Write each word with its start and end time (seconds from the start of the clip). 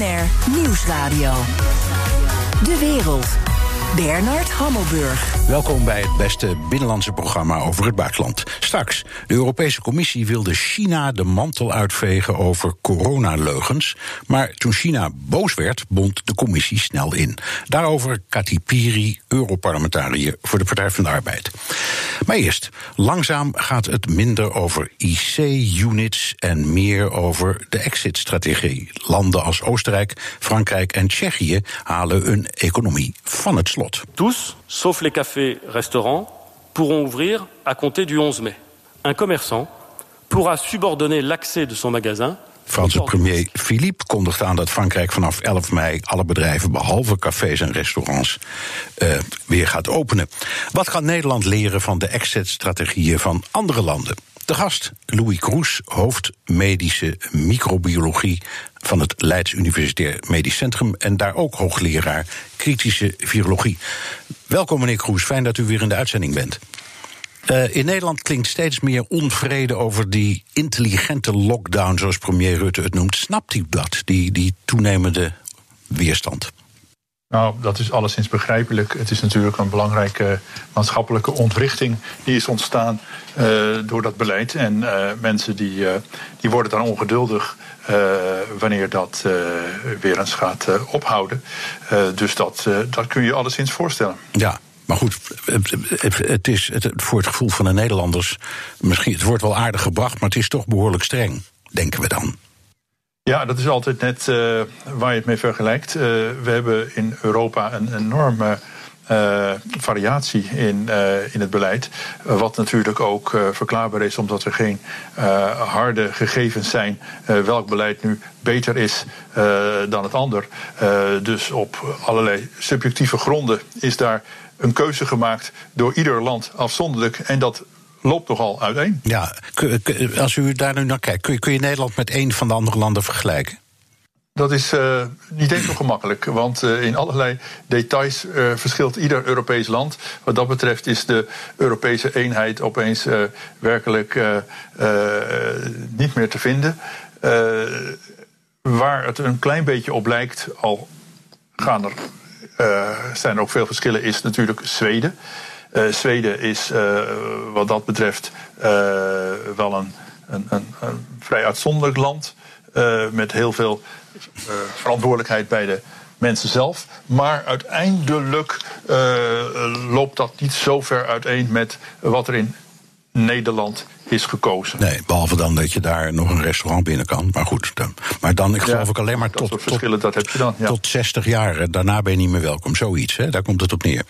BNR 0.00 0.52
Nieuwsradio. 0.56 1.32
De 2.64 2.78
wereld. 2.78 3.49
Bernard 3.96 4.50
Hammelburg. 4.50 5.46
Welkom 5.46 5.84
bij 5.84 6.00
het 6.00 6.16
beste 6.16 6.56
binnenlandse 6.68 7.12
programma 7.12 7.58
over 7.58 7.84
het 7.84 7.94
buitenland. 7.94 8.42
Straks, 8.60 9.04
de 9.26 9.34
Europese 9.34 9.80
Commissie 9.80 10.26
wilde 10.26 10.54
China 10.54 11.12
de 11.12 11.24
mantel 11.24 11.72
uitvegen 11.72 12.38
over 12.38 12.74
coronaleugens. 12.80 13.96
Maar 14.26 14.50
toen 14.50 14.72
China 14.72 15.10
boos 15.14 15.54
werd, 15.54 15.84
bond 15.88 16.26
de 16.26 16.34
Commissie 16.34 16.78
snel 16.78 17.14
in. 17.14 17.38
Daarover 17.66 18.22
Kati 18.28 18.60
Piri, 18.60 19.20
Europarlementariër 19.28 20.36
voor 20.42 20.58
de 20.58 20.64
Partij 20.64 20.90
van 20.90 21.04
de 21.04 21.10
Arbeid. 21.10 21.50
Maar 22.26 22.36
eerst, 22.36 22.68
langzaam 22.96 23.52
gaat 23.56 23.86
het 23.86 24.08
minder 24.08 24.54
over 24.54 24.90
IC-units 24.96 26.34
en 26.38 26.72
meer 26.72 27.12
over 27.12 27.66
de 27.68 27.78
exit-strategie. 27.78 28.90
Landen 28.92 29.44
als 29.44 29.62
Oostenrijk, 29.62 30.36
Frankrijk 30.38 30.92
en 30.92 31.08
Tsjechië 31.08 31.60
halen 31.82 32.22
hun 32.22 32.46
economie 32.46 33.14
van 33.22 33.56
het 33.56 33.68
slot. 33.68 33.79
Tous, 34.14 34.56
sauf 34.68 35.00
les 35.00 35.10
cafés-restaurants, 35.10 36.28
pourront 36.74 37.02
ouvrir 37.04 37.46
à 37.64 37.74
compter 37.74 38.06
du 38.06 38.18
11 38.18 38.40
mai. 38.40 38.56
Un 39.04 39.14
commerçant 39.14 39.68
pourra 40.28 40.56
subordonner 40.56 41.22
l'accès 41.22 41.66
de 41.66 41.74
son 41.74 41.90
magasin 41.90 42.36
Franse 42.70 42.98
premier 43.04 43.48
Philippe 43.52 44.04
kondigt 44.06 44.42
aan 44.42 44.56
dat 44.56 44.70
Frankrijk 44.70 45.12
vanaf 45.12 45.40
11 45.40 45.72
mei 45.72 46.00
alle 46.02 46.24
bedrijven, 46.24 46.72
behalve 46.72 47.18
cafés 47.18 47.60
en 47.60 47.72
restaurants, 47.72 48.38
uh, 49.02 49.18
weer 49.46 49.66
gaat 49.66 49.88
openen. 49.88 50.28
Wat 50.70 50.88
gaat 50.88 51.02
Nederland 51.02 51.44
leren 51.44 51.80
van 51.80 51.98
de 51.98 52.06
exit-strategieën 52.06 53.18
van 53.18 53.42
andere 53.50 53.82
landen? 53.82 54.16
De 54.44 54.54
gast, 54.54 54.92
Louis 55.06 55.38
Kroes, 55.38 55.80
hoofd 55.84 56.30
medische 56.44 57.18
microbiologie 57.30 58.42
van 58.74 59.00
het 59.00 59.14
Leids 59.16 59.52
Universitair 59.52 60.16
Medisch 60.28 60.56
Centrum 60.56 60.94
en 60.94 61.16
daar 61.16 61.34
ook 61.34 61.54
hoogleraar 61.54 62.26
kritische 62.56 63.14
virologie. 63.18 63.78
Welkom 64.46 64.80
meneer 64.80 64.96
Kroes, 64.96 65.24
fijn 65.24 65.44
dat 65.44 65.58
u 65.58 65.64
weer 65.64 65.82
in 65.82 65.88
de 65.88 65.94
uitzending 65.94 66.34
bent. 66.34 66.58
Uh, 67.50 67.76
in 67.76 67.84
Nederland 67.84 68.22
klinkt 68.22 68.46
steeds 68.46 68.80
meer 68.80 69.04
onvrede 69.08 69.74
over 69.74 70.10
die 70.10 70.44
intelligente 70.52 71.32
lockdown, 71.32 71.98
zoals 71.98 72.18
premier 72.18 72.58
Rutte 72.58 72.82
het 72.82 72.94
noemt. 72.94 73.16
Snapt 73.16 73.54
u 73.54 73.64
dat, 73.68 74.02
die, 74.04 74.32
die 74.32 74.54
toenemende 74.64 75.32
weerstand? 75.86 76.52
Nou, 77.30 77.54
dat 77.60 77.78
is 77.78 77.92
alleszins 77.92 78.28
begrijpelijk. 78.28 78.94
Het 78.98 79.10
is 79.10 79.20
natuurlijk 79.20 79.56
een 79.56 79.70
belangrijke 79.70 80.38
maatschappelijke 80.72 81.32
ontwrichting 81.32 81.96
die 82.24 82.36
is 82.36 82.48
ontstaan 82.48 83.00
uh, 83.38 83.44
door 83.84 84.02
dat 84.02 84.16
beleid. 84.16 84.54
En 84.54 84.76
uh, 84.76 85.10
mensen 85.20 85.56
die, 85.56 85.74
uh, 85.74 85.90
die 86.40 86.50
worden 86.50 86.70
dan 86.70 86.80
ongeduldig 86.80 87.56
wanneer 88.58 88.88
dat 88.88 89.24
weer 90.00 90.18
eens 90.18 90.34
gaat 90.34 90.68
ophouden. 90.86 91.42
dus 92.14 92.34
dat, 92.34 92.66
dat 92.90 93.06
kun 93.06 93.22
je 93.22 93.32
alleszins 93.32 93.72
voorstellen. 93.72 94.16
Ja, 94.32 94.58
maar 94.84 94.96
goed, 94.96 95.18
het 96.26 96.48
is 96.48 96.70
voor 96.96 97.18
het 97.18 97.26
gevoel 97.26 97.48
van 97.48 97.64
de 97.64 97.72
Nederlanders. 97.72 98.38
Misschien, 98.80 99.12
het 99.12 99.22
wordt 99.22 99.42
wel 99.42 99.56
aardig 99.56 99.82
gebracht, 99.82 100.20
maar 100.20 100.28
het 100.28 100.38
is 100.38 100.48
toch 100.48 100.66
behoorlijk 100.66 101.02
streng, 101.02 101.42
denken 101.70 102.00
we 102.00 102.08
dan. 102.08 102.36
Ja, 103.30 103.44
dat 103.44 103.58
is 103.58 103.68
altijd 103.68 104.00
net 104.00 104.26
uh, 104.26 104.60
waar 104.94 105.10
je 105.10 105.16
het 105.16 105.24
mee 105.24 105.36
vergelijkt. 105.36 105.94
Uh, 105.94 106.02
we 106.42 106.50
hebben 106.50 106.96
in 106.96 107.16
Europa 107.22 107.72
een 107.72 107.96
enorme 107.96 108.58
uh, 109.10 109.50
variatie 109.78 110.44
in, 110.44 110.88
in 111.32 111.40
het 111.40 111.50
beleid. 111.50 111.90
wat 112.22 112.56
natuurlijk 112.56 113.00
ook 113.00 113.38
verklaarbaar 113.52 114.02
is 114.02 114.18
omdat 114.18 114.44
er 114.44 114.52
geen 114.52 114.80
harde 115.58 116.12
gegevens 116.12 116.70
zijn 116.70 117.00
welk 117.24 117.68
beleid 117.68 118.02
nu 118.02 118.20
beter 118.40 118.76
is 118.76 119.04
dan 119.88 120.02
het 120.02 120.14
ander. 120.14 120.46
dus 121.22 121.50
op 121.50 121.98
allerlei 122.04 122.48
subjectieve 122.58 123.18
gronden 123.18 123.60
is 123.80 123.96
daar 123.96 124.22
een 124.56 124.72
keuze 124.72 125.06
gemaakt 125.06 125.52
door 125.72 125.94
ieder 125.94 126.22
land 126.22 126.50
afzonderlijk. 126.56 127.18
En 127.18 127.38
dat 127.38 127.64
loopt 128.00 128.26
toch 128.26 128.40
al 128.40 128.62
uiteen. 128.62 129.00
Ja, 129.02 129.34
als 130.18 130.36
u 130.36 130.52
daar 130.52 130.74
nu 130.74 130.84
naar 130.84 130.98
kijkt, 130.98 131.22
kun 131.22 131.32
je, 131.32 131.38
kun 131.38 131.52
je 131.52 131.58
Nederland 131.58 131.96
met 131.96 132.14
een 132.14 132.32
van 132.32 132.48
de 132.48 132.54
andere 132.54 132.78
landen 132.78 133.02
vergelijken? 133.02 133.58
Dat 134.32 134.52
is 134.52 134.72
uh, 134.72 135.02
niet 135.28 135.52
eens 135.52 135.64
zo 135.64 135.74
gemakkelijk, 135.74 136.24
want 136.24 136.62
uh, 136.62 136.82
in 136.82 136.96
allerlei 136.96 137.38
details 137.66 138.24
uh, 138.24 138.56
verschilt 138.56 138.96
ieder 138.96 139.26
Europees 139.26 139.66
land. 139.66 139.98
Wat 140.24 140.34
dat 140.34 140.48
betreft 140.48 140.86
is 140.86 141.04
de 141.04 141.28
Europese 141.56 142.16
eenheid 142.16 142.60
opeens 142.60 143.06
werkelijk 143.58 144.14
niet 145.96 146.14
meer 146.14 146.28
te 146.28 146.38
vinden. 146.38 146.78
waar 148.60 149.06
het 149.06 149.18
een 149.18 149.38
klein 149.38 149.64
beetje 149.64 149.92
op 149.92 150.06
lijkt, 150.06 150.48
al 150.56 150.88
gaan 151.56 151.84
er, 151.84 151.92
zijn 153.14 153.36
er 153.36 153.42
ook 153.42 153.50
veel 153.50 153.66
verschillen, 153.66 154.02
is 154.02 154.22
natuurlijk 154.22 154.60
Zweden. 154.64 155.16
Uh, 155.72 155.92
Zweden 155.92 156.40
is 156.40 156.70
uh, 156.70 157.00
wat 157.52 157.68
dat 157.68 157.84
betreft 157.84 158.30
uh, 158.58 158.64
wel 159.56 159.74
een, 159.74 159.92
een, 160.28 160.46
een, 160.48 160.74
een, 160.80 161.06
vrij 161.18 161.44
uitzonderlijk 161.44 161.96
land. 161.96 162.34
met 163.10 163.32
heel 163.32 163.52
veel 163.52 163.82
verantwoordelijkheid 164.74 165.48
bij 165.48 165.66
de 165.66 165.80
mensen 166.18 166.48
zelf. 166.48 166.86
Maar 167.06 167.44
uiteindelijk 167.46 168.56
loopt 169.90 170.16
dat 170.16 170.40
niet 170.40 170.52
zo 170.52 170.80
ver 170.80 171.06
uiteen 171.06 171.46
met 171.50 171.78
wat 172.00 172.28
er 172.28 172.34
in 172.34 172.54
Nederland 173.12 173.86
is 174.08 174.26
gekozen. 174.26 174.80
Nee, 174.80 175.00
behalve 175.06 175.36
dan 175.36 175.54
dat 175.54 175.72
je 175.72 175.80
daar 175.80 176.12
nog 176.12 176.30
een 176.30 176.42
restaurant 176.42 176.84
binnen 176.84 177.06
kan. 177.06 177.28
Maar 177.32 177.46
goed, 177.46 177.70
dan, 177.74 177.94
maar 178.20 178.34
dan 178.34 178.54
ik 178.54 178.62
geloof 178.62 178.88
ik 178.88 178.98
alleen 178.98 179.18
maar 179.18 179.30
tot, 179.30 179.50
tot, 179.50 179.62
verschillen, 179.62 180.00
dat 180.00 180.14
heb 180.14 180.28
je 180.28 180.38
dan, 180.38 180.54
ja. 180.58 180.66
tot 180.66 180.86
60 180.86 181.24
jaar. 181.24 181.70
Daarna 181.70 182.02
ben 182.02 182.12
je 182.12 182.18
niet 182.18 182.30
meer 182.30 182.40
welkom. 182.40 182.76
Zoiets, 182.76 183.16
hè? 183.16 183.30
daar 183.30 183.42
komt 183.42 183.60
het 183.60 183.72
op 183.72 183.82
neer. 183.82 184.04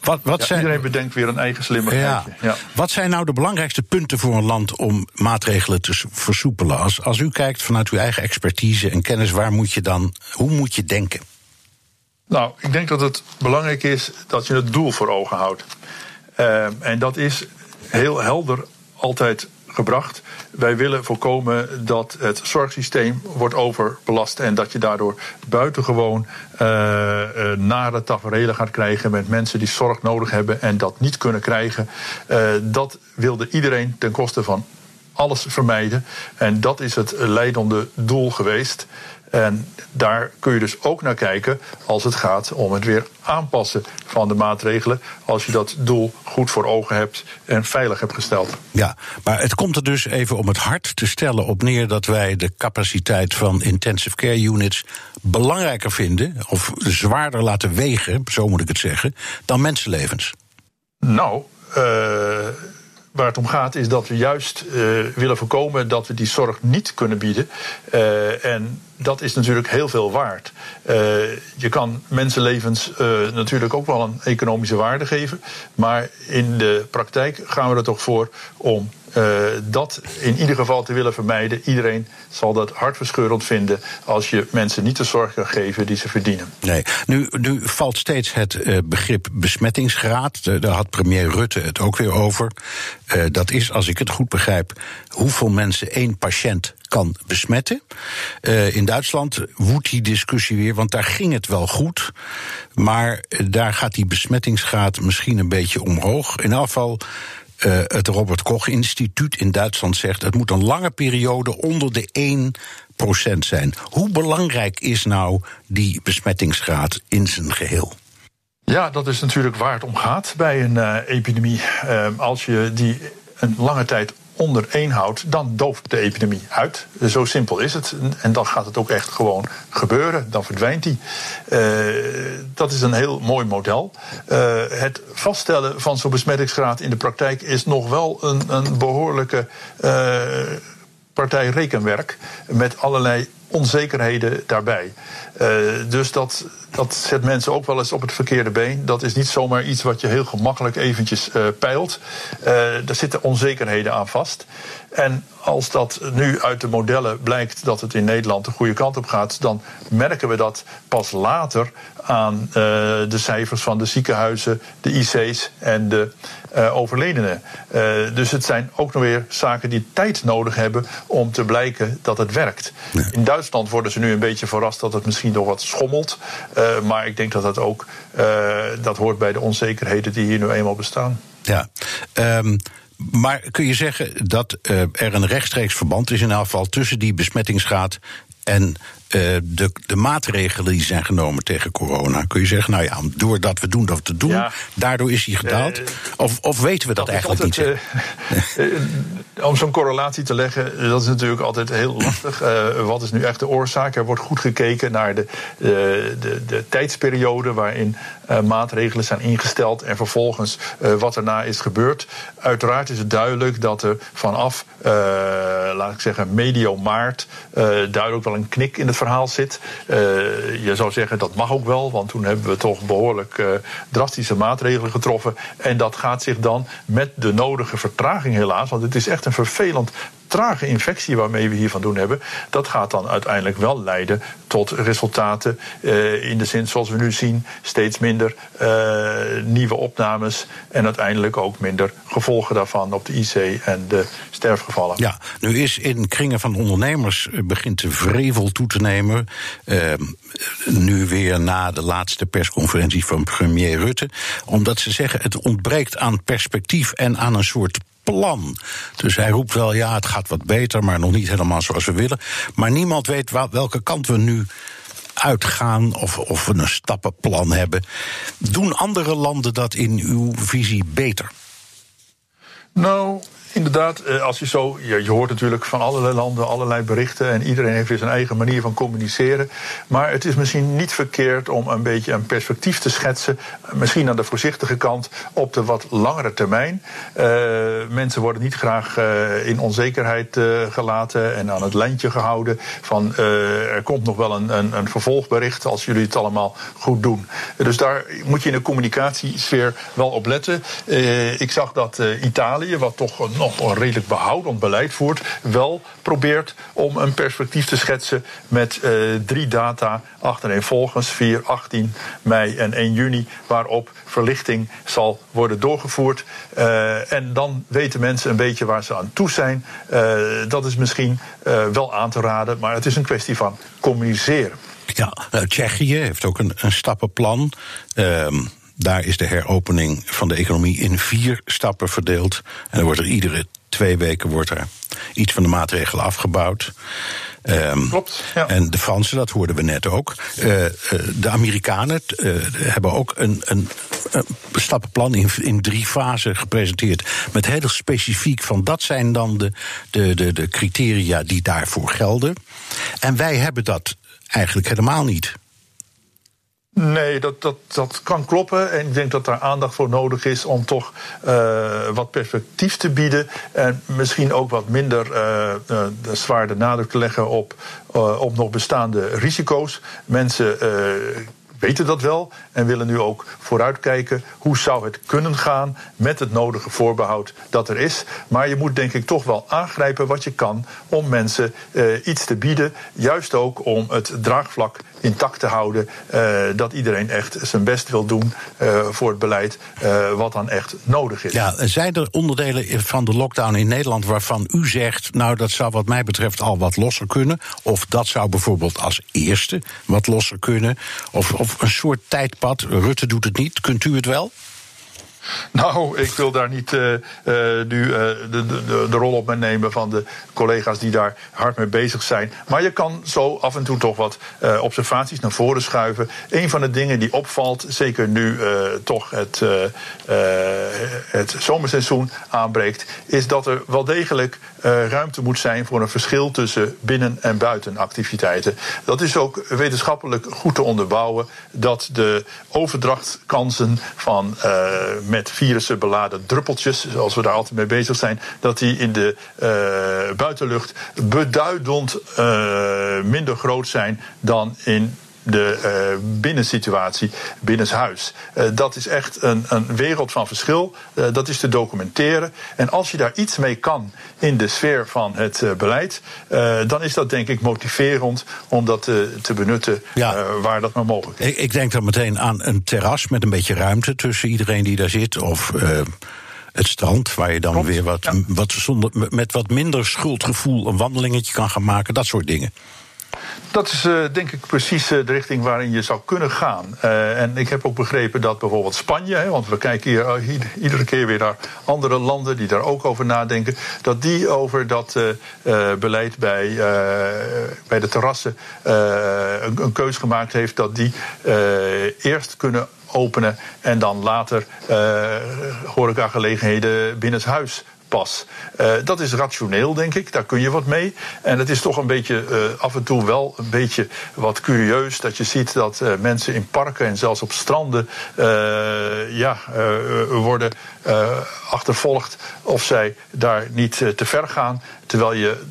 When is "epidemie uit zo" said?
125.98-127.24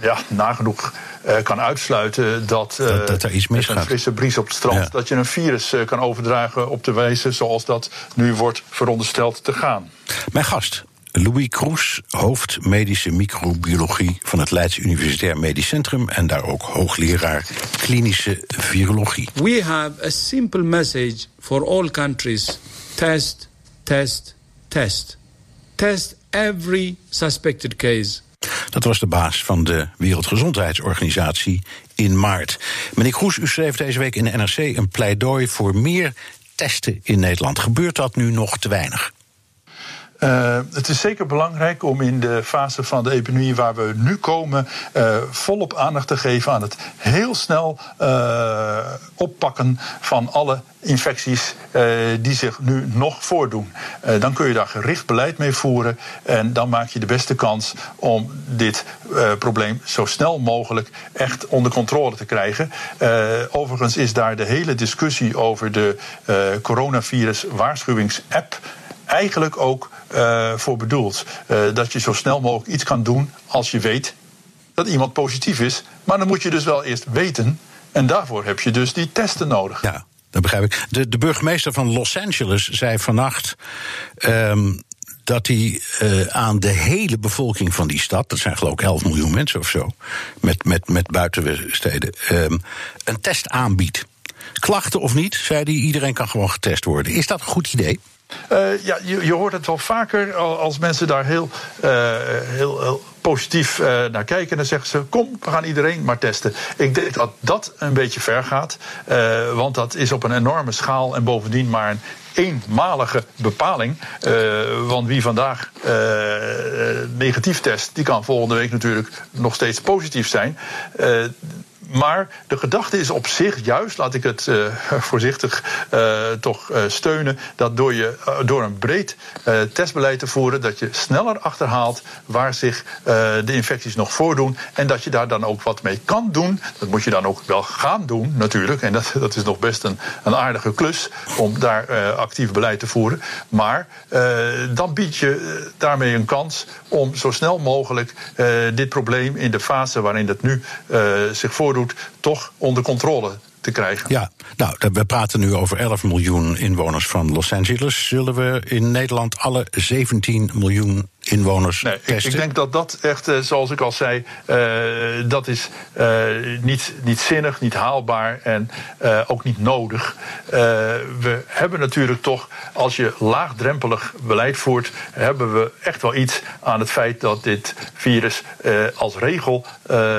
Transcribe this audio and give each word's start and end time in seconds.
ja, 0.00 0.16
nagenoeg 0.28 0.92
uh, 1.26 1.36
kan 1.42 1.60
uitsluiten 1.60 2.46
dat, 2.46 2.78
uh, 2.80 2.86
dat, 2.86 3.06
dat 3.06 3.22
er 3.22 3.30
iets 3.30 3.48
misgaat. 3.48 3.76
een 3.76 3.82
frisse 3.82 4.12
bries 4.12 4.38
op 4.38 4.46
het 4.46 4.54
strand, 4.54 4.78
ja. 4.78 4.88
dat 4.90 5.08
je 5.08 5.14
een 5.14 5.24
virus 5.24 5.72
uh, 5.72 5.86
kan 5.86 6.00
overdragen 6.00 6.68
op 6.68 6.84
de 6.84 6.92
wijze 6.92 7.32
zoals 7.32 7.64
dat 7.64 7.90
nu 8.14 8.34
wordt 8.34 8.62
verondersteld 8.68 9.44
te 9.44 9.52
gaan. 9.52 9.90
Mijn 10.32 10.44
gast, 10.44 10.84
Louis 11.16 11.48
Kroes, 11.48 12.00
hoofd 12.08 12.58
medische 12.60 13.10
microbiologie 13.10 14.18
van 14.22 14.38
het 14.38 14.50
Leids 14.50 14.78
Universitair 14.78 15.38
Medisch 15.38 15.68
Centrum 15.68 16.08
en 16.08 16.26
daar 16.26 16.44
ook 16.44 16.62
hoogleraar 16.62 17.46
klinische 17.76 18.44
virologie. 18.46 19.28
We 19.34 19.62
have 19.62 20.04
a 20.04 20.10
simple 20.10 20.62
message 20.62 21.16
for 21.40 21.68
all 21.68 21.90
countries. 21.90 22.58
Test, 22.94 23.48
test, 23.82 24.34
test. 24.68 25.16
Test 25.74 26.16
every 26.30 26.96
suspected 27.08 27.76
case. 27.76 28.20
Dat 28.70 28.84
was 28.84 28.98
de 28.98 29.06
baas 29.06 29.44
van 29.44 29.64
de 29.64 29.88
Wereldgezondheidsorganisatie 29.98 31.62
in 31.94 32.20
maart. 32.20 32.58
Meneer 32.94 33.12
Kroes, 33.12 33.36
u 33.36 33.46
schreef 33.46 33.76
deze 33.76 33.98
week 33.98 34.16
in 34.16 34.24
de 34.24 34.30
NRC 34.30 34.56
een 34.56 34.88
pleidooi 34.88 35.48
voor 35.48 35.76
meer 35.76 36.12
testen 36.54 37.00
in 37.02 37.20
Nederland. 37.20 37.58
Gebeurt 37.58 37.96
dat 37.96 38.16
nu 38.16 38.30
nog 38.30 38.58
te 38.58 38.68
weinig? 38.68 39.12
Uh, 40.24 40.58
het 40.72 40.88
is 40.88 41.00
zeker 41.00 41.26
belangrijk 41.26 41.82
om 41.82 42.00
in 42.00 42.20
de 42.20 42.40
fase 42.44 42.82
van 42.82 43.04
de 43.04 43.10
epidemie 43.10 43.54
waar 43.54 43.74
we 43.74 43.92
nu 43.96 44.16
komen, 44.16 44.68
uh, 44.96 45.16
volop 45.30 45.74
aandacht 45.74 46.08
te 46.08 46.16
geven 46.16 46.52
aan 46.52 46.62
het 46.62 46.76
heel 46.96 47.34
snel 47.34 47.78
uh, 48.00 48.78
oppakken 49.14 49.78
van 50.00 50.32
alle 50.32 50.60
infecties 50.80 51.54
die 52.20 52.34
zich 52.34 52.58
nu 52.58 52.86
nog 52.92 53.24
voordoen. 53.24 53.72
dan 54.18 54.32
kun 54.32 54.46
je 54.46 54.54
daar 54.54 54.66
gericht 54.66 55.06
beleid 55.06 55.38
mee 55.38 55.52
voeren 55.52 55.98
en 56.22 56.52
dan 56.52 56.68
maak 56.68 56.88
je 56.88 56.98
de 56.98 57.06
beste 57.06 57.34
kans 57.34 57.74
om 57.96 58.30
dit 58.46 58.84
probleem 59.38 59.80
zo 59.84 60.04
snel 60.04 60.38
mogelijk 60.38 60.90
echt 61.12 61.46
onder 61.46 61.72
controle 61.72 62.16
te 62.16 62.24
krijgen. 62.24 62.72
overigens 63.50 63.96
is 63.96 64.12
daar 64.12 64.36
de 64.36 64.44
hele 64.44 64.74
discussie 64.74 65.38
over 65.38 65.72
de 65.72 65.96
coronavirus 66.62 67.44
waarschuwingsapp 67.50 68.60
eigenlijk 69.06 69.56
ook 69.56 69.90
voor 70.56 70.76
bedoeld. 70.76 71.24
Uh, 71.46 71.58
dat 71.74 71.92
je 71.92 72.00
zo 72.00 72.12
snel 72.12 72.40
mogelijk 72.40 72.68
iets 72.68 72.84
kan 72.84 73.02
doen 73.02 73.30
als 73.46 73.70
je 73.70 73.78
weet 73.78 74.14
dat 74.74 74.88
iemand 74.88 75.12
positief 75.12 75.60
is. 75.60 75.82
Maar 76.04 76.18
dan 76.18 76.26
moet 76.26 76.42
je 76.42 76.50
dus 76.50 76.64
wel 76.64 76.84
eerst 76.84 77.04
weten. 77.12 77.58
En 77.92 78.06
daarvoor 78.06 78.44
heb 78.44 78.60
je 78.60 78.70
dus 78.70 78.92
die 78.92 79.12
testen 79.12 79.48
nodig. 79.48 79.82
Ja. 79.82 80.04
Dat 80.30 80.42
begrijp 80.42 80.64
ik. 80.64 80.86
De, 80.88 81.08
de 81.08 81.18
burgemeester 81.18 81.72
van 81.72 81.92
Los 81.92 82.18
Angeles 82.18 82.68
zei 82.68 82.98
vannacht 82.98 83.56
um, 84.26 84.82
dat 85.24 85.46
hij 85.46 85.80
uh, 86.02 86.26
aan 86.26 86.58
de 86.58 86.68
hele 86.68 87.18
bevolking 87.18 87.74
van 87.74 87.88
die 87.88 88.00
stad, 88.00 88.28
dat 88.28 88.38
zijn 88.38 88.56
geloof 88.56 88.72
ik 88.72 88.82
11 88.82 89.04
miljoen 89.04 89.34
mensen 89.34 89.60
of 89.60 89.68
zo, 89.68 89.90
met, 90.40 90.64
met, 90.64 90.88
met 90.88 91.10
buitensteden, 91.10 92.14
um, 92.30 92.62
een 93.04 93.20
test 93.20 93.48
aanbiedt. 93.48 94.04
Klachten 94.52 95.00
of 95.00 95.14
niet, 95.14 95.34
zei 95.34 95.62
hij, 95.62 95.72
iedereen 95.72 96.14
kan 96.14 96.28
gewoon 96.28 96.50
getest 96.50 96.84
worden. 96.84 97.12
Is 97.12 97.26
dat 97.26 97.40
een 97.40 97.46
goed 97.46 97.72
idee? 97.72 98.00
Uh, 98.52 98.84
ja, 98.84 98.98
je, 99.02 99.26
je, 99.26 99.32
hoort 99.32 99.52
het 99.52 99.66
wel 99.66 99.78
vaker 99.78 100.34
als 100.34 100.78
mensen 100.78 101.06
daar 101.06 101.24
heel, 101.24 101.48
uh, 101.84 102.16
heel, 102.42 103.02
positief 103.20 103.78
uh, 103.78 103.86
naar 103.86 104.24
kijken. 104.24 104.56
Dan 104.56 104.66
zeggen 104.66 104.88
ze: 104.88 104.98
Kom, 104.98 105.36
we 105.40 105.50
gaan 105.50 105.64
iedereen 105.64 106.04
maar 106.04 106.18
testen. 106.18 106.54
Ik 106.76 106.94
denk 106.94 107.14
dat 107.14 107.30
dat 107.40 107.72
een 107.78 107.92
beetje 107.92 108.20
ver 108.20 108.44
gaat. 108.44 108.78
want 109.54 109.74
dat 109.74 109.94
is 109.94 110.12
op 110.12 110.22
een 110.22 110.36
enorme 110.36 110.72
schaal 110.72 111.14
en 111.16 111.24
bovendien 111.24 111.70
maar 111.70 111.90
een 111.90 112.00
eenmalige 112.34 113.24
bepaling. 113.36 113.96
want 114.86 115.06
wie 115.06 115.22
vandaag 115.22 115.70
negatief 117.16 117.60
test, 117.60 117.90
die 117.94 118.04
kan 118.04 118.24
volgende 118.24 118.54
week 118.54 118.70
natuurlijk 118.70 119.22
nog 119.30 119.54
steeds 119.54 119.80
positief 119.80 120.28
zijn. 120.28 120.58
Maar 121.94 122.28
de 122.46 122.56
gedachte 122.56 122.98
is 122.98 123.10
op 123.10 123.26
zich 123.26 123.64
juist, 123.64 123.98
laat 123.98 124.14
ik 124.14 124.22
het 124.22 124.46
uh, 124.46 124.66
voorzichtig 125.10 125.62
uh, 125.94 126.30
toch 126.40 126.70
uh, 126.70 126.78
steunen, 126.86 127.38
dat 127.56 127.76
door, 127.76 127.94
je, 127.94 128.14
door 128.44 128.62
een 128.62 128.78
breed 128.78 129.16
testbeleid 129.72 130.18
te 130.18 130.26
voeren, 130.26 130.60
dat 130.60 130.78
je 130.78 130.88
sneller 130.90 131.38
achterhaalt 131.38 132.02
waar 132.26 132.54
zich 132.54 132.84
de 133.44 133.52
infecties 133.52 133.94
nog 133.94 134.12
voordoen. 134.12 134.56
En 134.74 134.86
dat 134.86 135.04
je 135.04 135.10
daar 135.10 135.28
dan 135.28 135.44
ook 135.44 135.62
wat 135.62 135.82
mee 135.82 136.00
kan 136.04 136.28
doen. 136.32 136.60
Dat 136.78 136.88
moet 136.88 137.02
je 137.02 137.10
dan 137.10 137.26
ook 137.26 137.42
wel 137.46 137.62
gaan 137.62 138.06
doen, 138.06 138.34
natuurlijk. 138.36 138.82
En 138.82 138.92
dat, 138.92 139.12
dat 139.18 139.36
is 139.36 139.42
nog 139.42 139.58
best 139.58 139.84
een, 139.84 139.98
een 140.22 140.36
aardige 140.36 140.74
klus 140.74 141.08
om 141.36 141.58
daar 141.58 142.14
actief 142.16 142.52
beleid 142.52 142.78
te 142.78 142.86
voeren. 142.86 143.22
Maar 143.48 143.86
dan 144.74 144.94
bied 144.94 145.16
je 145.16 145.62
daarmee 145.76 146.14
een 146.14 146.24
kans 146.24 146.66
om 146.88 147.14
zo 147.14 147.30
snel 147.30 147.58
mogelijk 147.58 148.14
dit 148.74 148.88
probleem 148.88 149.36
in 149.36 149.50
de 149.50 149.60
fase 149.60 150.00
waarin 150.00 150.28
het 150.28 150.42
nu 150.42 150.62
zich 151.32 151.54
voordoet 151.54 151.83
toch 152.20 152.52
onder 152.58 152.82
controle 152.82 153.38
te 153.60 153.70
krijgen. 153.70 154.06
Ja, 154.08 154.30
nou, 154.56 154.76
we 154.92 155.04
praten 155.04 155.40
nu 155.40 155.54
over 155.54 155.76
11 155.76 156.04
miljoen 156.04 156.56
inwoners 156.56 157.06
van 157.06 157.32
Los 157.32 157.52
Angeles. 157.52 158.06
Zullen 158.08 158.34
we 158.34 158.62
in 158.68 158.90
Nederland 158.90 159.38
alle 159.38 159.66
17 159.70 160.50
miljoen 160.54 161.08
inwoners 161.24 161.82
nee, 161.82 162.00
testen? 162.00 162.16
Ik, 162.16 162.24
ik 162.24 162.40
denk 162.40 162.54
dat 162.54 162.72
dat 162.72 162.98
echt, 163.02 163.28
eh, 163.28 163.38
zoals 163.38 163.70
ik 163.70 163.80
al 163.80 163.92
zei, 163.92 164.24
uh, 164.46 164.56
dat 165.28 165.48
is 165.48 165.68
uh, 165.98 166.24
niet, 166.60 166.92
niet 167.02 167.20
zinnig, 167.20 167.60
niet 167.60 167.74
haalbaar 167.74 168.40
en 168.42 168.70
ook 169.26 169.44
niet 169.44 169.58
nodig. 169.58 170.16
we 171.20 171.42
hebben 171.46 171.80
natuurlijk 171.80 172.22
toch, 172.22 172.48
als 172.72 172.96
je 172.96 173.12
laagdrempelig 173.18 174.14
beleid 174.22 174.56
voert, 174.56 174.90
hebben 175.12 175.54
we 175.54 175.70
echt 175.82 176.02
wel 176.02 176.14
iets 176.14 176.42
aan 176.60 176.80
het 176.80 176.90
feit 176.90 177.20
dat 177.20 177.42
dit 177.42 177.74
virus 177.94 178.42
als 178.94 179.16
regel 179.16 179.66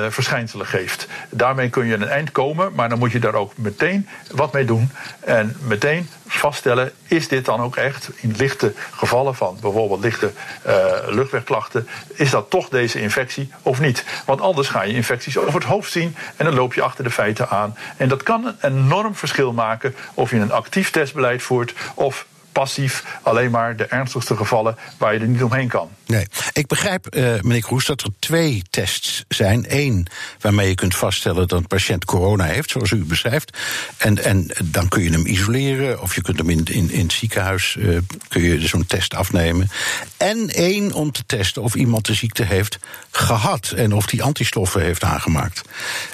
verschijnselen 0.09 0.65
geeft. 0.65 1.07
Daarmee 1.29 1.69
kun 1.69 1.85
je 1.85 1.93
een 1.93 2.07
eind 2.07 2.31
komen, 2.31 2.73
maar 2.73 2.89
dan 2.89 2.99
moet 2.99 3.11
je 3.11 3.19
daar 3.19 3.33
ook 3.33 3.57
meteen 3.57 4.07
wat 4.31 4.53
mee 4.53 4.65
doen. 4.65 4.91
En 5.19 5.57
meteen 5.61 6.09
vaststellen, 6.27 6.91
is 7.07 7.27
dit 7.27 7.45
dan 7.45 7.61
ook 7.61 7.75
echt 7.75 8.09
in 8.15 8.33
lichte 8.37 8.73
gevallen 8.91 9.35
van 9.35 9.57
bijvoorbeeld 9.61 10.03
lichte 10.03 10.31
uh, 10.67 10.73
luchtwegklachten, 11.07 11.87
is 12.13 12.29
dat 12.29 12.49
toch 12.49 12.69
deze 12.69 13.01
infectie 13.01 13.51
of 13.61 13.79
niet? 13.79 14.05
Want 14.25 14.41
anders 14.41 14.67
ga 14.67 14.83
je 14.83 14.93
infecties 14.93 15.37
over 15.37 15.53
het 15.53 15.63
hoofd 15.63 15.91
zien 15.91 16.15
en 16.35 16.45
dan 16.45 16.53
loop 16.53 16.73
je 16.73 16.81
achter 16.81 17.03
de 17.03 17.11
feiten 17.11 17.49
aan. 17.49 17.77
En 17.97 18.07
dat 18.07 18.23
kan 18.23 18.45
een 18.45 18.77
enorm 18.77 19.15
verschil 19.15 19.53
maken 19.53 19.95
of 20.13 20.29
je 20.29 20.37
een 20.37 20.51
actief 20.51 20.91
testbeleid 20.91 21.43
voert 21.43 21.73
of 21.93 22.25
passief 22.55 23.03
alleen 23.21 23.51
maar 23.51 23.75
de 23.75 23.85
ernstigste 23.85 24.35
gevallen 24.35 24.77
waar 24.97 25.13
je 25.13 25.19
er 25.19 25.27
niet 25.27 25.43
omheen 25.43 25.67
kan. 25.67 25.89
Nee, 26.05 26.27
ik 26.53 26.67
begrijp, 26.67 27.15
uh, 27.15 27.23
meneer 27.41 27.61
Kroes, 27.61 27.85
dat 27.85 28.01
er 28.01 28.09
twee 28.19 28.63
tests 28.69 29.23
zijn. 29.27 29.65
Eén 29.67 30.07
waarmee 30.39 30.67
je 30.67 30.75
kunt 30.75 30.95
vaststellen 30.95 31.47
dat 31.47 31.59
een 31.59 31.67
patiënt 31.67 32.05
corona 32.05 32.43
heeft, 32.43 32.71
zoals 32.71 32.91
u 32.91 33.05
beschrijft. 33.05 33.57
En, 33.97 34.23
en 34.23 34.47
dan 34.63 34.87
kun 34.87 35.03
je 35.03 35.09
hem 35.09 35.25
isoleren 35.25 36.01
of 36.01 36.15
je 36.15 36.21
kunt 36.21 36.37
hem 36.37 36.49
in, 36.49 36.63
in, 36.63 36.91
in 36.91 37.01
het 37.01 37.13
ziekenhuis 37.13 37.75
uh, 37.79 37.99
kun 38.27 38.41
je 38.41 38.67
zo'n 38.67 38.85
test 38.85 39.13
afnemen. 39.13 39.69
En 40.17 40.49
één 40.49 40.91
om 40.91 41.11
te 41.11 41.23
testen 41.25 41.61
of 41.61 41.75
iemand 41.75 42.05
de 42.05 42.13
ziekte 42.13 42.43
heeft 42.43 42.77
gehad 43.11 43.71
en 43.75 43.93
of 43.93 44.05
die 44.05 44.23
antistoffen 44.23 44.81
heeft 44.81 45.03
aangemaakt. 45.03 45.61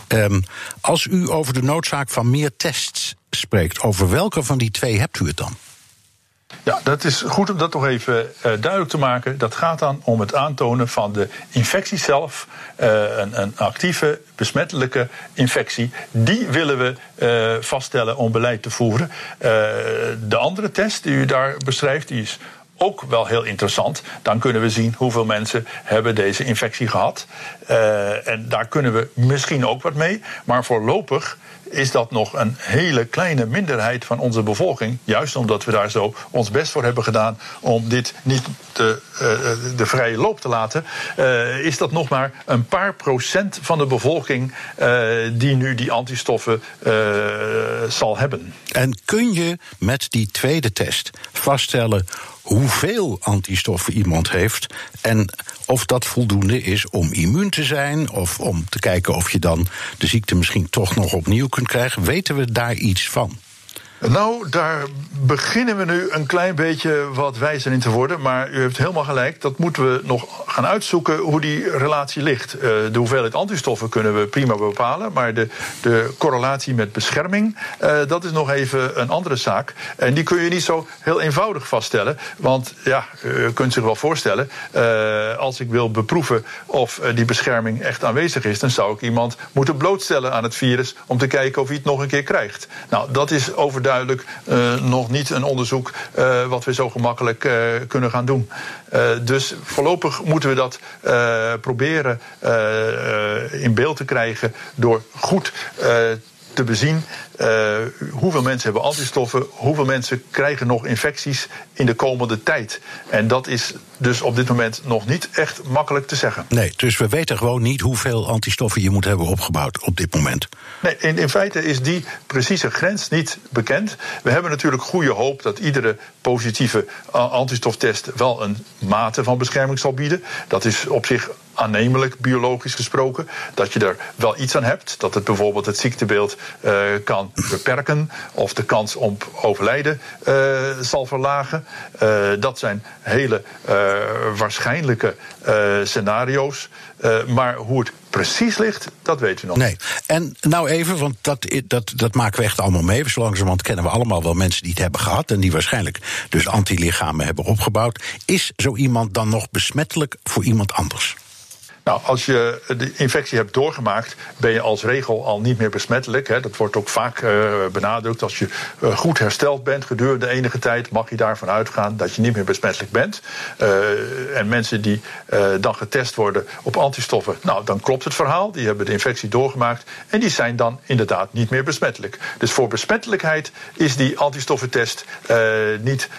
Um, 0.07 0.43
als 0.81 1.05
u 1.05 1.29
over 1.29 1.53
de 1.53 1.63
noodzaak 1.63 2.09
van 2.09 2.29
meer 2.29 2.51
tests 2.57 3.15
spreekt, 3.29 3.81
over 3.81 4.09
welke 4.09 4.43
van 4.43 4.57
die 4.57 4.71
twee 4.71 4.99
hebt 4.99 5.19
u 5.19 5.27
het 5.27 5.37
dan? 5.37 5.55
Ja, 6.63 6.79
dat 6.83 7.03
is 7.03 7.21
goed 7.21 7.49
om 7.49 7.57
dat 7.57 7.71
toch 7.71 7.85
even 7.85 8.15
uh, 8.15 8.25
duidelijk 8.43 8.89
te 8.89 8.97
maken. 8.97 9.37
Dat 9.37 9.55
gaat 9.55 9.79
dan 9.79 10.01
om 10.03 10.19
het 10.19 10.35
aantonen 10.35 10.87
van 10.87 11.13
de 11.13 11.27
infectie 11.49 11.97
zelf. 11.97 12.47
Uh, 12.81 13.17
een, 13.17 13.41
een, 13.41 13.53
actieve, 13.57 14.21
besmettelijke 14.35 15.07
infectie. 15.33 15.91
Die 16.11 16.47
willen 16.47 16.77
we 16.77 16.95
uh, 17.57 17.63
vaststellen 17.63 18.17
om 18.17 18.31
beleid 18.31 18.61
te 18.61 18.69
voeren. 18.69 19.11
de 20.27 20.37
andere 20.37 20.71
test 20.71 21.03
die 21.03 21.13
u 21.13 21.25
daar 21.25 21.55
beschrijft, 21.65 22.11
is 22.11 22.39
ook 22.81 23.01
wel 23.01 23.25
heel 23.25 23.43
interessant. 23.43 24.01
Dan 24.21 24.39
kunnen 24.39 24.61
we 24.61 24.69
zien 24.69 24.93
hoeveel 24.97 25.25
mensen 25.25 25.67
hebben 25.67 26.15
deze 26.15 26.43
infectie 26.43 26.87
gehad. 26.87 27.27
Uh, 27.69 28.27
en 28.27 28.49
daar 28.49 28.67
kunnen 28.67 28.93
we 28.93 29.07
misschien 29.13 29.67
ook 29.67 29.81
wat 29.81 29.93
mee. 29.93 30.21
Maar 30.45 30.65
voorlopig 30.65 31.37
is 31.63 31.91
dat 31.91 32.11
nog 32.11 32.33
een 32.33 32.55
hele 32.57 33.05
kleine 33.05 33.45
minderheid 33.45 34.05
van 34.05 34.19
onze 34.19 34.43
bevolking. 34.43 34.97
Juist 35.03 35.35
omdat 35.35 35.65
we 35.65 35.71
daar 35.71 35.91
zo 35.91 36.13
ons 36.31 36.51
best 36.51 36.71
voor 36.71 36.83
hebben 36.83 37.03
gedaan 37.03 37.39
om 37.59 37.89
dit 37.89 38.13
niet 38.21 38.43
de, 38.73 39.01
uh, 39.13 39.77
de 39.77 39.85
vrije 39.85 40.17
loop 40.17 40.41
te 40.41 40.47
laten. 40.47 40.85
Is 41.63 41.77
dat 41.77 41.91
nog 41.91 42.09
maar 42.09 42.31
een 42.45 42.65
paar 42.65 42.93
procent 42.93 43.59
van 43.61 43.77
de 43.77 43.85
bevolking 43.85 44.53
die 45.33 45.55
nu 45.55 45.75
die 45.75 45.91
antistoffen 45.91 46.63
zal 47.87 48.17
hebben. 48.17 48.53
En 48.71 48.97
kun 49.05 49.33
je 49.33 49.57
met 49.79 50.05
die 50.09 50.27
tweede 50.27 50.73
test 50.73 51.09
vaststellen 51.31 52.05
hoeveel 52.51 53.17
antistoffen 53.21 53.93
iemand 53.93 54.31
heeft 54.31 54.67
en 55.01 55.29
of 55.65 55.85
dat 55.85 56.05
voldoende 56.05 56.61
is 56.61 56.89
om 56.89 57.13
immuun 57.13 57.49
te 57.49 57.63
zijn 57.63 58.09
of 58.09 58.39
om 58.39 58.65
te 58.69 58.79
kijken 58.79 59.15
of 59.15 59.31
je 59.31 59.39
dan 59.39 59.67
de 59.97 60.07
ziekte 60.07 60.35
misschien 60.35 60.69
toch 60.69 60.95
nog 60.95 61.13
opnieuw 61.13 61.47
kunt 61.47 61.67
krijgen. 61.67 62.03
Weten 62.03 62.35
we 62.35 62.51
daar 62.51 62.75
iets 62.75 63.09
van? 63.09 63.37
Nou, 64.09 64.49
daar 64.49 64.83
beginnen 65.09 65.77
we 65.77 65.85
nu 65.85 66.09
een 66.09 66.25
klein 66.25 66.55
beetje 66.55 67.07
wat 67.13 67.37
wijzer 67.37 67.71
in 67.71 67.79
te 67.79 67.89
worden. 67.89 68.21
Maar 68.21 68.51
u 68.51 68.61
heeft 68.61 68.77
helemaal 68.77 69.03
gelijk. 69.03 69.41
Dat 69.41 69.57
moeten 69.57 69.91
we 69.91 70.01
nog 70.03 70.43
gaan 70.45 70.65
uitzoeken 70.65 71.17
hoe 71.17 71.41
die 71.41 71.77
relatie 71.77 72.23
ligt. 72.23 72.55
Uh, 72.55 72.61
de 72.61 72.97
hoeveelheid 72.97 73.35
antistoffen 73.35 73.89
kunnen 73.89 74.19
we 74.19 74.25
prima 74.25 74.55
bepalen. 74.55 75.13
Maar 75.13 75.33
de, 75.33 75.47
de 75.81 76.13
correlatie 76.17 76.73
met 76.73 76.91
bescherming, 76.91 77.57
uh, 77.81 77.99
dat 78.07 78.23
is 78.23 78.31
nog 78.31 78.49
even 78.49 79.01
een 79.01 79.09
andere 79.09 79.35
zaak. 79.35 79.73
En 79.97 80.13
die 80.13 80.23
kun 80.23 80.41
je 80.41 80.49
niet 80.49 80.63
zo 80.63 80.87
heel 80.99 81.21
eenvoudig 81.21 81.67
vaststellen. 81.67 82.17
Want 82.37 82.73
ja, 82.83 83.05
u 83.23 83.51
kunt 83.51 83.73
zich 83.73 83.83
wel 83.83 83.95
voorstellen. 83.95 84.49
Uh, 84.75 85.37
als 85.37 85.59
ik 85.59 85.69
wil 85.69 85.91
beproeven 85.91 86.45
of 86.65 87.01
die 87.15 87.25
bescherming 87.25 87.81
echt 87.81 88.03
aanwezig 88.03 88.45
is, 88.45 88.59
dan 88.59 88.69
zou 88.69 88.93
ik 88.93 89.01
iemand 89.01 89.35
moeten 89.51 89.77
blootstellen 89.77 90.33
aan 90.33 90.43
het 90.43 90.55
virus. 90.55 90.95
om 91.05 91.17
te 91.17 91.27
kijken 91.27 91.61
of 91.61 91.67
hij 91.67 91.77
het 91.77 91.85
nog 91.85 91.99
een 92.01 92.07
keer 92.07 92.23
krijgt. 92.23 92.67
Nou, 92.89 93.11
dat 93.11 93.31
is 93.31 93.53
overduidelijk 93.53 93.89
uh, 93.99 94.81
nog 94.81 95.09
niet 95.09 95.29
een 95.29 95.43
onderzoek 95.43 95.91
uh, 96.17 96.45
wat 96.45 96.65
we 96.65 96.73
zo 96.73 96.89
gemakkelijk 96.89 97.43
uh, 97.43 97.53
kunnen 97.87 98.09
gaan 98.09 98.25
doen. 98.25 98.49
dus 99.21 99.55
voorlopig 99.63 100.23
moeten 100.23 100.49
we 100.49 100.55
dat 100.55 100.79
proberen 101.61 102.21
in 103.51 103.73
beeld 103.73 103.97
te 103.97 104.05
krijgen 104.05 104.53
door 104.75 105.01
goed 105.19 105.51
te 106.53 106.63
bezien 106.63 107.03
uh, 107.41 107.77
hoeveel 108.11 108.41
mensen 108.41 108.63
hebben 108.63 108.89
antistoffen, 108.89 109.45
hoeveel 109.49 109.85
mensen 109.85 110.23
krijgen 110.31 110.67
nog 110.67 110.85
infecties 110.85 111.47
in 111.73 111.85
de 111.85 111.93
komende 111.93 112.43
tijd. 112.43 112.81
En 113.09 113.27
dat 113.27 113.47
is 113.47 113.73
dus 113.97 114.21
op 114.21 114.35
dit 114.35 114.47
moment 114.47 114.81
nog 114.85 115.07
niet 115.07 115.29
echt 115.31 115.63
makkelijk 115.63 116.07
te 116.07 116.15
zeggen. 116.15 116.45
Nee, 116.49 116.73
dus 116.75 116.97
we 116.97 117.07
weten 117.07 117.37
gewoon 117.37 117.61
niet 117.61 117.81
hoeveel 117.81 118.27
antistoffen 118.27 118.81
je 118.81 118.89
moet 118.89 119.05
hebben 119.05 119.25
opgebouwd 119.25 119.79
op 119.79 119.97
dit 119.97 120.13
moment. 120.13 120.47
Nee, 120.81 120.97
in, 120.97 121.17
in 121.17 121.29
feite 121.29 121.63
is 121.63 121.81
die 121.81 122.05
precieze 122.27 122.71
grens 122.71 123.09
niet 123.09 123.37
bekend. 123.49 123.95
We 124.23 124.31
hebben 124.31 124.51
natuurlijk 124.51 124.83
goede 124.83 125.11
hoop 125.11 125.41
dat 125.41 125.59
iedere 125.59 125.97
positieve 126.21 126.85
antistoftest 127.11 128.11
wel 128.15 128.43
een 128.43 128.65
mate 128.77 129.23
van 129.23 129.37
bescherming 129.37 129.79
zal 129.79 129.93
bieden. 129.93 130.23
Dat 130.47 130.65
is 130.65 130.87
op 130.87 131.05
zich 131.05 131.29
aannemelijk, 131.53 132.19
biologisch 132.19 132.75
gesproken. 132.75 133.27
Dat 133.53 133.73
je 133.73 133.79
er 133.79 133.97
wel 134.15 134.39
iets 134.39 134.55
aan 134.55 134.63
hebt. 134.63 134.99
Dat 134.99 135.13
het 135.13 135.23
bijvoorbeeld 135.23 135.65
het 135.65 135.77
ziektebeeld 135.77 136.37
uh, 136.65 136.81
kan 137.03 137.30
beperken. 137.49 138.11
Of 138.33 138.53
de 138.53 138.63
kans 138.63 138.95
op 138.95 139.29
overlijden 139.41 140.01
uh, 140.27 140.59
zal 140.81 141.05
verlagen. 141.05 141.65
Uh, 142.03 142.29
dat 142.39 142.59
zijn 142.59 142.83
hele 143.01 143.43
waarschijnlijke 144.37 145.15
scenario's. 145.83 146.69
maar 147.27 147.55
hoe 147.55 147.79
het 147.79 147.91
precies 148.09 148.57
ligt, 148.57 148.87
dat 149.01 149.19
weten 149.19 149.41
we 149.41 149.47
nog 149.47 149.57
Nee. 149.57 149.77
En 150.05 150.35
nou 150.41 150.69
even, 150.69 150.97
want 150.97 151.15
dat, 151.21 151.61
dat, 151.65 151.91
dat 151.95 152.15
maken 152.15 152.39
we 152.39 152.45
echt 152.45 152.59
allemaal 152.59 152.81
mee. 152.81 153.09
Zo 153.09 153.21
langzamerhand 153.21 153.61
kennen 153.61 153.83
we 153.83 153.89
allemaal 153.91 154.23
wel 154.23 154.33
mensen 154.33 154.61
die 154.61 154.71
het 154.71 154.81
hebben 154.81 154.99
gehad... 154.99 155.31
en 155.31 155.39
die 155.39 155.51
waarschijnlijk 155.51 155.99
dus 156.29 156.47
antilichamen 156.47 157.25
hebben 157.25 157.45
opgebouwd. 157.45 158.03
Is 158.25 158.51
zo 158.55 158.75
iemand 158.75 159.13
dan 159.13 159.29
nog 159.29 159.49
besmettelijk 159.51 160.15
voor 160.23 160.43
iemand 160.43 160.73
anders? 160.73 161.15
Nou, 161.83 162.01
als 162.03 162.25
je 162.25 162.61
de 162.77 162.93
infectie 162.95 163.37
hebt 163.37 163.53
doorgemaakt, 163.53 164.15
ben 164.37 164.51
je 164.51 164.61
als 164.61 164.83
regel 164.83 165.25
al 165.25 165.41
niet 165.41 165.57
meer 165.57 165.69
besmettelijk. 165.69 166.27
Hè. 166.27 166.39
Dat 166.39 166.57
wordt 166.57 166.75
ook 166.75 166.89
vaak 166.89 167.21
uh, 167.21 167.31
benadrukt. 167.71 168.23
Als 168.23 168.39
je 168.39 168.47
uh, 168.79 168.97
goed 168.97 169.19
hersteld 169.19 169.63
bent 169.63 169.85
gedurende 169.85 170.27
enige 170.27 170.59
tijd, 170.59 170.91
mag 170.91 171.09
je 171.09 171.15
daarvan 171.15 171.49
uitgaan 171.49 171.97
dat 171.97 172.15
je 172.15 172.21
niet 172.21 172.35
meer 172.35 172.43
besmettelijk 172.43 172.91
bent. 172.91 173.21
Uh, 173.61 174.37
en 174.37 174.47
mensen 174.47 174.81
die 174.81 175.01
dan 175.59 175.75
getest 175.75 176.15
worden 176.15 176.47
op 176.63 176.77
antistoffen, 176.77 177.35
nou, 177.41 177.65
dan 177.65 177.79
klopt 177.79 178.03
het 178.03 178.13
verhaal. 178.13 178.51
Die 178.51 178.65
hebben 178.65 178.85
de 178.85 178.91
infectie 178.91 179.29
doorgemaakt 179.29 179.89
en 180.07 180.19
die 180.19 180.29
zijn 180.29 180.55
dan 180.55 180.79
inderdaad 180.85 181.33
niet 181.33 181.49
meer 181.49 181.63
besmettelijk. 181.63 182.19
Dus 182.37 182.51
voor 182.51 182.67
besmettelijkheid 182.67 183.51
is 183.73 183.95
die 183.95 184.19
antistoffentest 184.19 185.05
niet 185.81 186.09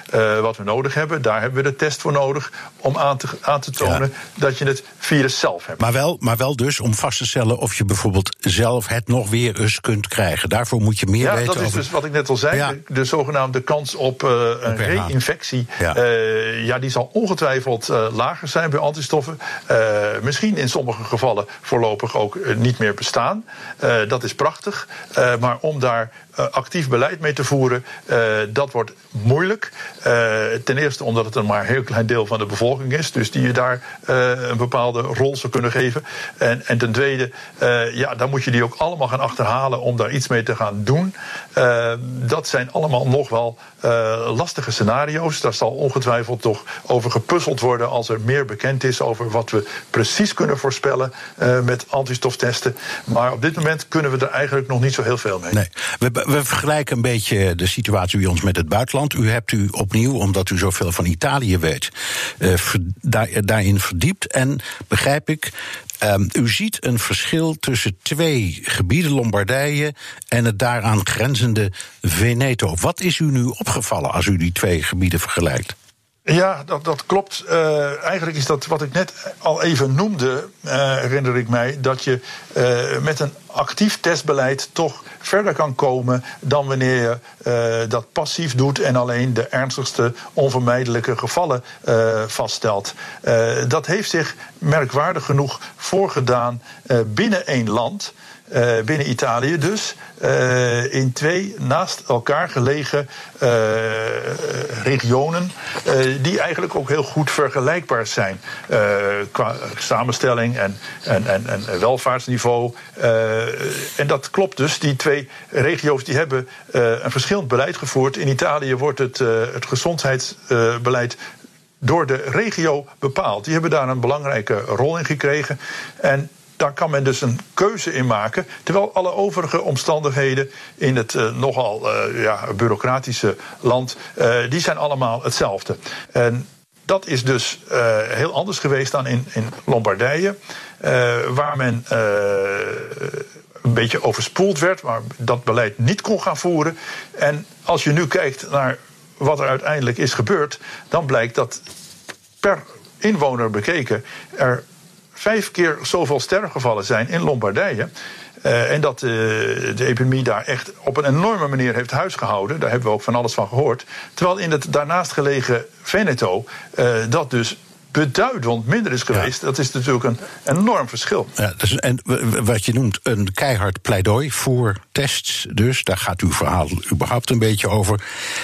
wat 0.40 0.56
we 0.56 0.62
nodig 0.64 0.94
hebben. 0.94 1.22
Daar 1.22 1.40
hebben 1.40 1.62
we 1.62 1.70
de 1.70 1.76
test 1.76 2.00
voor 2.00 2.12
nodig 2.12 2.52
om 2.76 2.98
aan 2.98 3.16
te, 3.16 3.26
aan 3.40 3.60
te 3.60 3.70
tonen 3.70 4.12
ja. 4.14 4.40
dat 4.40 4.58
je 4.58 4.64
het 4.64 4.84
virus 4.98 5.38
zelf 5.38 5.51
maar 5.78 5.92
wel, 5.92 6.16
maar 6.20 6.36
wel 6.36 6.56
dus 6.56 6.80
om 6.80 6.94
vast 6.94 7.18
te 7.18 7.26
stellen 7.26 7.58
of 7.58 7.74
je 7.74 7.84
bijvoorbeeld 7.84 8.36
zelf 8.40 8.88
het 8.88 9.08
nog 9.08 9.30
weer 9.30 9.60
eens 9.60 9.80
kunt 9.80 10.08
krijgen. 10.08 10.48
Daarvoor 10.48 10.80
moet 10.80 10.98
je 10.98 11.06
meer 11.06 11.22
ja, 11.22 11.34
weten. 11.34 11.52
Ja, 11.52 11.58
dat 11.58 11.68
is 11.68 11.72
dus 11.72 11.90
wat 11.90 12.04
ik 12.04 12.12
net 12.12 12.28
al 12.28 12.36
zei. 12.36 12.56
Ja. 12.56 12.70
De, 12.70 12.82
de, 12.88 13.04
zogenaamde 13.04 13.60
kans 13.60 13.94
op 13.94 14.22
uh, 14.22 14.30
een 14.60 14.76
re-infectie. 14.76 15.66
Ja. 15.78 15.96
Uh, 15.96 16.66
ja. 16.66 16.78
die 16.78 16.90
zal 16.90 17.10
ongetwijfeld 17.12 17.88
uh, 17.88 18.06
lager 18.12 18.48
zijn 18.48 18.70
bij 18.70 18.78
antistoffen. 18.78 19.38
misschien 20.22 20.56
in 20.56 20.68
sommige 20.68 21.04
gevallen 21.04 21.46
voorlopig 21.60 22.16
ook 22.16 22.38
niet 22.56 22.78
meer 22.78 22.94
bestaan. 22.94 23.44
dat 24.08 24.24
is 24.24 24.34
prachtig. 24.34 24.88
maar 25.40 25.58
om 25.60 25.80
daar 25.80 26.10
actief 26.34 26.88
beleid 26.88 27.20
mee 27.20 27.32
te 27.32 27.44
voeren, 27.44 27.84
uh, 28.06 28.16
dat 28.48 28.72
wordt 28.72 28.92
moeilijk. 29.10 29.72
Uh, 29.98 30.04
ten 30.64 30.78
eerste 30.78 31.04
omdat 31.04 31.24
het 31.24 31.34
een 31.34 31.46
maar 31.46 31.64
heel 31.64 31.82
klein 31.82 32.06
deel 32.06 32.26
van 32.26 32.38
de 32.38 32.46
bevolking 32.46 32.92
is, 32.92 33.12
dus 33.12 33.30
die 33.30 33.42
je 33.42 33.52
daar 33.52 33.82
een 34.06 34.56
bepaalde 34.56 35.00
rol 35.00 35.36
zou 35.36 35.52
kunnen 35.52 35.70
geven. 35.70 36.04
En, 36.36 36.66
en 36.66 36.78
ten 36.78 36.92
tweede, 36.92 37.30
ja, 37.92 38.14
dan 38.14 38.30
moet 38.30 38.44
je 38.44 38.50
die 38.50 38.64
ook 38.64 38.74
allemaal 38.78 39.08
gaan 39.08 39.20
achterhalen 39.20 39.80
om 39.80 39.96
daar 39.96 40.10
iets 40.10 40.28
mee 40.28 40.42
te 40.42 40.56
gaan 40.56 40.84
doen. 40.84 41.14
dat 42.04 42.48
zijn 42.48 42.72
allemaal 42.72 43.06
nog 43.06 43.28
wel 43.28 43.58
lastige 44.36 44.70
scenario's. 44.70 45.40
Daar 45.40 45.54
zal 45.54 45.70
ongetwijfeld 45.70 46.42
toch 46.42 46.64
over 46.86 47.10
gepuzzeld 47.10 47.60
worden 47.60 47.88
als 47.88 48.08
er 48.08 48.20
meer 48.20 48.44
bekend 48.44 48.84
is 48.84 49.00
over 49.00 49.30
wat 49.30 49.50
we 49.50 49.68
precies 49.90 50.34
kunnen 50.34 50.58
voorspellen 50.58 51.12
met 51.64 51.84
antistoftesten. 51.88 52.76
Maar 53.04 53.32
op 53.32 53.42
dit 53.42 53.56
moment 53.56 53.88
kunnen 53.88 54.10
we 54.10 54.26
er 54.26 54.32
eigenlijk 54.32 54.68
nog 54.68 54.80
niet 54.80 54.94
zo 54.94 55.02
heel 55.02 55.18
veel 55.18 55.38
mee. 55.38 55.52
Nee. 55.52 55.68
We, 55.98 56.10
we 56.10 56.44
vergelijken 56.44 56.96
een 56.96 57.02
beetje 57.02 57.54
de 57.54 57.66
situatie 57.66 58.18
bij 58.18 58.28
ons 58.28 58.40
met 58.40 58.56
het 58.56 58.68
buitenland. 58.68 59.14
U 59.14 59.30
hebt 59.30 59.52
u 59.52 59.68
opnieuw, 59.70 60.14
omdat 60.14 60.50
u 60.50 60.58
zoveel 60.58 60.92
van 60.92 61.04
Italië 61.04 61.58
weet, 61.58 61.90
uh, 62.38 62.54
daar, 63.00 63.28
daarin 63.32 63.80
verdiept. 63.80 64.26
En 64.26 64.60
begrijp 64.88 65.28
ik, 65.28 65.52
Um, 66.04 66.28
u 66.32 66.48
ziet 66.48 66.84
een 66.84 66.98
verschil 66.98 67.56
tussen 67.60 67.96
twee 68.02 68.58
gebieden, 68.62 69.10
Lombardije 69.10 69.94
en 70.28 70.44
het 70.44 70.58
daaraan 70.58 71.06
grenzende 71.06 71.72
Veneto. 72.00 72.74
Wat 72.80 73.00
is 73.00 73.18
u 73.18 73.24
nu 73.24 73.44
opgevallen 73.44 74.12
als 74.12 74.26
u 74.26 74.36
die 74.36 74.52
twee 74.52 74.82
gebieden 74.82 75.20
vergelijkt? 75.20 75.74
Ja, 76.24 76.62
dat, 76.66 76.84
dat 76.84 77.06
klopt. 77.06 77.44
Uh, 77.48 78.02
eigenlijk 78.02 78.36
is 78.36 78.46
dat 78.46 78.66
wat 78.66 78.82
ik 78.82 78.92
net 78.92 79.34
al 79.38 79.62
even 79.62 79.94
noemde, 79.94 80.48
uh, 80.60 80.72
herinner 80.96 81.36
ik 81.36 81.48
mij, 81.48 81.78
dat 81.80 82.04
je 82.04 82.20
uh, 82.56 82.98
met 82.98 83.20
een 83.20 83.32
actief 83.46 84.00
testbeleid 84.00 84.68
toch 84.72 85.02
verder 85.18 85.54
kan 85.54 85.74
komen 85.74 86.24
dan 86.40 86.66
wanneer 86.66 87.02
je 87.02 87.18
dat 87.88 88.12
passief 88.12 88.54
doet 88.54 88.78
en 88.78 88.96
alleen 88.96 89.34
de 89.34 89.46
ernstigste 89.46 90.14
onvermijdelijke 90.32 91.16
gevallen 91.16 91.64
vaststelt. 92.26 92.94
dat 93.68 93.86
heeft 93.86 94.10
zich 94.10 94.34
merkwaardig 94.58 95.24
genoeg 95.24 95.60
voorgedaan 95.76 96.62
binnen 97.06 97.46
één 97.46 97.70
land. 97.70 98.12
Uh, 98.48 98.80
binnen 98.84 99.10
Italië 99.10 99.58
dus, 99.58 99.94
uh, 100.22 100.94
in 100.94 101.12
twee 101.12 101.54
naast 101.58 102.02
elkaar 102.08 102.48
gelegen 102.48 103.08
uh, 103.42 103.48
regionen, 104.82 105.50
die 106.22 106.40
eigenlijk 106.40 106.74
ook 106.74 106.88
heel 106.88 107.02
goed 107.02 107.30
vergelijkbaar 107.30 108.06
zijn 108.06 108.40
qua 109.30 109.54
samenstelling 109.76 110.58
en, 110.58 110.78
en, 111.04 111.26
en, 111.26 111.46
en 111.46 111.80
welvaartsniveau. 111.80 112.74
en 113.96 114.06
dat 114.06 114.30
klopt 114.30 114.56
dus, 114.56 114.78
die 114.78 114.96
twee 114.96 115.28
regio's 115.48 116.04
die 116.04 116.16
hebben 116.16 116.48
een 116.70 117.10
verschillend 117.10 117.48
beleid 117.48 117.76
gevoerd. 117.76 118.16
In 118.16 118.28
Italië 118.28 118.76
wordt 118.76 118.98
het, 118.98 119.18
het 119.52 119.66
gezondheidsbeleid 119.66 121.16
door 121.78 122.06
de 122.06 122.24
regio 122.26 122.86
bepaald. 122.98 123.44
Die 123.44 123.52
hebben 123.52 123.70
daar 123.70 123.88
een 123.88 124.00
belangrijke 124.00 124.60
rol 124.60 124.98
in 124.98 125.04
gekregen. 125.04 125.60
En 125.96 126.30
daar 126.62 126.72
kan 126.72 126.90
men 126.90 127.04
dus 127.04 127.20
een 127.20 127.40
keuze 127.54 127.92
in 127.92 128.06
maken. 128.06 128.46
Terwijl 128.62 128.94
alle 128.94 129.12
overige 129.12 129.60
omstandigheden 129.60 130.50
in 130.74 130.96
het 130.96 131.14
uh, 131.14 131.34
nogal 131.34 131.94
uh, 131.94 132.22
ja, 132.22 132.52
bureaucratische 132.56 133.36
land, 133.60 133.96
uh, 134.18 134.34
die 134.48 134.60
zijn 134.60 134.76
allemaal 134.76 135.22
hetzelfde. 135.22 135.76
En 136.12 136.48
dat 136.84 137.06
is 137.06 137.24
dus 137.24 137.60
heel 138.08 138.34
anders 138.34 138.58
geweest 138.58 138.92
dan 138.92 139.06
in, 139.06 139.26
in 139.32 139.48
Lombardije, 139.64 140.36
waar 141.28 141.56
men 141.56 141.84
een 143.62 143.74
beetje 143.74 144.02
overspoeld 144.02 144.58
werd, 144.58 144.82
maar 144.82 145.00
dat 145.16 145.44
beleid 145.44 145.78
niet 145.78 146.00
kon 146.00 146.22
gaan 146.22 146.36
voeren. 146.36 146.78
En 147.10 147.46
als 147.64 147.84
je 147.84 147.92
nu 147.92 148.06
kijkt 148.06 148.50
naar 148.50 148.78
wat 149.16 149.40
er 149.40 149.48
uiteindelijk 149.48 149.98
is 149.98 150.14
gebeurd, 150.14 150.60
dan 150.88 151.06
blijkt 151.06 151.34
dat 151.34 151.60
per 152.40 152.62
inwoner 152.98 153.50
bekeken 153.50 154.04
er 154.36 154.64
vijf 155.22 155.50
keer 155.50 155.78
zoveel 155.82 156.20
sterfgevallen 156.20 156.84
zijn 156.84 157.08
in 157.08 157.20
Lombardije. 157.20 157.88
Uh, 158.46 158.72
en 158.72 158.80
dat 158.80 159.02
uh, 159.02 159.10
de 159.10 159.84
epidemie 159.86 160.22
daar 160.22 160.44
echt 160.44 160.72
op 160.84 160.96
een 160.96 161.04
enorme 161.04 161.48
manier 161.48 161.74
heeft 161.74 161.90
huisgehouden. 161.90 162.60
Daar 162.60 162.70
hebben 162.70 162.88
we 162.88 162.94
ook 162.94 163.02
van 163.02 163.14
alles 163.14 163.34
van 163.34 163.48
gehoord. 163.48 163.84
Terwijl 164.14 164.38
in 164.38 164.50
het 164.50 164.66
daarnaast 164.68 165.12
gelegen 165.12 165.64
Veneto 165.82 166.44
uh, 166.78 166.94
dat 167.08 167.30
dus 167.30 167.56
beduidend 167.90 168.66
minder 168.66 168.92
is 168.92 169.02
geweest. 169.02 169.40
Ja. 169.40 169.46
Dat 169.46 169.58
is 169.58 169.72
natuurlijk 169.72 170.04
een 170.04 170.18
enorm 170.44 170.88
verschil. 170.88 171.28
Ja, 171.34 171.52
dus, 171.56 171.76
en 171.76 171.98
wat 172.44 172.64
je 172.64 172.72
noemt 172.72 173.00
een 173.02 173.32
keihard 173.32 173.82
pleidooi 173.82 174.30
voor 174.30 174.76
tests. 174.92 175.46
Dus 175.52 175.84
daar 175.84 175.98
gaat 175.98 176.20
uw 176.20 176.32
verhaal 176.32 176.68
überhaupt 176.92 177.30
een 177.30 177.38
beetje 177.38 177.68
over. 177.68 178.00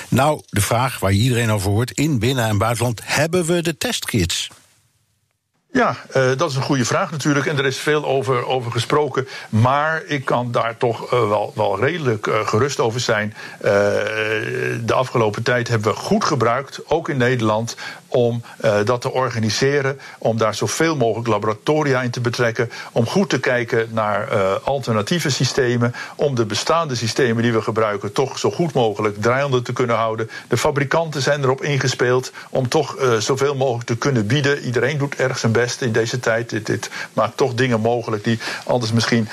Nou, 0.08 0.42
de 0.46 0.60
vraag 0.60 0.98
waar 0.98 1.12
iedereen 1.12 1.50
over 1.50 1.70
hoort: 1.70 1.90
in 1.90 2.18
binnen- 2.18 2.48
en 2.48 2.58
buitenland 2.58 3.00
hebben 3.04 3.44
we 3.44 3.62
de 3.62 3.76
testkits? 3.76 4.48
Ja, 5.72 5.96
uh, 6.16 6.30
dat 6.36 6.50
is 6.50 6.56
een 6.56 6.62
goede 6.62 6.84
vraag 6.84 7.10
natuurlijk. 7.10 7.46
En 7.46 7.58
er 7.58 7.66
is 7.66 7.78
veel 7.78 8.04
over, 8.04 8.46
over 8.46 8.72
gesproken. 8.72 9.28
Maar 9.48 10.02
ik 10.06 10.24
kan 10.24 10.52
daar 10.52 10.76
toch 10.76 11.04
uh, 11.04 11.28
wel, 11.28 11.52
wel 11.54 11.80
redelijk 11.80 12.26
uh, 12.26 12.46
gerust 12.46 12.80
over 12.80 13.00
zijn. 13.00 13.34
de 14.84 14.92
afgelopen 14.94 15.42
tijd 15.42 15.68
hebben 15.68 15.92
we 15.92 15.98
goed 15.98 16.24
gebruikt, 16.24 16.80
ook 16.86 17.08
in 17.08 17.16
Nederland, 17.16 17.76
om 18.08 18.42
uh, 18.64 18.76
dat 18.84 19.00
te 19.00 19.12
organiseren, 19.12 20.00
om 20.18 20.38
daar 20.38 20.54
zoveel 20.54 20.96
mogelijk 20.96 21.28
laboratoria 21.28 22.02
in 22.02 22.10
te 22.10 22.20
betrekken, 22.20 22.70
om 22.92 23.06
goed 23.06 23.30
te 23.30 23.40
kijken 23.40 23.88
naar 23.90 24.32
uh, 24.32 24.52
alternatieve 24.64 25.30
systemen, 25.30 25.94
om 26.14 26.34
de 26.34 26.46
bestaande 26.46 26.94
systemen 26.94 27.42
die 27.42 27.52
we 27.52 27.62
gebruiken 27.62 28.12
toch 28.12 28.38
zo 28.38 28.50
goed 28.50 28.72
mogelijk 28.72 29.22
draaiende 29.22 29.62
te 29.62 29.72
kunnen 29.72 29.96
houden. 29.96 30.30
De 30.48 30.56
fabrikanten 30.56 31.22
zijn 31.22 31.42
erop 31.42 31.62
ingespeeld 31.62 32.32
om 32.50 32.68
toch 32.68 33.00
uh, 33.00 33.14
zoveel 33.14 33.54
mogelijk 33.54 33.86
te 33.86 33.96
kunnen 33.96 34.26
bieden. 34.26 34.58
Iedereen 34.58 34.98
doet 34.98 35.14
erg 35.14 35.38
zijn 35.38 35.52
best 35.52 35.82
in 35.82 35.92
deze 35.92 36.20
tijd. 36.20 36.50
Dit, 36.50 36.66
dit 36.66 36.90
maakt 37.12 37.36
toch 37.36 37.54
dingen 37.54 37.80
mogelijk 37.80 38.24
die 38.24 38.38
anders 38.64 38.92
misschien 38.92 39.28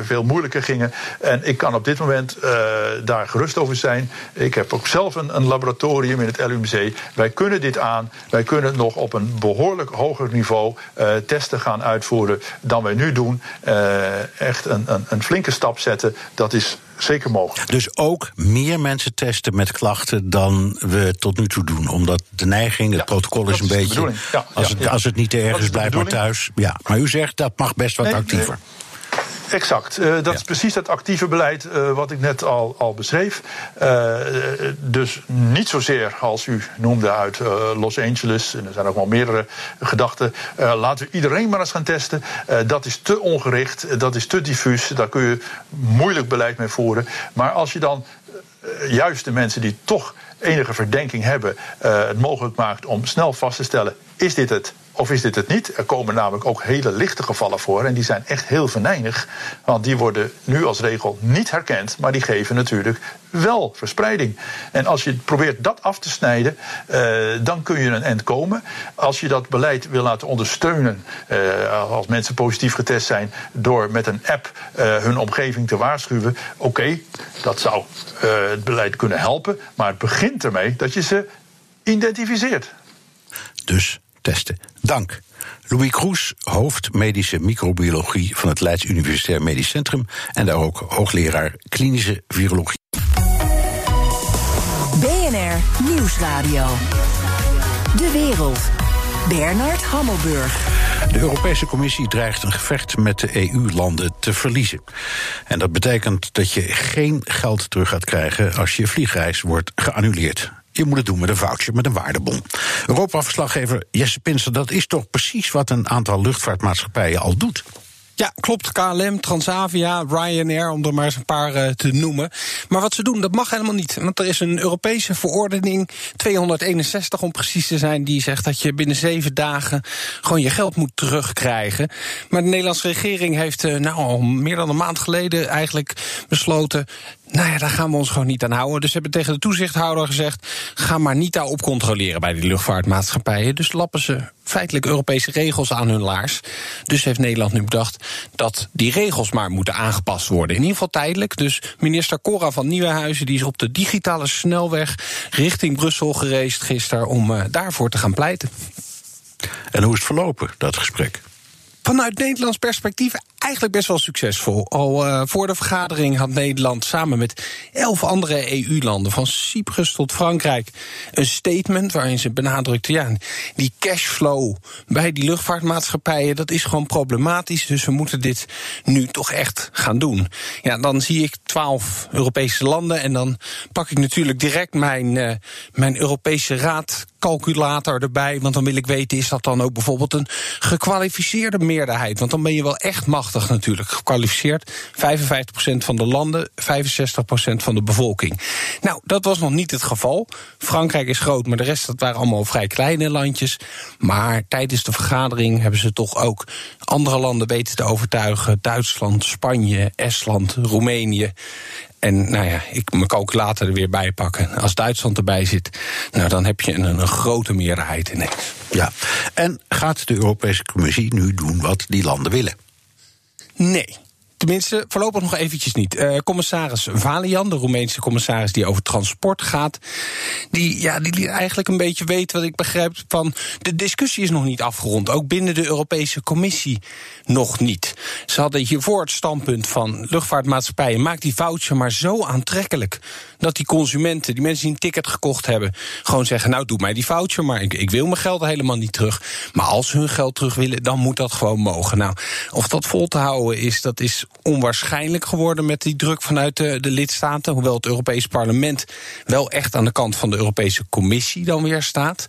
veel 0.00 0.22
moeilijker 0.22 0.62
gingen. 0.62 0.92
En 1.20 1.40
ik 1.44 1.56
kan 1.56 1.74
op 1.74 1.84
dit 1.84 1.98
moment 1.98 2.36
daar 3.04 3.28
gerust 3.28 3.58
over 3.58 3.76
zijn. 3.76 4.10
Ik 4.32 4.54
heb 4.54 4.72
ook 4.72 4.86
zelf 4.86 5.14
een, 5.14 5.36
een 5.36 5.44
laboratorium 5.46 6.20
in 6.20 6.26
het 6.26 6.46
LUMC. 6.46 6.92
Wij 7.14 7.30
kunnen 7.30 7.60
dit 7.60 7.78
aan. 7.78 7.87
Wij 8.30 8.42
kunnen 8.42 8.76
nog 8.76 8.94
op 8.94 9.12
een 9.12 9.36
behoorlijk 9.38 9.90
hoger 9.90 10.28
niveau 10.32 10.74
uh, 10.98 11.16
testen 11.26 11.60
gaan 11.60 11.82
uitvoeren 11.82 12.42
dan 12.60 12.82
wij 12.82 12.94
nu 12.94 13.12
doen. 13.12 13.42
Uh, 13.68 14.40
echt 14.40 14.64
een, 14.64 14.84
een, 14.86 15.04
een 15.08 15.22
flinke 15.22 15.50
stap 15.50 15.78
zetten. 15.78 16.16
Dat 16.34 16.52
is 16.52 16.78
zeker 16.98 17.30
mogelijk. 17.30 17.70
Dus 17.70 17.96
ook 17.96 18.30
meer 18.34 18.80
mensen 18.80 19.14
testen 19.14 19.56
met 19.56 19.72
klachten 19.72 20.30
dan 20.30 20.76
we 20.80 21.14
tot 21.18 21.38
nu 21.38 21.46
toe 21.46 21.64
doen. 21.64 21.88
Omdat 21.88 22.22
de 22.30 22.46
neiging, 22.46 22.90
het 22.90 22.98
ja, 22.98 23.04
protocol 23.04 23.48
is 23.48 23.60
een 23.60 23.68
beetje. 23.68 24.12
Ja, 24.32 24.46
als, 24.54 24.68
het, 24.68 24.88
als 24.88 25.04
het 25.04 25.16
niet 25.16 25.30
te 25.30 25.40
erg 25.40 25.58
is, 25.58 25.68
blijf 25.68 25.94
maar 25.94 26.04
thuis. 26.04 26.50
Ja, 26.54 26.76
maar 26.82 26.98
u 26.98 27.08
zegt 27.08 27.36
dat 27.36 27.52
mag 27.56 27.74
best 27.74 27.96
wat 27.96 28.06
nee, 28.06 28.14
actiever. 28.14 28.48
Nee. 28.48 28.86
Exact. 29.50 29.98
Uh, 29.98 30.14
dat 30.14 30.24
ja. 30.24 30.32
is 30.32 30.42
precies 30.42 30.74
dat 30.74 30.88
actieve 30.88 31.28
beleid 31.28 31.64
uh, 31.64 31.92
wat 31.92 32.10
ik 32.10 32.20
net 32.20 32.44
al, 32.44 32.74
al 32.78 32.94
beschreef. 32.94 33.42
Uh, 33.82 34.16
dus 34.78 35.22
niet 35.26 35.68
zozeer 35.68 36.16
als 36.20 36.46
u 36.46 36.62
noemde 36.76 37.12
uit 37.12 37.38
Los 37.76 37.98
Angeles. 37.98 38.54
En 38.54 38.66
er 38.66 38.72
zijn 38.72 38.86
ook 38.86 38.94
wel 38.94 39.06
meerdere 39.06 39.46
gedachten. 39.80 40.34
laten 40.56 41.06
we 41.06 41.16
iedereen 41.16 41.48
maar 41.48 41.60
eens 41.60 41.70
gaan 41.70 41.82
testen. 41.82 42.22
dat 42.66 42.84
is 42.84 42.96
te 42.96 43.20
ongericht, 43.20 44.00
dat 44.00 44.14
is 44.14 44.26
te 44.26 44.40
diffuus. 44.40 44.88
Daar 44.88 45.08
kun 45.08 45.22
je 45.22 45.38
moeilijk 45.68 46.28
beleid 46.28 46.58
mee 46.58 46.68
voeren. 46.68 47.08
Maar 47.32 47.50
als 47.50 47.72
je 47.72 47.78
dan 47.78 48.04
juist 48.88 49.24
de 49.24 49.32
mensen 49.32 49.60
die 49.60 49.76
toch 49.84 50.14
enige 50.38 50.74
verdenking 50.74 51.22
hebben, 51.22 51.56
het 51.78 52.20
mogelijk 52.20 52.56
maakt 52.56 52.86
om 52.86 53.04
snel 53.04 53.32
vast 53.32 53.56
te 53.56 53.64
stellen: 53.64 53.96
is 54.16 54.34
dit 54.34 54.50
het? 54.50 54.72
Of 54.98 55.10
is 55.10 55.20
dit 55.20 55.34
het 55.34 55.48
niet? 55.48 55.76
Er 55.76 55.84
komen 55.84 56.14
namelijk 56.14 56.44
ook 56.44 56.62
hele 56.62 56.92
lichte 56.92 57.22
gevallen 57.22 57.58
voor. 57.58 57.84
En 57.84 57.94
die 57.94 58.04
zijn 58.04 58.26
echt 58.26 58.46
heel 58.46 58.68
venijnig. 58.68 59.28
Want 59.64 59.84
die 59.84 59.96
worden 59.96 60.32
nu 60.44 60.64
als 60.64 60.80
regel 60.80 61.18
niet 61.20 61.50
herkend. 61.50 61.98
Maar 61.98 62.12
die 62.12 62.20
geven 62.20 62.54
natuurlijk 62.54 62.98
wel 63.30 63.72
verspreiding. 63.76 64.36
En 64.72 64.86
als 64.86 65.04
je 65.04 65.14
probeert 65.14 65.64
dat 65.64 65.82
af 65.82 65.98
te 65.98 66.10
snijden, 66.10 66.56
uh, 66.90 66.98
dan 67.40 67.62
kun 67.62 67.80
je 67.80 67.90
een 67.90 68.02
eind 68.02 68.22
komen. 68.22 68.62
Als 68.94 69.20
je 69.20 69.28
dat 69.28 69.48
beleid 69.48 69.88
wil 69.88 70.02
laten 70.02 70.28
ondersteunen, 70.28 71.04
uh, 71.30 71.90
als 71.90 72.06
mensen 72.06 72.34
positief 72.34 72.74
getest 72.74 73.06
zijn, 73.06 73.32
door 73.52 73.90
met 73.90 74.06
een 74.06 74.20
app 74.26 74.52
uh, 74.78 74.96
hun 74.96 75.18
omgeving 75.18 75.68
te 75.68 75.76
waarschuwen, 75.76 76.36
oké, 76.56 76.98
dat 77.42 77.60
zou 77.60 77.84
het 78.18 78.64
beleid 78.64 78.96
kunnen 78.96 79.18
helpen. 79.18 79.60
Maar 79.74 79.88
het 79.88 79.98
begint 79.98 80.44
ermee 80.44 80.76
dat 80.76 80.92
je 80.92 81.02
ze 81.02 81.28
identificeert. 81.82 82.74
Dus 83.64 84.00
testen. 84.32 84.56
Dank. 84.80 85.20
Louis 85.68 85.90
Kroes, 85.90 86.34
hoofd 86.38 86.92
medische 86.92 87.38
microbiologie 87.38 88.36
van 88.36 88.48
het 88.48 88.60
Leids 88.60 88.84
Universitair 88.84 89.42
Medisch 89.42 89.68
Centrum 89.68 90.06
en 90.32 90.46
daar 90.46 90.56
ook 90.56 90.84
hoogleraar 90.88 91.54
klinische 91.68 92.22
virologie. 92.28 92.78
BNR 95.00 95.84
Nieuwsradio. 95.84 96.66
De 97.96 98.10
wereld. 98.12 98.60
Bernard 99.28 99.82
Hammelburg. 99.82 100.56
De 101.12 101.18
Europese 101.18 101.66
Commissie 101.66 102.08
dreigt 102.08 102.42
een 102.42 102.52
gevecht 102.52 102.96
met 102.96 103.18
de 103.18 103.36
EU-landen 103.36 104.12
te 104.20 104.32
verliezen. 104.32 104.82
En 105.44 105.58
dat 105.58 105.72
betekent 105.72 106.34
dat 106.34 106.52
je 106.52 106.60
geen 106.62 107.20
geld 107.24 107.70
terug 107.70 107.88
gaat 107.88 108.04
krijgen 108.04 108.54
als 108.54 108.76
je 108.76 108.86
vliegreis 108.86 109.40
wordt 109.40 109.72
geannuleerd. 109.74 110.52
Je 110.78 110.84
moet 110.84 110.96
het 110.96 111.06
doen 111.06 111.18
met 111.18 111.28
een 111.28 111.36
voucher, 111.36 111.74
met 111.74 111.86
een 111.86 111.92
waardebon. 111.92 112.42
Europa-verslaggever 112.86 113.84
Jesse 113.90 114.20
Pinster, 114.20 114.52
dat 114.52 114.70
is 114.70 114.86
toch 114.86 115.10
precies 115.10 115.50
wat 115.50 115.70
een 115.70 115.88
aantal 115.88 116.20
luchtvaartmaatschappijen 116.20 117.20
al 117.20 117.36
doet? 117.36 117.64
Ja, 118.18 118.32
klopt. 118.40 118.72
KLM, 118.72 119.20
Transavia, 119.20 120.04
Ryanair, 120.08 120.70
om 120.70 120.84
er 120.84 120.94
maar 120.94 121.04
eens 121.04 121.16
een 121.16 121.24
paar 121.24 121.54
uh, 121.54 121.68
te 121.68 121.92
noemen. 121.92 122.30
Maar 122.68 122.80
wat 122.80 122.94
ze 122.94 123.02
doen, 123.02 123.20
dat 123.20 123.34
mag 123.34 123.50
helemaal 123.50 123.74
niet. 123.74 123.94
Want 123.94 124.18
er 124.18 124.26
is 124.26 124.40
een 124.40 124.58
Europese 124.58 125.14
verordening, 125.14 125.88
261 126.16 127.22
om 127.22 127.30
precies 127.30 127.66
te 127.66 127.78
zijn, 127.78 128.04
die 128.04 128.22
zegt 128.22 128.44
dat 128.44 128.60
je 128.60 128.74
binnen 128.74 128.96
zeven 128.96 129.34
dagen 129.34 129.82
gewoon 130.20 130.40
je 130.40 130.50
geld 130.50 130.76
moet 130.76 130.90
terugkrijgen. 130.94 131.88
Maar 132.28 132.42
de 132.42 132.48
Nederlandse 132.48 132.88
regering 132.88 133.34
heeft 133.34 133.64
uh, 133.64 133.76
nou 133.76 133.96
al 133.96 134.20
meer 134.20 134.56
dan 134.56 134.68
een 134.68 134.76
maand 134.76 134.98
geleden 134.98 135.48
eigenlijk 135.48 135.92
besloten. 136.28 136.86
Nou 137.30 137.50
ja, 137.50 137.58
daar 137.58 137.70
gaan 137.70 137.90
we 137.90 137.96
ons 137.96 138.10
gewoon 138.10 138.26
niet 138.26 138.44
aan 138.44 138.52
houden. 138.52 138.80
Dus 138.80 138.90
ze 138.90 138.98
hebben 138.98 139.20
tegen 139.20 139.32
de 139.32 139.38
toezichthouder 139.38 140.06
gezegd: 140.06 140.46
ga 140.74 140.98
maar 140.98 141.16
niet 141.16 141.32
daarop 141.32 141.62
controleren 141.62 142.20
bij 142.20 142.32
die 142.32 142.46
luchtvaartmaatschappijen. 142.46 143.54
Dus 143.54 143.72
lappen 143.72 144.00
ze 144.00 144.22
feitelijk 144.42 144.86
Europese 144.86 145.30
regels 145.30 145.72
aan 145.72 145.88
hun 145.88 146.00
laars. 146.00 146.40
Dus 146.84 147.04
heeft 147.04 147.18
Nederland 147.18 147.52
nu 147.52 147.62
bedacht 147.62 148.04
dat 148.34 148.68
die 148.72 148.92
regels 148.92 149.32
maar 149.32 149.50
moeten 149.50 149.74
aangepast 149.74 150.28
worden. 150.28 150.56
In 150.56 150.62
ieder 150.62 150.76
geval 150.76 150.90
tijdelijk. 150.90 151.36
Dus 151.36 151.62
minister 151.78 152.20
Cora 152.20 152.50
van 152.50 152.68
Nieuwenhuizen 152.68 153.26
die 153.26 153.34
is 153.34 153.42
op 153.42 153.58
de 153.58 153.72
digitale 153.72 154.26
snelweg 154.26 154.94
richting 155.30 155.76
Brussel 155.76 156.12
gereisd 156.12 156.62
gisteren 156.62 157.06
om 157.06 157.30
uh, 157.30 157.44
daarvoor 157.50 157.90
te 157.90 157.98
gaan 157.98 158.14
pleiten. 158.14 158.48
En 159.70 159.82
hoe 159.82 159.92
is 159.92 159.98
het 159.98 160.06
verlopen, 160.06 160.50
dat 160.58 160.76
gesprek? 160.76 161.20
Vanuit 161.88 162.18
Nederlands 162.18 162.56
perspectief 162.56 163.12
eigenlijk 163.38 163.72
best 163.72 163.88
wel 163.88 163.98
succesvol. 163.98 164.66
Al 164.68 165.06
uh, 165.06 165.22
voor 165.24 165.46
de 165.46 165.54
vergadering 165.54 166.16
had 166.16 166.28
Nederland 166.28 166.84
samen 166.84 167.18
met 167.18 167.46
elf 167.72 168.04
andere 168.04 168.52
EU-landen, 168.52 169.12
van 169.12 169.26
Cyprus 169.26 169.92
tot 169.92 170.12
Frankrijk, 170.12 170.68
een 171.12 171.26
statement 171.26 171.92
waarin 171.92 172.18
ze 172.18 172.30
benadrukte: 172.30 172.92
ja, 172.92 173.12
die 173.54 173.72
cashflow 173.78 174.56
bij 174.86 175.12
die 175.12 175.24
luchtvaartmaatschappijen, 175.24 176.36
dat 176.36 176.50
is 176.50 176.64
gewoon 176.64 176.86
problematisch. 176.86 177.66
Dus 177.66 177.84
we 177.84 177.92
moeten 177.92 178.20
dit 178.20 178.46
nu 178.84 179.06
toch 179.06 179.32
echt 179.32 179.68
gaan 179.72 179.98
doen. 179.98 180.28
Ja, 180.62 180.78
dan 180.78 181.00
zie 181.00 181.22
ik 181.22 181.36
twaalf 181.42 182.08
Europese 182.12 182.64
landen 182.64 183.00
en 183.00 183.12
dan 183.12 183.38
pak 183.72 183.90
ik 183.90 183.98
natuurlijk 183.98 184.40
direct 184.40 184.74
mijn, 184.74 185.14
uh, 185.14 185.32
mijn 185.72 185.96
Europese 185.96 186.56
Raad 186.56 187.06
calculator 187.18 188.02
erbij. 188.02 188.40
Want 188.40 188.54
dan 188.54 188.64
wil 188.64 188.76
ik 188.76 188.86
weten, 188.86 189.18
is 189.18 189.28
dat 189.28 189.42
dan 189.42 189.62
ook 189.62 189.72
bijvoorbeeld 189.72 190.14
een 190.14 190.26
gekwalificeerde 190.58 191.58
meerderheid? 191.58 192.18
Want 192.18 192.30
dan 192.30 192.42
ben 192.42 192.54
je 192.54 192.62
wel 192.62 192.76
echt 192.76 193.06
machtig 193.06 193.48
natuurlijk. 193.48 193.88
Gekwalificeerd. 193.88 194.70
55% 194.70 194.70
van 195.78 195.96
de 195.96 196.06
landen, 196.06 196.48
65% 196.48 196.52
van 197.56 197.74
de 197.74 197.82
bevolking. 197.82 198.40
Nou, 198.80 199.00
dat 199.04 199.24
was 199.24 199.38
nog 199.38 199.50
niet 199.50 199.70
het 199.70 199.82
geval. 199.82 200.28
Frankrijk 200.58 201.08
is 201.08 201.18
groot, 201.18 201.46
maar 201.46 201.56
de 201.56 201.62
rest 201.62 201.86
dat 201.86 202.00
waren 202.00 202.16
allemaal 202.16 202.44
vrij 202.44 202.66
kleine 202.66 203.10
landjes. 203.10 203.56
Maar 203.98 204.42
tijdens 204.48 204.82
de 204.82 204.92
vergadering 204.92 205.60
hebben 205.60 205.80
ze 205.80 205.92
toch 205.92 206.16
ook 206.16 206.46
andere 206.84 207.18
landen 207.18 207.48
weten 207.48 207.76
te 207.76 207.84
overtuigen. 207.84 208.58
Duitsland, 208.60 209.24
Spanje, 209.24 209.92
Estland, 209.94 210.56
Roemenië. 210.62 211.32
En 211.98 212.30
nou 212.30 212.46
ja, 212.46 212.62
ik 212.72 212.92
mijn 212.92 213.06
calculator 213.06 213.66
er 213.66 213.72
weer 213.72 213.90
bij 213.90 214.12
pakken. 214.12 214.50
Als 214.54 214.74
Duitsland 214.74 215.16
erbij 215.16 215.44
zit, 215.44 215.78
nou 216.10 216.28
dan 216.28 216.44
heb 216.44 216.60
je 216.60 216.74
een, 216.74 216.82
een 216.82 217.06
grote 217.06 217.52
meerderheid 217.52 218.08
ineens. 218.08 218.52
Ja, 218.70 218.92
en 219.34 219.60
gaat 219.68 220.06
de 220.06 220.14
Europese 220.14 220.62
Commissie 220.62 221.14
nu 221.14 221.34
doen 221.34 221.60
wat 221.60 221.84
die 221.88 222.04
landen 222.04 222.32
willen? 222.32 222.56
Nee. 223.56 223.96
Tenminste, 224.38 224.84
voorlopig 224.88 225.22
nog 225.22 225.34
eventjes 225.34 225.74
niet. 225.74 225.94
Uh, 225.94 226.16
commissaris 226.18 226.88
Valian, 226.92 227.48
de 227.48 227.56
Roemeense 227.56 228.00
commissaris 228.00 228.52
die 228.52 228.66
over 228.66 228.82
transport 228.82 229.42
gaat, 229.42 229.78
die, 230.50 230.80
ja, 230.80 231.00
die 231.00 231.28
eigenlijk 231.28 231.68
een 231.68 231.76
beetje 231.76 232.04
weten 232.04 232.36
wat 232.36 232.46
ik 232.46 232.54
begrijp 232.54 232.96
van 233.08 233.34
de 233.58 233.74
discussie 233.74 234.22
is 234.22 234.30
nog 234.30 234.44
niet 234.44 234.62
afgerond. 234.62 235.10
Ook 235.10 235.26
binnen 235.26 235.54
de 235.54 235.66
Europese 235.66 236.22
Commissie 236.22 236.78
nog 237.24 237.58
niet. 237.58 237.94
Ze 238.26 238.40
hadden 238.40 238.66
hiervoor 238.66 239.00
het 239.00 239.10
standpunt 239.10 239.66
van 239.66 240.06
luchtvaartmaatschappijen, 240.10 241.02
maak 241.02 241.20
die 241.20 241.34
voucher 241.34 241.76
maar 241.76 241.92
zo 241.92 242.24
aantrekkelijk 242.24 242.98
dat 243.38 243.56
die 243.56 243.66
consumenten, 243.66 244.34
die 244.34 244.42
mensen 244.42 244.62
die 244.62 244.72
een 244.72 244.78
ticket 244.78 245.06
gekocht 245.06 245.46
hebben, 245.46 245.72
gewoon 246.02 246.26
zeggen: 246.26 246.50
Nou, 246.50 246.64
doe 246.64 246.78
mij 246.80 246.92
die 246.92 247.04
voucher, 247.04 247.44
maar 247.44 247.62
ik, 247.62 247.74
ik 247.74 247.90
wil 247.90 248.04
mijn 248.04 248.16
geld 248.16 248.44
helemaal 248.44 248.76
niet 248.76 248.92
terug. 248.92 249.22
Maar 249.52 249.66
als 249.66 249.88
ze 249.88 249.98
hun 249.98 250.08
geld 250.08 250.34
terug 250.34 250.54
willen, 250.54 250.82
dan 250.82 250.98
moet 250.98 251.16
dat 251.16 251.32
gewoon 251.32 251.60
mogen. 251.60 251.98
Nou, 251.98 252.14
of 252.50 252.68
dat 252.68 252.86
vol 252.86 253.08
te 253.08 253.18
houden 253.18 253.58
is, 253.60 253.80
dat 253.80 254.00
is 254.00 254.24
onwaarschijnlijk 254.42 255.24
geworden 255.24 255.66
met 255.66 255.82
die 255.82 255.96
druk 255.96 256.22
vanuit 256.22 256.56
de, 256.56 256.80
de 256.80 256.90
lidstaten. 256.90 257.52
Hoewel 257.52 257.74
het 257.74 257.86
Europees 257.86 258.26
Parlement 258.26 258.84
wel 259.24 259.50
echt 259.50 259.74
aan 259.74 259.84
de 259.84 259.92
kant 259.92 260.16
van 260.16 260.30
de 260.30 260.36
Europese 260.38 260.84
Commissie 260.88 261.44
dan 261.44 261.62
weer 261.62 261.82
staat. 261.82 262.26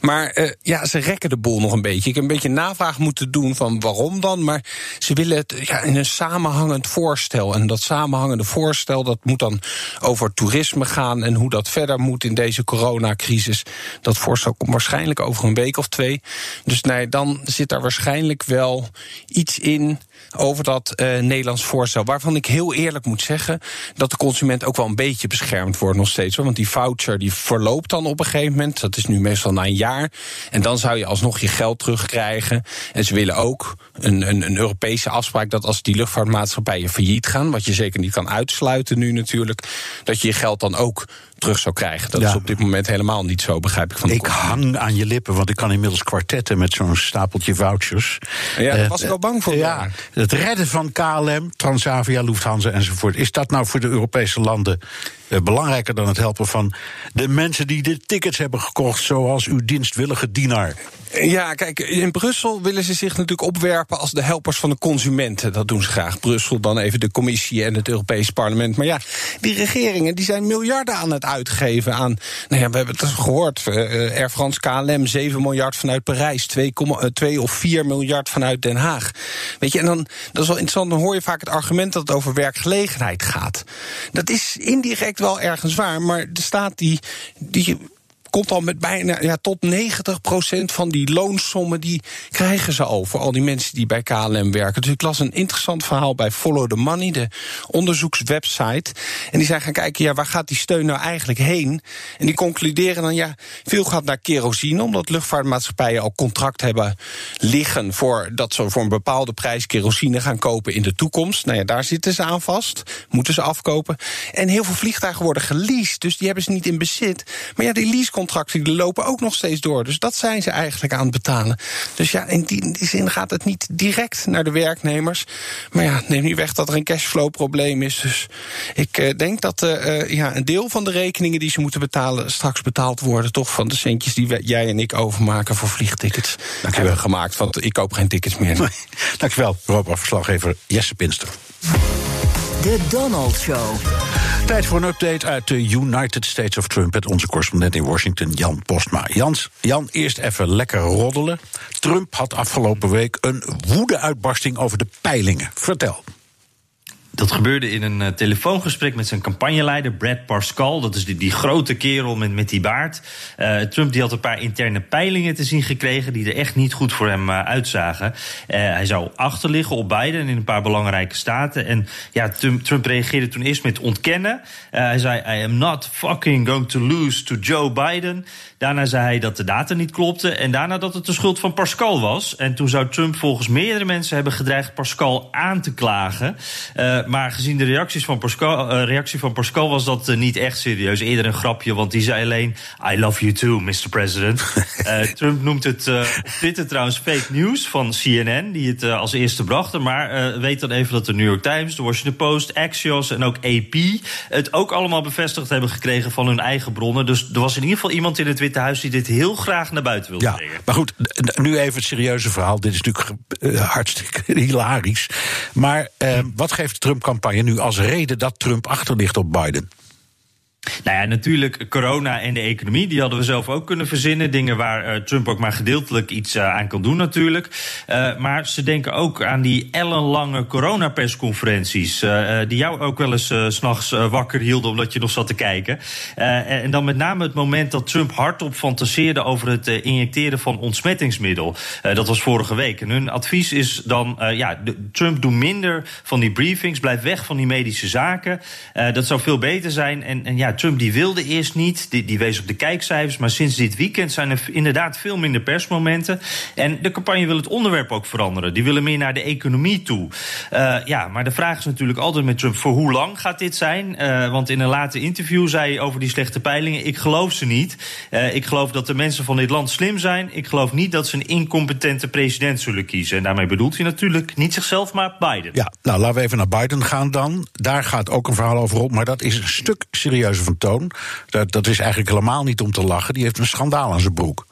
Maar 0.00 0.38
uh, 0.38 0.50
ja, 0.62 0.86
ze 0.86 0.98
rekken 0.98 1.30
de 1.30 1.36
boel 1.36 1.60
nog 1.60 1.72
een 1.72 1.82
beetje. 1.82 2.08
Ik 2.08 2.14
heb 2.14 2.24
een 2.24 2.28
beetje 2.28 2.48
navraag 2.48 2.98
moeten 2.98 3.30
doen 3.30 3.54
van 3.54 3.80
waarom 3.80 4.20
dan. 4.20 4.44
Maar 4.44 4.64
ze 4.98 5.14
willen 5.14 5.36
het 5.36 5.52
in 5.84 5.96
een 5.96 6.06
samenhangend 6.06 6.86
voorstel. 6.86 7.54
En 7.54 7.66
dat 7.66 7.80
samenhangende 7.80 8.44
voorstel 8.44 9.04
dat 9.04 9.18
moet 9.22 9.38
dan 9.38 9.60
over 10.00 10.34
toerisme 10.34 10.84
gaan 10.84 11.24
en 11.24 11.34
hoe 11.34 11.50
dat 11.50 11.68
verder 11.68 11.98
moet 11.98 12.24
in 12.24 12.34
deze 12.34 12.64
coronacrisis. 12.64 13.62
Dat 14.00 14.18
voorstel 14.18 14.54
komt 14.54 14.70
waarschijnlijk 14.70 15.20
over 15.20 15.44
een 15.44 15.54
week 15.54 15.76
of 15.76 15.88
twee. 15.88 16.20
Dus 16.64 16.80
nee, 16.80 17.08
dan 17.08 17.40
zit 17.44 17.68
daar 17.68 17.80
waarschijnlijk 17.80 18.44
wel 18.44 18.88
iets 19.26 19.58
in 19.58 19.98
over 20.36 20.64
dat 20.64 20.92
uh, 20.96 21.18
Nederlands 21.18 21.64
voorstel. 21.64 22.04
Waarvan 22.04 22.36
ik 22.36 22.46
heel 22.46 22.74
eerlijk 22.74 23.04
moet 23.04 23.22
zeggen 23.22 23.60
dat 23.94 24.10
de 24.10 24.16
consument 24.16 24.64
ook 24.64 24.76
wel 24.76 24.86
een 24.86 24.94
beetje 24.94 25.26
beschermd 25.26 25.78
wordt 25.78 25.96
nog 25.96 26.08
steeds. 26.08 26.36
Hoor. 26.36 26.44
Want 26.44 26.56
die 26.56 26.68
voucher 26.68 27.18
die 27.18 27.32
verloopt 27.32 27.90
dan 27.90 28.06
op 28.06 28.18
een 28.20 28.24
gegeven 28.24 28.50
moment. 28.50 28.80
Dat 28.80 28.96
is 28.96 29.06
nu 29.06 29.20
meestal 29.20 29.52
na 29.52 29.64
een 29.64 29.74
jaar. 29.74 30.12
En 30.50 30.62
dan 30.62 30.78
zou 30.78 30.96
je 30.96 31.06
alsnog 31.06 31.38
je 31.38 31.48
geld 31.48 31.78
terugkrijgen. 31.78 32.62
En 32.92 33.04
ze 33.04 33.14
willen 33.14 33.36
ook 33.36 33.76
een, 33.92 34.28
een, 34.28 34.42
een 34.42 34.56
Europese 34.56 35.10
afspraak 35.10 35.50
dat 35.50 35.64
als 35.64 35.82
die 35.82 35.96
luchtvaartmaatschappijen 35.96 36.88
failliet 36.88 37.26
gaan, 37.26 37.50
wat 37.50 37.64
je 37.64 37.72
zeker 37.72 38.00
niet 38.00 38.12
kan 38.12 38.30
uitsluiten 38.30 38.98
nu 38.98 39.12
natuurlijk, 39.12 39.68
dat 40.04 40.20
je 40.20 40.28
je 40.28 40.34
geld 40.34 40.60
dan 40.60 40.76
ook 40.76 41.04
terug 41.40 41.58
zou 41.58 41.74
krijgen. 41.74 42.10
Dat 42.10 42.20
ja. 42.20 42.28
is 42.28 42.34
op 42.34 42.46
dit 42.46 42.58
moment 42.58 42.86
helemaal 42.86 43.24
niet 43.24 43.42
zo, 43.42 43.60
begrijp 43.60 43.90
ik 43.90 43.98
van 43.98 44.08
de 44.08 44.14
Ik 44.14 44.26
hang 44.26 44.76
aan 44.76 44.94
je 44.94 45.06
lippen, 45.06 45.34
want 45.34 45.50
ik 45.50 45.56
kan 45.56 45.72
inmiddels 45.72 46.02
kwartetten 46.02 46.58
met 46.58 46.72
zo'n 46.72 46.96
stapeltje 46.96 47.54
vouchers. 47.54 48.18
Ja, 48.58 48.76
daar 48.76 48.88
was 48.88 49.02
ik 49.02 49.08
wel 49.08 49.18
bang 49.18 49.42
voor. 49.42 49.54
Ja, 49.54 49.88
het 50.12 50.32
redden 50.32 50.66
van 50.66 50.92
KLM, 50.92 51.50
Transavia, 51.56 52.22
Lufthansa 52.22 52.70
enzovoort. 52.70 53.16
Is 53.16 53.32
dat 53.32 53.50
nou 53.50 53.66
voor 53.66 53.80
de 53.80 53.88
Europese 53.88 54.40
landen 54.40 54.78
belangrijker 55.42 55.94
dan 55.94 56.08
het 56.08 56.16
helpen 56.16 56.46
van 56.46 56.72
de 57.12 57.28
mensen 57.28 57.66
die 57.66 57.82
de 57.82 57.98
tickets 57.98 58.38
hebben 58.38 58.60
gekocht, 58.60 59.02
zoals 59.02 59.46
uw 59.46 59.60
dienstwillige 59.64 60.30
dienaar? 60.30 60.74
Ja, 61.12 61.54
kijk, 61.54 61.80
in 61.80 62.10
Brussel 62.10 62.62
willen 62.62 62.84
ze 62.84 62.94
zich 62.94 63.10
natuurlijk 63.10 63.42
opwerpen 63.42 63.98
als 63.98 64.10
de 64.10 64.22
helpers 64.22 64.58
van 64.58 64.70
de 64.70 64.78
consumenten. 64.78 65.52
Dat 65.52 65.68
doen 65.68 65.82
ze 65.82 65.88
graag. 65.88 66.20
Brussel, 66.20 66.60
dan 66.60 66.78
even 66.78 67.00
de 67.00 67.10
commissie 67.10 67.64
en 67.64 67.74
het 67.74 67.88
Europees 67.88 68.30
Parlement. 68.30 68.76
Maar 68.76 68.86
ja, 68.86 69.00
die 69.40 69.54
regeringen 69.54 70.14
die 70.14 70.24
zijn 70.24 70.46
miljarden 70.46 70.94
aan 70.94 71.10
het 71.10 71.24
uitgeven 71.24 71.94
aan. 71.94 72.16
Nou 72.48 72.62
ja, 72.62 72.70
we 72.70 72.76
hebben 72.76 72.96
het 72.98 73.08
gehoord. 73.08 73.62
Uh, 73.68 73.76
Air 74.10 74.30
France 74.30 74.60
KLM, 74.60 75.06
7 75.06 75.42
miljard 75.42 75.76
vanuit 75.76 76.02
Parijs, 76.02 76.46
2, 76.46 76.72
uh, 76.84 76.96
2 76.96 77.42
of 77.42 77.52
4 77.52 77.86
miljard 77.86 78.28
vanuit 78.28 78.62
Den 78.62 78.76
Haag. 78.76 79.10
Weet 79.58 79.72
je, 79.72 79.78
en 79.78 79.86
dan 79.86 80.06
dat 80.32 80.42
is 80.42 80.48
wel 80.48 80.58
interessant. 80.58 80.90
Dan 80.90 80.98
hoor 80.98 81.14
je 81.14 81.22
vaak 81.22 81.40
het 81.40 81.48
argument 81.48 81.92
dat 81.92 82.08
het 82.08 82.16
over 82.16 82.34
werkgelegenheid 82.34 83.22
gaat. 83.22 83.64
Dat 84.12 84.30
is 84.30 84.56
indirect 84.56 85.18
wel 85.20 85.40
ergens 85.40 85.74
waar, 85.74 86.02
maar 86.02 86.32
de 86.32 86.42
staat 86.42 86.78
die. 86.78 86.98
die 87.38 87.78
komt 88.30 88.50
al 88.50 88.60
met 88.60 88.78
bijna 88.78 89.20
ja, 89.20 89.36
tot 89.40 89.58
90% 89.66 89.68
van 90.64 90.88
die 90.88 91.12
loonsommen 91.12 91.80
die 91.80 92.02
krijgen 92.30 92.72
ze 92.72 92.84
al 92.84 93.04
voor 93.04 93.20
al 93.20 93.32
die 93.32 93.42
mensen 93.42 93.74
die 93.74 93.86
bij 93.86 94.02
KLM 94.02 94.52
werken. 94.52 94.82
Dus 94.82 94.90
ik 94.90 95.02
las 95.02 95.18
een 95.18 95.32
interessant 95.32 95.84
verhaal 95.84 96.14
bij 96.14 96.30
Follow 96.30 96.66
the 96.66 96.76
Money, 96.76 97.10
de 97.10 97.28
onderzoekswebsite. 97.66 98.92
En 99.30 99.38
die 99.38 99.46
zijn 99.46 99.60
gaan 99.60 99.72
kijken, 99.72 100.04
ja, 100.04 100.14
waar 100.14 100.26
gaat 100.26 100.48
die 100.48 100.56
steun 100.56 100.86
nou 100.86 101.00
eigenlijk 101.00 101.38
heen? 101.38 101.80
En 102.18 102.26
die 102.26 102.34
concluderen 102.34 103.02
dan, 103.02 103.14
ja, 103.14 103.34
veel 103.64 103.84
gaat 103.84 104.04
naar 104.04 104.18
kerosine, 104.18 104.82
omdat 104.82 105.08
luchtvaartmaatschappijen 105.08 106.02
al 106.02 106.12
contract 106.16 106.60
hebben 106.60 106.96
liggen 107.36 107.92
voor 107.92 108.30
dat 108.32 108.54
ze 108.54 108.70
voor 108.70 108.82
een 108.82 108.88
bepaalde 108.88 109.32
prijs 109.32 109.66
kerosine 109.66 110.20
gaan 110.20 110.38
kopen 110.38 110.74
in 110.74 110.82
de 110.82 110.94
toekomst. 110.94 111.46
Nou 111.46 111.58
ja, 111.58 111.64
daar 111.64 111.84
zitten 111.84 112.14
ze 112.14 112.22
aan 112.22 112.42
vast, 112.42 112.82
moeten 113.08 113.34
ze 113.34 113.42
afkopen. 113.42 113.96
En 114.32 114.48
heel 114.48 114.64
veel 114.64 114.74
vliegtuigen 114.74 115.24
worden 115.24 115.42
geleased, 115.42 116.00
dus 116.00 116.16
die 116.16 116.26
hebben 116.26 116.44
ze 116.44 116.50
niet 116.50 116.66
in 116.66 116.78
bezit. 116.78 117.24
Maar 117.56 117.66
ja, 117.66 117.72
die 117.72 117.90
lease 117.90 118.10
contracten 118.20 118.64
die 118.64 118.74
lopen 118.74 119.04
ook 119.04 119.20
nog 119.20 119.34
steeds 119.34 119.60
door. 119.60 119.84
Dus 119.84 119.98
dat 119.98 120.14
zijn 120.14 120.42
ze 120.42 120.50
eigenlijk 120.50 120.92
aan 120.92 121.02
het 121.02 121.10
betalen. 121.10 121.58
Dus 121.94 122.10
ja, 122.10 122.26
in 122.26 122.42
die, 122.42 122.60
in 122.60 122.72
die 122.72 122.88
zin 122.88 123.10
gaat 123.10 123.30
het 123.30 123.44
niet 123.44 123.66
direct 123.70 124.26
naar 124.26 124.44
de 124.44 124.50
werknemers. 124.50 125.24
Maar 125.72 125.84
ja, 125.84 126.02
neem 126.08 126.22
niet 126.22 126.36
weg 126.36 126.52
dat 126.52 126.68
er 126.68 126.74
een 126.74 126.84
cashflow-probleem 126.84 127.82
is. 127.82 128.00
Dus 128.00 128.26
ik 128.74 128.98
uh, 128.98 129.10
denk 129.16 129.40
dat 129.40 129.62
uh, 129.62 130.10
ja, 130.10 130.36
een 130.36 130.44
deel 130.44 130.68
van 130.68 130.84
de 130.84 130.90
rekeningen 130.90 131.38
die 131.38 131.50
ze 131.50 131.60
moeten 131.60 131.80
betalen 131.80 132.30
straks 132.30 132.62
betaald 132.62 133.00
worden. 133.00 133.32
Toch 133.32 133.52
van 133.52 133.68
de 133.68 133.76
centjes 133.76 134.14
die 134.14 134.28
wij, 134.28 134.40
jij 134.40 134.68
en 134.68 134.78
ik 134.78 134.94
overmaken 134.94 135.54
voor 135.54 135.68
vliegtickets. 135.68 136.36
Dat 136.62 136.76
hebben 136.76 136.98
gemaakt, 136.98 137.36
want 137.36 137.64
ik 137.64 137.72
koop 137.72 137.92
geen 137.92 138.08
tickets 138.08 138.38
meer. 138.38 138.56
Dankjewel, 139.18 139.56
Europa-verslaggever 139.66 140.56
Jesse 140.66 140.94
Pinster. 140.94 141.28
De 142.62 142.78
Donald 142.88 143.36
Show. 143.36 143.74
Tijd 144.46 144.66
voor 144.66 144.76
een 144.76 144.84
update 144.84 145.26
uit 145.26 145.48
de 145.48 145.68
United 145.68 146.24
States 146.24 146.58
of 146.58 146.66
Trump... 146.66 146.92
met 146.92 147.06
onze 147.06 147.26
correspondent 147.26 147.74
in 147.74 147.84
Washington, 147.84 148.30
Jan 148.30 148.62
Postma. 148.62 149.06
Jans, 149.12 149.50
Jan, 149.60 149.88
eerst 149.90 150.18
even 150.18 150.48
lekker 150.48 150.80
roddelen. 150.80 151.40
Trump 151.78 152.14
had 152.14 152.34
afgelopen 152.34 152.90
week 152.90 153.18
een 153.20 153.44
woede-uitbarsting 153.66 154.58
over 154.58 154.78
de 154.78 154.86
peilingen. 155.00 155.50
Vertel. 155.54 156.04
Dat 157.10 157.32
gebeurde 157.32 157.70
in 157.70 157.82
een 157.82 158.00
uh, 158.00 158.06
telefoongesprek 158.06 158.94
met 158.94 159.06
zijn 159.06 159.20
campagneleider 159.20 159.92
Brad 159.92 160.26
Pascal. 160.26 160.80
Dat 160.80 160.94
is 160.94 161.04
die, 161.04 161.16
die 161.16 161.30
grote 161.30 161.74
kerel 161.74 162.16
met, 162.16 162.32
met 162.32 162.48
die 162.48 162.60
baard. 162.60 163.02
Uh, 163.38 163.60
Trump 163.60 163.92
die 163.92 164.00
had 164.00 164.12
een 164.12 164.20
paar 164.20 164.40
interne 164.40 164.80
peilingen 164.80 165.34
te 165.34 165.44
zien 165.44 165.62
gekregen... 165.62 166.12
die 166.12 166.26
er 166.26 166.36
echt 166.36 166.54
niet 166.54 166.72
goed 166.72 166.92
voor 166.92 167.08
hem 167.08 167.28
uh, 167.28 167.42
uitzagen. 167.42 168.14
hij 168.46 168.86
zou 168.86 169.08
achterliggen 169.14 169.76
op 169.76 169.88
Biden 169.88 170.28
in 170.28 170.36
een 170.36 170.44
paar 170.44 170.62
belangrijke 170.62 171.14
staten. 171.14 171.66
En 171.66 171.88
ja, 172.12 172.28
Trump, 172.28 172.62
Trump 172.62 172.86
reageerde 172.86 173.28
toen 173.28 173.42
eerst 173.42 173.62
met 173.62 173.78
ontkennen. 173.78 174.40
hij 174.70 174.98
zei, 174.98 175.40
I 175.40 175.44
am 175.44 175.58
not 175.58 175.88
fucking 175.92 176.48
going 176.48 176.68
to 176.68 176.80
lose 176.80 177.22
to 177.22 177.34
Joe 177.34 177.70
Biden. 177.70 178.24
Daarna 178.58 178.84
zei 178.84 179.04
hij 179.04 179.18
dat 179.18 179.36
de 179.36 179.44
data 179.44 179.74
niet 179.74 179.90
klopte. 179.90 180.30
En 180.30 180.50
daarna 180.50 180.78
dat 180.78 180.94
het 180.94 181.06
de 181.06 181.12
schuld 181.12 181.38
van 181.38 181.54
Pascal 181.54 182.00
was. 182.00 182.36
En 182.36 182.54
toen 182.54 182.68
zou 182.68 182.88
Trump 182.88 183.16
volgens 183.16 183.48
meerdere 183.48 183.84
mensen 183.84 184.14
hebben 184.14 184.32
gedreigd 184.32 184.74
Pascal 184.74 185.28
aan 185.30 185.60
te 185.60 185.74
klagen. 185.74 186.36
Maar 187.06 187.32
gezien 187.32 187.56
de 187.56 187.64
reacties 187.64 188.04
van 188.04 188.18
Pascal, 188.18 188.72
uh, 188.72 188.84
reactie 188.84 189.18
van 189.18 189.32
Pascal 189.32 189.70
was 189.70 189.84
dat 189.84 190.08
uh, 190.08 190.16
niet 190.16 190.36
echt 190.36 190.58
serieus. 190.58 191.00
Eerder 191.00 191.26
een 191.26 191.32
grapje, 191.32 191.74
want 191.74 191.90
die 191.90 192.02
zei 192.02 192.24
alleen... 192.24 192.56
I 192.92 192.98
love 192.98 193.20
you 193.20 193.32
too, 193.32 193.60
Mr. 193.60 193.88
President. 193.90 194.42
Trump 195.16 195.42
noemt 195.42 195.64
het 195.64 195.88
op 195.88 196.24
Twitter 196.38 196.66
trouwens 196.66 196.98
fake 196.98 197.26
news 197.28 197.68
van 197.68 197.90
CNN... 197.90 198.52
die 198.52 198.68
het 198.68 198.84
als 198.84 199.12
eerste 199.12 199.44
brachten. 199.44 199.82
Maar 199.82 200.40
weet 200.40 200.60
dan 200.60 200.70
even 200.70 200.92
dat 200.92 201.06
de 201.06 201.12
New 201.12 201.26
York 201.26 201.42
Times, 201.42 201.76
de 201.76 201.82
Washington 201.82 202.16
Post... 202.16 202.54
Axios 202.54 203.10
en 203.10 203.24
ook 203.24 203.36
AP 203.36 203.74
het 204.28 204.52
ook 204.52 204.72
allemaal 204.72 205.02
bevestigd 205.02 205.48
hebben 205.48 205.70
gekregen... 205.70 206.10
van 206.10 206.26
hun 206.26 206.40
eigen 206.40 206.72
bronnen. 206.72 207.06
Dus 207.06 207.30
er 207.32 207.40
was 207.40 207.56
in 207.56 207.62
ieder 207.62 207.76
geval 207.76 207.94
iemand 207.94 208.18
in 208.18 208.26
het 208.26 208.38
Witte 208.38 208.58
Huis... 208.58 208.80
die 208.80 208.90
dit 208.90 209.06
heel 209.06 209.34
graag 209.34 209.72
naar 209.72 209.82
buiten 209.82 210.10
wilde 210.10 210.24
ja, 210.24 210.32
brengen. 210.32 210.60
Maar 210.64 210.74
goed, 210.74 210.92
nu 211.34 211.58
even 211.58 211.74
het 211.74 211.84
serieuze 211.84 212.30
verhaal. 212.30 212.60
Dit 212.60 212.72
is 212.72 212.80
natuurlijk 212.80 213.18
hartstikke 213.58 214.22
hilarisch. 214.40 215.06
Maar 215.52 215.88
wat 216.34 216.52
geeft 216.52 216.80
Trump 216.80 216.89
campagne 216.98 217.42
nu 217.42 217.58
als 217.58 217.78
reden 217.78 218.18
dat 218.18 218.38
Trump 218.38 218.66
achterligt 218.66 219.16
op 219.16 219.32
Biden? 219.32 219.68
Nou 220.84 220.96
ja, 220.96 221.04
natuurlijk 221.04 221.66
corona 221.68 222.20
en 222.20 222.34
de 222.34 222.40
economie, 222.40 222.86
die 222.86 223.00
hadden 223.00 223.18
we 223.18 223.24
zelf 223.24 223.48
ook 223.48 223.66
kunnen 223.66 223.86
verzinnen. 223.86 224.30
Dingen 224.30 224.56
waar 224.56 224.96
uh, 224.96 225.02
Trump 225.02 225.28
ook 225.28 225.38
maar 225.38 225.52
gedeeltelijk 225.52 226.10
iets 226.10 226.36
uh, 226.36 226.54
aan 226.54 226.68
kan 226.68 226.82
doen 226.82 226.96
natuurlijk. 226.96 227.48
Uh, 227.88 228.16
maar 228.16 228.46
ze 228.46 228.62
denken 228.62 228.92
ook 228.92 229.22
aan 229.22 229.40
die 229.40 229.68
ellenlange 229.70 230.46
coronapersconferenties... 230.46 231.98
die 232.48 232.58
jou 232.58 232.80
ook 232.80 232.98
wel 232.98 233.12
eens 233.12 233.34
s'nachts 233.48 233.90
wakker 233.90 234.40
hielden 234.40 234.70
omdat 234.70 234.92
je 234.92 234.98
nog 234.98 235.10
zat 235.10 235.26
te 235.26 235.34
kijken. 235.34 235.78
en 236.14 236.70
dan 236.70 236.84
met 236.84 236.96
name 236.96 237.24
het 237.24 237.34
moment 237.34 237.70
dat 237.70 237.86
Trump 237.86 238.12
hardop 238.12 238.54
fantaseerde... 238.54 239.24
over 239.24 239.48
het 239.48 239.66
injecteren 239.66 240.38
van 240.38 240.58
ontsmettingsmiddel. 240.58 241.56
dat 241.82 242.08
was 242.08 242.22
vorige 242.22 242.54
week. 242.54 242.80
En 242.80 242.90
hun 242.90 243.08
advies 243.08 243.52
is 243.52 243.82
dan, 243.84 244.18
ja, 244.32 244.62
Trump 244.92 245.22
doe 245.22 245.32
minder 245.32 245.82
van 246.02 246.20
die 246.20 246.32
briefings... 246.32 246.80
blijf 246.80 247.02
weg 247.02 247.24
van 247.24 247.36
die 247.36 247.46
medische 247.46 247.88
zaken. 247.88 248.40
dat 248.92 249.06
zou 249.06 249.20
veel 249.20 249.38
beter 249.38 249.70
zijn. 249.70 250.02
En, 250.02 250.26
en 250.26 250.36
ja, 250.36 250.49
Trump 250.54 250.78
die 250.78 250.92
wilde 250.92 251.24
eerst 251.24 251.54
niet, 251.54 251.90
die, 251.90 252.04
die 252.04 252.18
wees 252.18 252.40
op 252.40 252.46
de 252.46 252.54
kijkcijfers. 252.54 253.16
Maar 253.16 253.30
sinds 253.30 253.56
dit 253.56 253.76
weekend 253.76 254.12
zijn 254.12 254.30
er 254.30 254.42
inderdaad 254.52 254.98
veel 254.98 255.16
minder 255.16 255.40
persmomenten. 255.40 256.20
En 256.54 256.78
de 256.82 256.90
campagne 256.90 257.26
wil 257.26 257.36
het 257.36 257.46
onderwerp 257.46 257.92
ook 257.92 258.06
veranderen. 258.06 258.54
Die 258.54 258.64
willen 258.64 258.82
meer 258.82 258.98
naar 258.98 259.14
de 259.14 259.22
economie 259.22 259.82
toe. 259.82 260.08
Uh, 260.52 260.76
ja, 260.84 261.08
maar 261.08 261.24
de 261.24 261.30
vraag 261.30 261.58
is 261.58 261.64
natuurlijk 261.64 261.98
altijd 261.98 262.24
met 262.24 262.38
Trump: 262.38 262.56
voor 262.56 262.72
hoe 262.72 262.92
lang 262.92 263.20
gaat 263.20 263.38
dit 263.38 263.56
zijn? 263.56 263.96
Uh, 263.98 264.30
want 264.30 264.50
in 264.50 264.60
een 264.60 264.68
later 264.68 265.02
interview 265.02 265.48
zei 265.48 265.72
hij 265.72 265.80
over 265.80 266.00
die 266.00 266.08
slechte 266.08 266.40
peilingen: 266.40 266.86
ik 266.86 266.96
geloof 266.96 267.32
ze 267.32 267.46
niet. 267.46 267.76
Uh, 268.10 268.34
ik 268.34 268.46
geloof 268.46 268.70
dat 268.70 268.86
de 268.86 268.94
mensen 268.94 269.24
van 269.24 269.36
dit 269.36 269.50
land 269.50 269.70
slim 269.70 269.98
zijn. 269.98 270.28
Ik 270.32 270.46
geloof 270.46 270.72
niet 270.72 270.92
dat 270.92 271.08
ze 271.08 271.16
een 271.16 271.26
incompetente 271.26 272.08
president 272.08 272.60
zullen 272.60 272.84
kiezen. 272.84 273.16
En 273.16 273.22
daarmee 273.22 273.46
bedoelt 273.46 273.76
hij 273.76 273.84
natuurlijk 273.84 274.36
niet 274.36 274.54
zichzelf, 274.54 274.92
maar 274.92 275.16
Biden. 275.18 275.50
Ja, 275.54 275.72
nou 275.82 276.00
laten 276.00 276.16
we 276.16 276.22
even 276.22 276.36
naar 276.36 276.48
Biden 276.48 276.84
gaan 276.84 277.10
dan. 277.10 277.46
Daar 277.52 277.84
gaat 277.84 278.10
ook 278.10 278.28
een 278.28 278.34
verhaal 278.34 278.56
over 278.56 278.80
op, 278.80 278.90
maar 278.90 279.04
dat 279.04 279.22
is 279.22 279.36
een 279.36 279.48
stuk 279.48 279.84
serieuzer 279.90 280.39
van 280.42 280.58
toon. 280.58 280.90
Dat, 281.26 281.52
dat 281.52 281.66
is 281.66 281.78
eigenlijk 281.78 282.08
helemaal 282.08 282.44
niet 282.44 282.60
om 282.60 282.72
te 282.72 282.82
lachen. 282.82 283.14
Die 283.14 283.22
heeft 283.22 283.38
een 283.38 283.46
schandaal 283.46 283.92
aan 283.92 284.00
zijn 284.00 284.14
broek. 284.14 284.46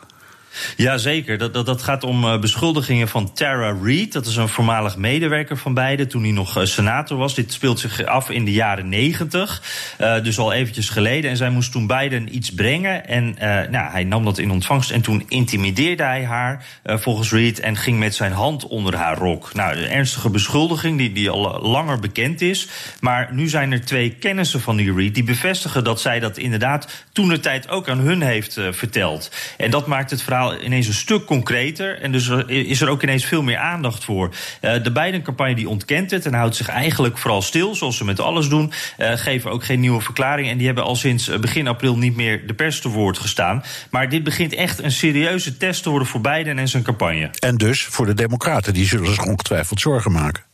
Jazeker, 0.77 1.39
dat, 1.39 1.55
dat, 1.55 1.67
dat 1.67 1.83
gaat 1.83 2.05
om 2.05 2.25
uh, 2.25 2.39
beschuldigingen 2.39 3.09
van 3.09 3.33
Tara 3.33 3.77
Reid. 3.83 4.13
Dat 4.13 4.27
is 4.27 4.37
een 4.37 4.49
voormalig 4.49 4.97
medewerker 4.97 5.57
van 5.57 5.75
beide 5.75 6.07
toen 6.07 6.23
hij 6.23 6.33
nog 6.33 6.59
uh, 6.59 6.65
senator 6.65 7.19
was. 7.19 7.35
Dit 7.35 7.53
speelt 7.53 7.81
zich 7.81 8.05
af 8.05 8.31
in 8.31 8.45
de 8.45 8.53
jaren 8.53 8.89
negentig, 8.89 9.63
uh, 10.01 10.23
dus 10.23 10.39
al 10.39 10.53
eventjes 10.53 10.89
geleden. 10.89 11.31
En 11.31 11.37
zij 11.37 11.51
moest 11.51 11.73
toen 11.73 11.87
Biden 11.87 12.35
iets 12.35 12.55
brengen 12.55 13.07
en 13.09 13.37
nou, 13.71 13.91
hij 13.91 14.05
nam 14.05 14.25
dat 14.25 14.39
in 14.39 14.51
ontvangst. 14.51 14.91
En 14.91 15.01
toen 15.01 15.25
intimideerde 15.29 16.03
hij 16.03 16.25
haar 16.25 16.65
volgens 16.85 17.33
Reid 17.33 17.61
en 17.61 17.77
ging 17.77 17.99
met 17.99 18.15
zijn 18.15 18.33
hand 18.33 18.67
onder 18.67 18.97
haar 18.97 19.17
rok. 19.17 19.55
Nou, 19.55 19.77
een 19.77 19.89
ernstige 19.89 20.31
beschuldiging 20.31 20.99
die, 20.99 21.13
die 21.13 21.31
al 21.31 21.61
langer 21.61 21.99
bekend 21.99 22.41
is. 22.41 22.69
Maar 23.01 23.29
nu 23.33 23.49
zijn 23.49 23.73
er 23.73 23.85
twee 23.85 24.11
kennissen 24.11 24.61
van 24.61 24.77
die 24.77 24.95
Reid 24.95 25.15
die 25.15 25.25
bevestigen 25.25 25.85
dat 25.85 26.01
zij 26.01 26.21
dat 26.21 26.39
inderdaad 26.39 27.05
toen 27.13 27.29
de 27.29 27.41
tijd 27.41 27.69
ook 27.69 27.89
aan 27.89 27.99
hun 27.99 28.23
heeft 28.23 28.61
verteld. 28.71 29.31
En 29.57 29.71
dat 29.71 29.87
maakt 29.87 30.11
het 30.11 30.23
verhaal 30.23 30.48
ineens 30.57 30.87
een 30.87 30.95
stuk 30.95 31.25
concreter. 31.25 32.01
En 32.01 32.13
dus 32.13 32.29
is 32.47 32.81
er 32.81 32.89
ook 32.89 33.03
ineens 33.03 33.25
veel 33.25 33.43
meer 33.43 33.57
aandacht 33.57 34.05
voor. 34.05 34.31
Uh, 34.61 34.83
de 34.83 34.93
Biden-campagne 34.93 35.55
die 35.55 35.69
ontkent 35.69 36.11
het 36.11 36.27
en 36.27 36.35
houdt 36.35 36.57
zich 36.57 36.69
eigenlijk 36.69 37.19
vooral 37.19 37.43
stil, 37.43 37.75
zoals 37.75 37.97
ze 37.97 38.05
met 38.05 38.21
alles 38.21 38.49
doen. 38.49 38.73
Uh, 38.99 39.13
geven 39.13 39.51
ook 39.51 39.65
geen 39.65 39.81
nieuwe 39.81 40.01
verklaring. 40.01 40.49
En 40.49 40.57
die 40.57 40.67
hebben 40.67 40.85
al 40.85 40.97
sinds 40.97 41.29
eh, 41.29 41.39
begin 41.39 41.67
april 41.67 41.99
niet 41.99 42.17
meer 42.17 42.47
de 42.47 42.55
pers 42.55 42.81
te 42.81 42.89
woord 42.89 43.19
gestaan. 43.19 43.63
Maar 43.91 44.09
dit 44.09 44.25
begint 44.25 44.55
echt 44.55 44.83
een 44.83 44.93
serieuze 44.93 45.57
test 45.57 45.83
te 45.83 45.91
worden 45.91 46.09
voor 46.09 46.21
Biden 46.21 46.59
en 46.59 46.69
zijn 46.69 46.83
campagne. 46.83 47.31
En 47.39 47.57
dus 47.57 47.85
voor 47.85 48.07
de 48.07 48.15
Democraten, 48.15 48.75
die 48.75 48.87
zullen 48.87 49.15
zich 49.15 49.25
ongetwijfeld 49.25 49.81
zorgen 49.81 50.13
maken. 50.13 50.48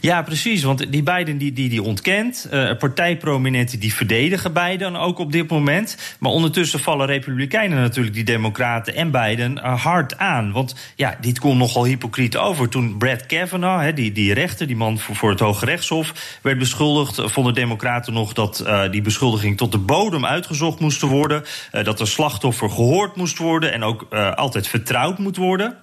Ja, 0.00 0.22
precies. 0.22 0.62
Want 0.62 0.92
die 0.92 1.02
beiden 1.02 1.38
die, 1.38 1.52
die, 1.52 1.68
die 1.68 1.82
ontkent. 1.82 2.48
Uh, 2.52 2.70
partijprominenten 2.78 3.80
die 3.80 3.94
verdedigen 3.94 4.52
Biden 4.52 4.96
ook 4.96 5.18
op 5.18 5.32
dit 5.32 5.50
moment. 5.50 5.96
Maar 6.18 6.30
ondertussen 6.30 6.80
vallen 6.80 7.06
Republikeinen 7.06 7.78
natuurlijk 7.78 8.14
die 8.14 8.24
Democraten 8.24 8.94
en 8.94 9.10
Biden 9.10 9.56
uh, 9.56 9.84
hard 9.84 10.18
aan. 10.18 10.52
Want 10.52 10.74
ja, 10.96 11.16
dit 11.20 11.38
komt 11.38 11.58
nogal 11.58 11.84
hypocriet 11.84 12.36
over. 12.36 12.68
Toen 12.68 12.98
Brad 12.98 13.26
Kavanaugh, 13.26 13.94
die, 13.94 14.12
die 14.12 14.34
rechter, 14.34 14.66
die 14.66 14.76
man 14.76 14.98
voor, 14.98 15.16
voor 15.16 15.30
het 15.30 15.40
Hoge 15.40 15.64
Rechtshof, 15.64 16.38
werd 16.42 16.58
beschuldigd, 16.58 17.20
vonden 17.24 17.54
Democraten 17.54 18.12
nog 18.12 18.32
dat 18.32 18.64
die 18.90 19.02
beschuldiging 19.02 19.56
tot 19.56 19.72
de 19.72 19.78
bodem 19.78 20.26
uitgezocht 20.26 20.80
moest 20.80 21.00
worden. 21.00 21.44
dat 21.70 21.98
de 21.98 22.06
slachtoffer 22.06 22.70
gehoord 22.70 23.16
moest 23.16 23.38
worden 23.38 23.72
en 23.72 23.82
ook 23.82 24.02
altijd 24.34 24.68
vertrouwd 24.68 25.18
moet 25.18 25.36
worden. 25.36 25.76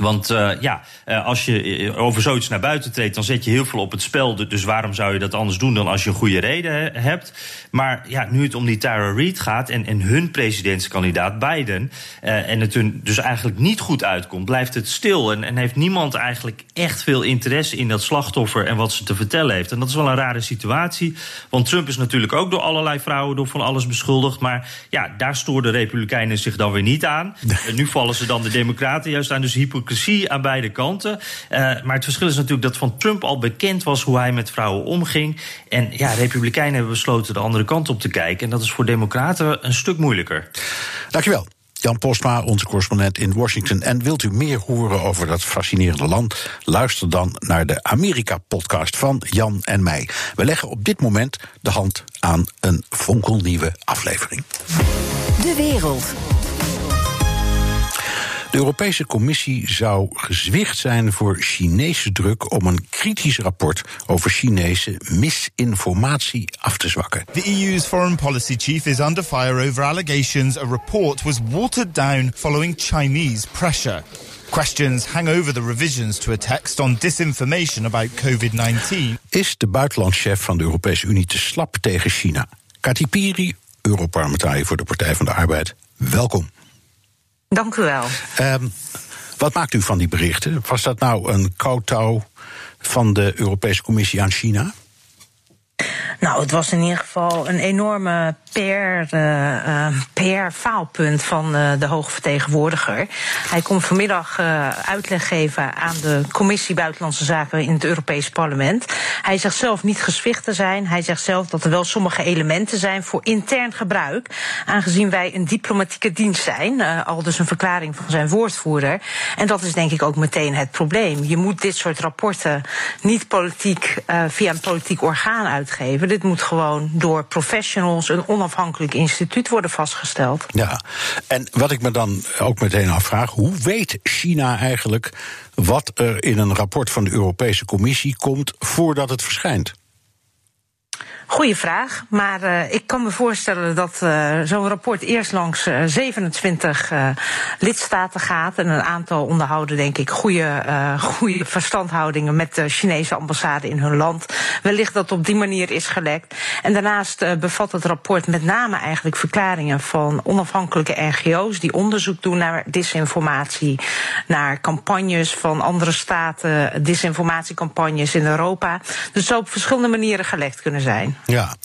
Want 0.00 0.30
uh, 0.30 0.50
ja, 0.60 0.80
uh, 1.06 1.26
als 1.26 1.44
je 1.44 1.62
eh, 1.62 1.98
over 1.98 2.22
zoiets 2.22 2.48
naar 2.48 2.60
buiten 2.60 2.92
treedt, 2.92 3.14
dan 3.14 3.24
zet 3.24 3.44
je 3.44 3.50
heel 3.50 3.64
veel 3.64 3.80
op 3.80 3.90
het 3.90 4.02
spel. 4.02 4.48
Dus 4.48 4.64
waarom 4.64 4.94
zou 4.94 5.12
je 5.12 5.18
dat 5.18 5.34
anders 5.34 5.58
doen 5.58 5.74
dan 5.74 5.86
als 5.86 6.04
je 6.04 6.10
een 6.10 6.16
goede 6.16 6.40
reden 6.40 6.94
hebt? 6.94 7.32
Maar 7.70 8.04
ja, 8.08 8.28
nu 8.30 8.42
het 8.42 8.54
om 8.54 8.66
die 8.66 8.78
Tara 8.78 9.12
Reid 9.12 9.40
gaat 9.40 9.70
en, 9.70 9.86
en 9.86 10.00
hun 10.00 10.30
presidentskandidaat 10.30 11.38
Biden. 11.38 11.92
Uh, 12.24 12.48
en 12.48 12.60
het 12.60 12.74
hun 12.74 13.00
dus 13.04 13.18
eigenlijk 13.18 13.58
niet 13.58 13.80
goed 13.80 14.04
uitkomt, 14.04 14.44
blijft 14.44 14.74
het 14.74 14.88
stil. 14.88 15.32
En, 15.32 15.44
en 15.44 15.56
heeft 15.56 15.76
niemand 15.76 16.14
eigenlijk 16.14 16.64
echt 16.72 17.02
veel 17.02 17.22
interesse 17.22 17.76
in 17.76 17.88
dat 17.88 18.02
slachtoffer 18.02 18.66
en 18.66 18.76
wat 18.76 18.92
ze 18.92 19.04
te 19.04 19.14
vertellen 19.14 19.54
heeft. 19.54 19.72
En 19.72 19.78
dat 19.78 19.88
is 19.88 19.94
wel 19.94 20.08
een 20.08 20.14
rare 20.14 20.40
situatie. 20.40 21.14
Want 21.48 21.66
Trump 21.66 21.88
is 21.88 21.96
natuurlijk 21.96 22.32
ook 22.32 22.50
door 22.50 22.60
allerlei 22.60 23.00
vrouwen 23.00 23.36
door 23.36 23.46
van 23.46 23.60
alles 23.60 23.86
beschuldigd. 23.86 24.40
Maar 24.40 24.70
ja, 24.90 25.14
daar 25.16 25.36
stoorden 25.36 25.72
de 25.72 25.78
Republikeinen 25.78 26.38
zich 26.38 26.56
dan 26.56 26.72
weer 26.72 26.82
niet 26.82 27.04
aan. 27.04 27.36
En 27.66 27.74
nu 27.74 27.86
vallen 27.86 28.14
ze 28.14 28.26
dan 28.26 28.42
de 28.42 28.50
Democraten 28.50 29.10
juist 29.10 29.32
aan. 29.32 29.40
Dus 29.40 29.54
hypo 29.54 29.81
hypocrisie 29.82 30.30
aan 30.30 30.42
beide 30.42 30.70
kanten. 30.70 31.18
Uh, 31.50 31.58
maar 31.58 31.94
het 31.94 32.04
verschil 32.04 32.28
is 32.28 32.36
natuurlijk 32.36 32.62
dat 32.62 32.76
van 32.76 32.96
Trump 32.98 33.24
al 33.24 33.38
bekend 33.38 33.82
was 33.82 34.02
hoe 34.02 34.18
hij 34.18 34.32
met 34.32 34.50
vrouwen 34.50 34.84
omging. 34.84 35.40
En 35.68 35.88
ja, 35.90 36.12
Republikeinen 36.12 36.74
hebben 36.74 36.92
besloten 36.92 37.34
de 37.34 37.40
andere 37.40 37.64
kant 37.64 37.88
op 37.88 38.00
te 38.00 38.08
kijken. 38.08 38.44
En 38.44 38.50
dat 38.50 38.62
is 38.62 38.72
voor 38.72 38.84
Democraten 38.84 39.66
een 39.66 39.74
stuk 39.74 39.98
moeilijker. 39.98 40.50
Dankjewel. 41.10 41.46
Jan 41.72 41.98
Postma, 41.98 42.42
onze 42.42 42.64
correspondent 42.64 43.18
in 43.18 43.32
Washington. 43.32 43.82
En 43.82 44.02
wilt 44.02 44.22
u 44.22 44.30
meer 44.30 44.58
horen 44.58 45.00
over 45.00 45.26
dat 45.26 45.42
fascinerende 45.42 46.08
land? 46.08 46.50
Luister 46.64 47.10
dan 47.10 47.36
naar 47.38 47.66
de 47.66 47.82
Amerika-podcast 47.82 48.96
van 48.96 49.22
Jan 49.30 49.58
en 49.62 49.82
mij. 49.82 50.08
We 50.34 50.44
leggen 50.44 50.68
op 50.68 50.84
dit 50.84 51.00
moment 51.00 51.36
de 51.60 51.70
hand 51.70 52.04
aan 52.20 52.44
een 52.60 52.84
fonkelnieuwe 52.88 53.72
aflevering. 53.84 54.44
De 55.42 55.54
wereld. 55.56 56.14
De 58.52 58.58
Europese 58.58 59.06
Commissie 59.06 59.70
zou 59.70 60.08
gezwicht 60.12 60.78
zijn 60.78 61.12
voor 61.12 61.36
Chinese 61.40 62.12
druk 62.12 62.52
om 62.52 62.66
een 62.66 62.86
kritisch 62.90 63.38
rapport 63.38 63.82
over 64.06 64.30
Chinese 64.30 65.00
misinformatie 65.08 66.52
af 66.60 66.76
te 66.76 66.88
zwakken. 66.88 67.24
The 67.32 67.44
EU's 67.44 67.84
foreign 67.84 68.16
policy 68.16 68.54
chief 68.56 68.86
is 68.86 68.98
under 68.98 69.22
fire 69.22 69.68
over 69.68 69.84
allegations 69.84 70.58
a 70.58 70.64
report 70.70 71.22
was 71.22 71.38
watered 71.50 71.94
down 71.94 72.32
following 72.34 72.74
Chinese 72.76 73.46
pressure. 73.52 74.02
Questions 74.50 75.06
hang 75.06 75.28
over 75.28 75.52
the 75.52 75.66
revisions 75.66 76.18
to 76.18 76.32
a 76.32 76.36
text 76.36 76.80
on 76.80 76.96
disinformation 76.98 77.84
about 77.84 78.08
COVID 78.14 78.52
19. 78.52 79.18
Is 79.28 79.56
de 79.56 79.66
buitenlandchef 79.66 80.40
van 80.40 80.58
de 80.58 80.64
Europese 80.64 81.06
Unie 81.06 81.26
te 81.26 81.38
slap 81.38 81.76
tegen 81.80 82.10
China? 82.10 82.48
Kati 82.80 83.06
Piri, 83.06 83.54
Europarlementariër 83.80 84.66
voor 84.66 84.76
de 84.76 84.84
Partij 84.84 85.14
van 85.14 85.26
de 85.26 85.32
Arbeid. 85.32 85.74
Welkom. 85.96 86.48
Dank 87.52 87.76
u 87.76 87.82
wel. 87.82 88.04
Um, 88.40 88.72
wat 89.36 89.54
maakt 89.54 89.74
u 89.74 89.82
van 89.82 89.98
die 89.98 90.08
berichten? 90.08 90.62
Was 90.66 90.82
dat 90.82 90.98
nou 90.98 91.32
een 91.32 91.52
koutou 91.56 92.20
van 92.78 93.12
de 93.12 93.32
Europese 93.36 93.82
Commissie 93.82 94.22
aan 94.22 94.30
China? 94.30 94.74
Nou, 96.22 96.40
het 96.40 96.50
was 96.50 96.72
in 96.72 96.80
ieder 96.80 96.98
geval 96.98 97.48
een 97.48 97.58
enorme 97.58 98.34
PR-faalpunt 100.12 101.20
uh, 101.20 101.22
uh, 101.22 101.28
van 101.28 101.56
uh, 101.56 101.70
de 101.78 101.86
hoge 101.86 102.10
vertegenwoordiger. 102.10 103.06
Hij 103.48 103.62
komt 103.62 103.84
vanmiddag 103.84 104.38
uitleg 104.84 105.28
geven 105.28 105.74
aan 105.74 105.94
de 106.02 106.22
Commissie 106.32 106.74
Buitenlandse 106.74 107.24
Zaken 107.24 107.60
in 107.60 107.72
het 107.72 107.84
Europees 107.84 108.28
Parlement. 108.30 108.86
Hij 109.22 109.38
zegt 109.38 109.56
zelf 109.56 109.82
niet 109.82 110.02
geswicht 110.02 110.44
te 110.44 110.52
zijn. 110.52 110.86
Hij 110.86 111.02
zegt 111.02 111.22
zelf 111.22 111.46
dat 111.46 111.64
er 111.64 111.70
wel 111.70 111.84
sommige 111.84 112.22
elementen 112.22 112.78
zijn 112.78 113.02
voor 113.02 113.20
intern 113.24 113.72
gebruik. 113.72 114.26
Aangezien 114.66 115.10
wij 115.10 115.34
een 115.34 115.44
diplomatieke 115.44 116.12
dienst 116.12 116.42
zijn. 116.42 116.80
al 117.04 117.22
dus 117.22 117.38
een 117.38 117.46
verklaring 117.46 117.96
van 117.96 118.04
zijn 118.08 118.28
woordvoerder. 118.28 119.00
En 119.36 119.46
dat 119.46 119.62
is 119.62 119.72
denk 119.72 119.90
ik 119.90 120.02
ook 120.02 120.16
meteen 120.16 120.54
het 120.54 120.70
probleem. 120.70 121.24
Je 121.24 121.36
moet 121.36 121.60
dit 121.60 121.76
soort 121.76 122.00
rapporten 122.00 122.62
niet 123.00 123.28
politiek 123.28 123.96
via 124.28 124.50
een 124.50 124.60
politiek 124.60 125.02
orgaan 125.02 125.46
Dit 126.08 126.22
moet 126.22 126.42
gewoon 126.42 126.90
door 126.92 127.24
professionals, 127.24 128.08
een 128.08 128.28
onafhankelijk 128.28 128.94
instituut 128.94 129.48
worden 129.48 129.70
vastgesteld. 129.70 130.46
Ja, 130.48 130.80
en 131.26 131.48
wat 131.50 131.70
ik 131.70 131.82
me 131.82 131.90
dan 131.90 132.22
ook 132.38 132.60
meteen 132.60 132.90
afvraag, 132.90 133.30
hoe 133.30 133.52
weet 133.56 133.98
China 134.02 134.58
eigenlijk 134.58 135.12
wat 135.54 135.90
er 135.94 136.24
in 136.24 136.38
een 136.38 136.54
rapport 136.54 136.90
van 136.90 137.04
de 137.04 137.10
Europese 137.10 137.64
Commissie 137.64 138.16
komt 138.16 138.52
voordat 138.58 139.10
het 139.10 139.22
verschijnt? 139.22 139.72
Goeie 141.32 141.56
vraag, 141.56 142.04
maar 142.08 142.42
uh, 142.42 142.72
ik 142.72 142.86
kan 142.86 143.02
me 143.02 143.10
voorstellen 143.10 143.74
dat 143.74 144.00
uh, 144.02 144.40
zo'n 144.44 144.68
rapport 144.68 145.02
eerst 145.02 145.32
langs 145.32 145.66
uh, 145.66 145.82
27 145.86 146.92
lidstaten 147.58 148.20
gaat. 148.20 148.58
En 148.58 148.68
een 148.68 148.82
aantal 148.82 149.24
onderhouden, 149.24 149.76
denk 149.76 149.98
ik, 149.98 150.10
goede, 150.10 150.62
goede 150.98 151.44
verstandhoudingen 151.44 152.36
met 152.36 152.54
de 152.54 152.68
Chinese 152.68 153.14
ambassade 153.14 153.68
in 153.68 153.78
hun 153.78 153.96
land. 153.96 154.26
Wellicht 154.62 154.94
dat 154.94 155.12
op 155.12 155.26
die 155.26 155.34
manier 155.34 155.70
is 155.70 155.86
gelekt. 155.86 156.34
En 156.62 156.72
daarnaast 156.72 157.24
bevat 157.40 157.72
het 157.72 157.84
rapport 157.84 158.26
met 158.26 158.44
name 158.44 158.76
eigenlijk 158.76 159.16
verklaringen 159.16 159.80
van 159.80 160.20
onafhankelijke 160.24 160.94
NGO's 160.98 161.60
die 161.60 161.72
onderzoek 161.72 162.22
doen 162.22 162.38
naar 162.38 162.62
disinformatie, 162.66 163.78
naar 164.26 164.60
campagnes 164.60 165.34
van 165.34 165.60
andere 165.60 165.92
staten, 165.92 166.82
disinformatiecampagnes 166.82 168.14
in 168.14 168.26
Europa. 168.26 168.78
Dus 168.78 169.10
het 169.12 169.24
zou 169.24 169.40
op 169.40 169.50
verschillende 169.50 169.88
manieren 169.88 170.24
gelekt 170.24 170.62
kunnen 170.62 170.80
zijn. 170.80 171.16
Ja, 171.26 171.56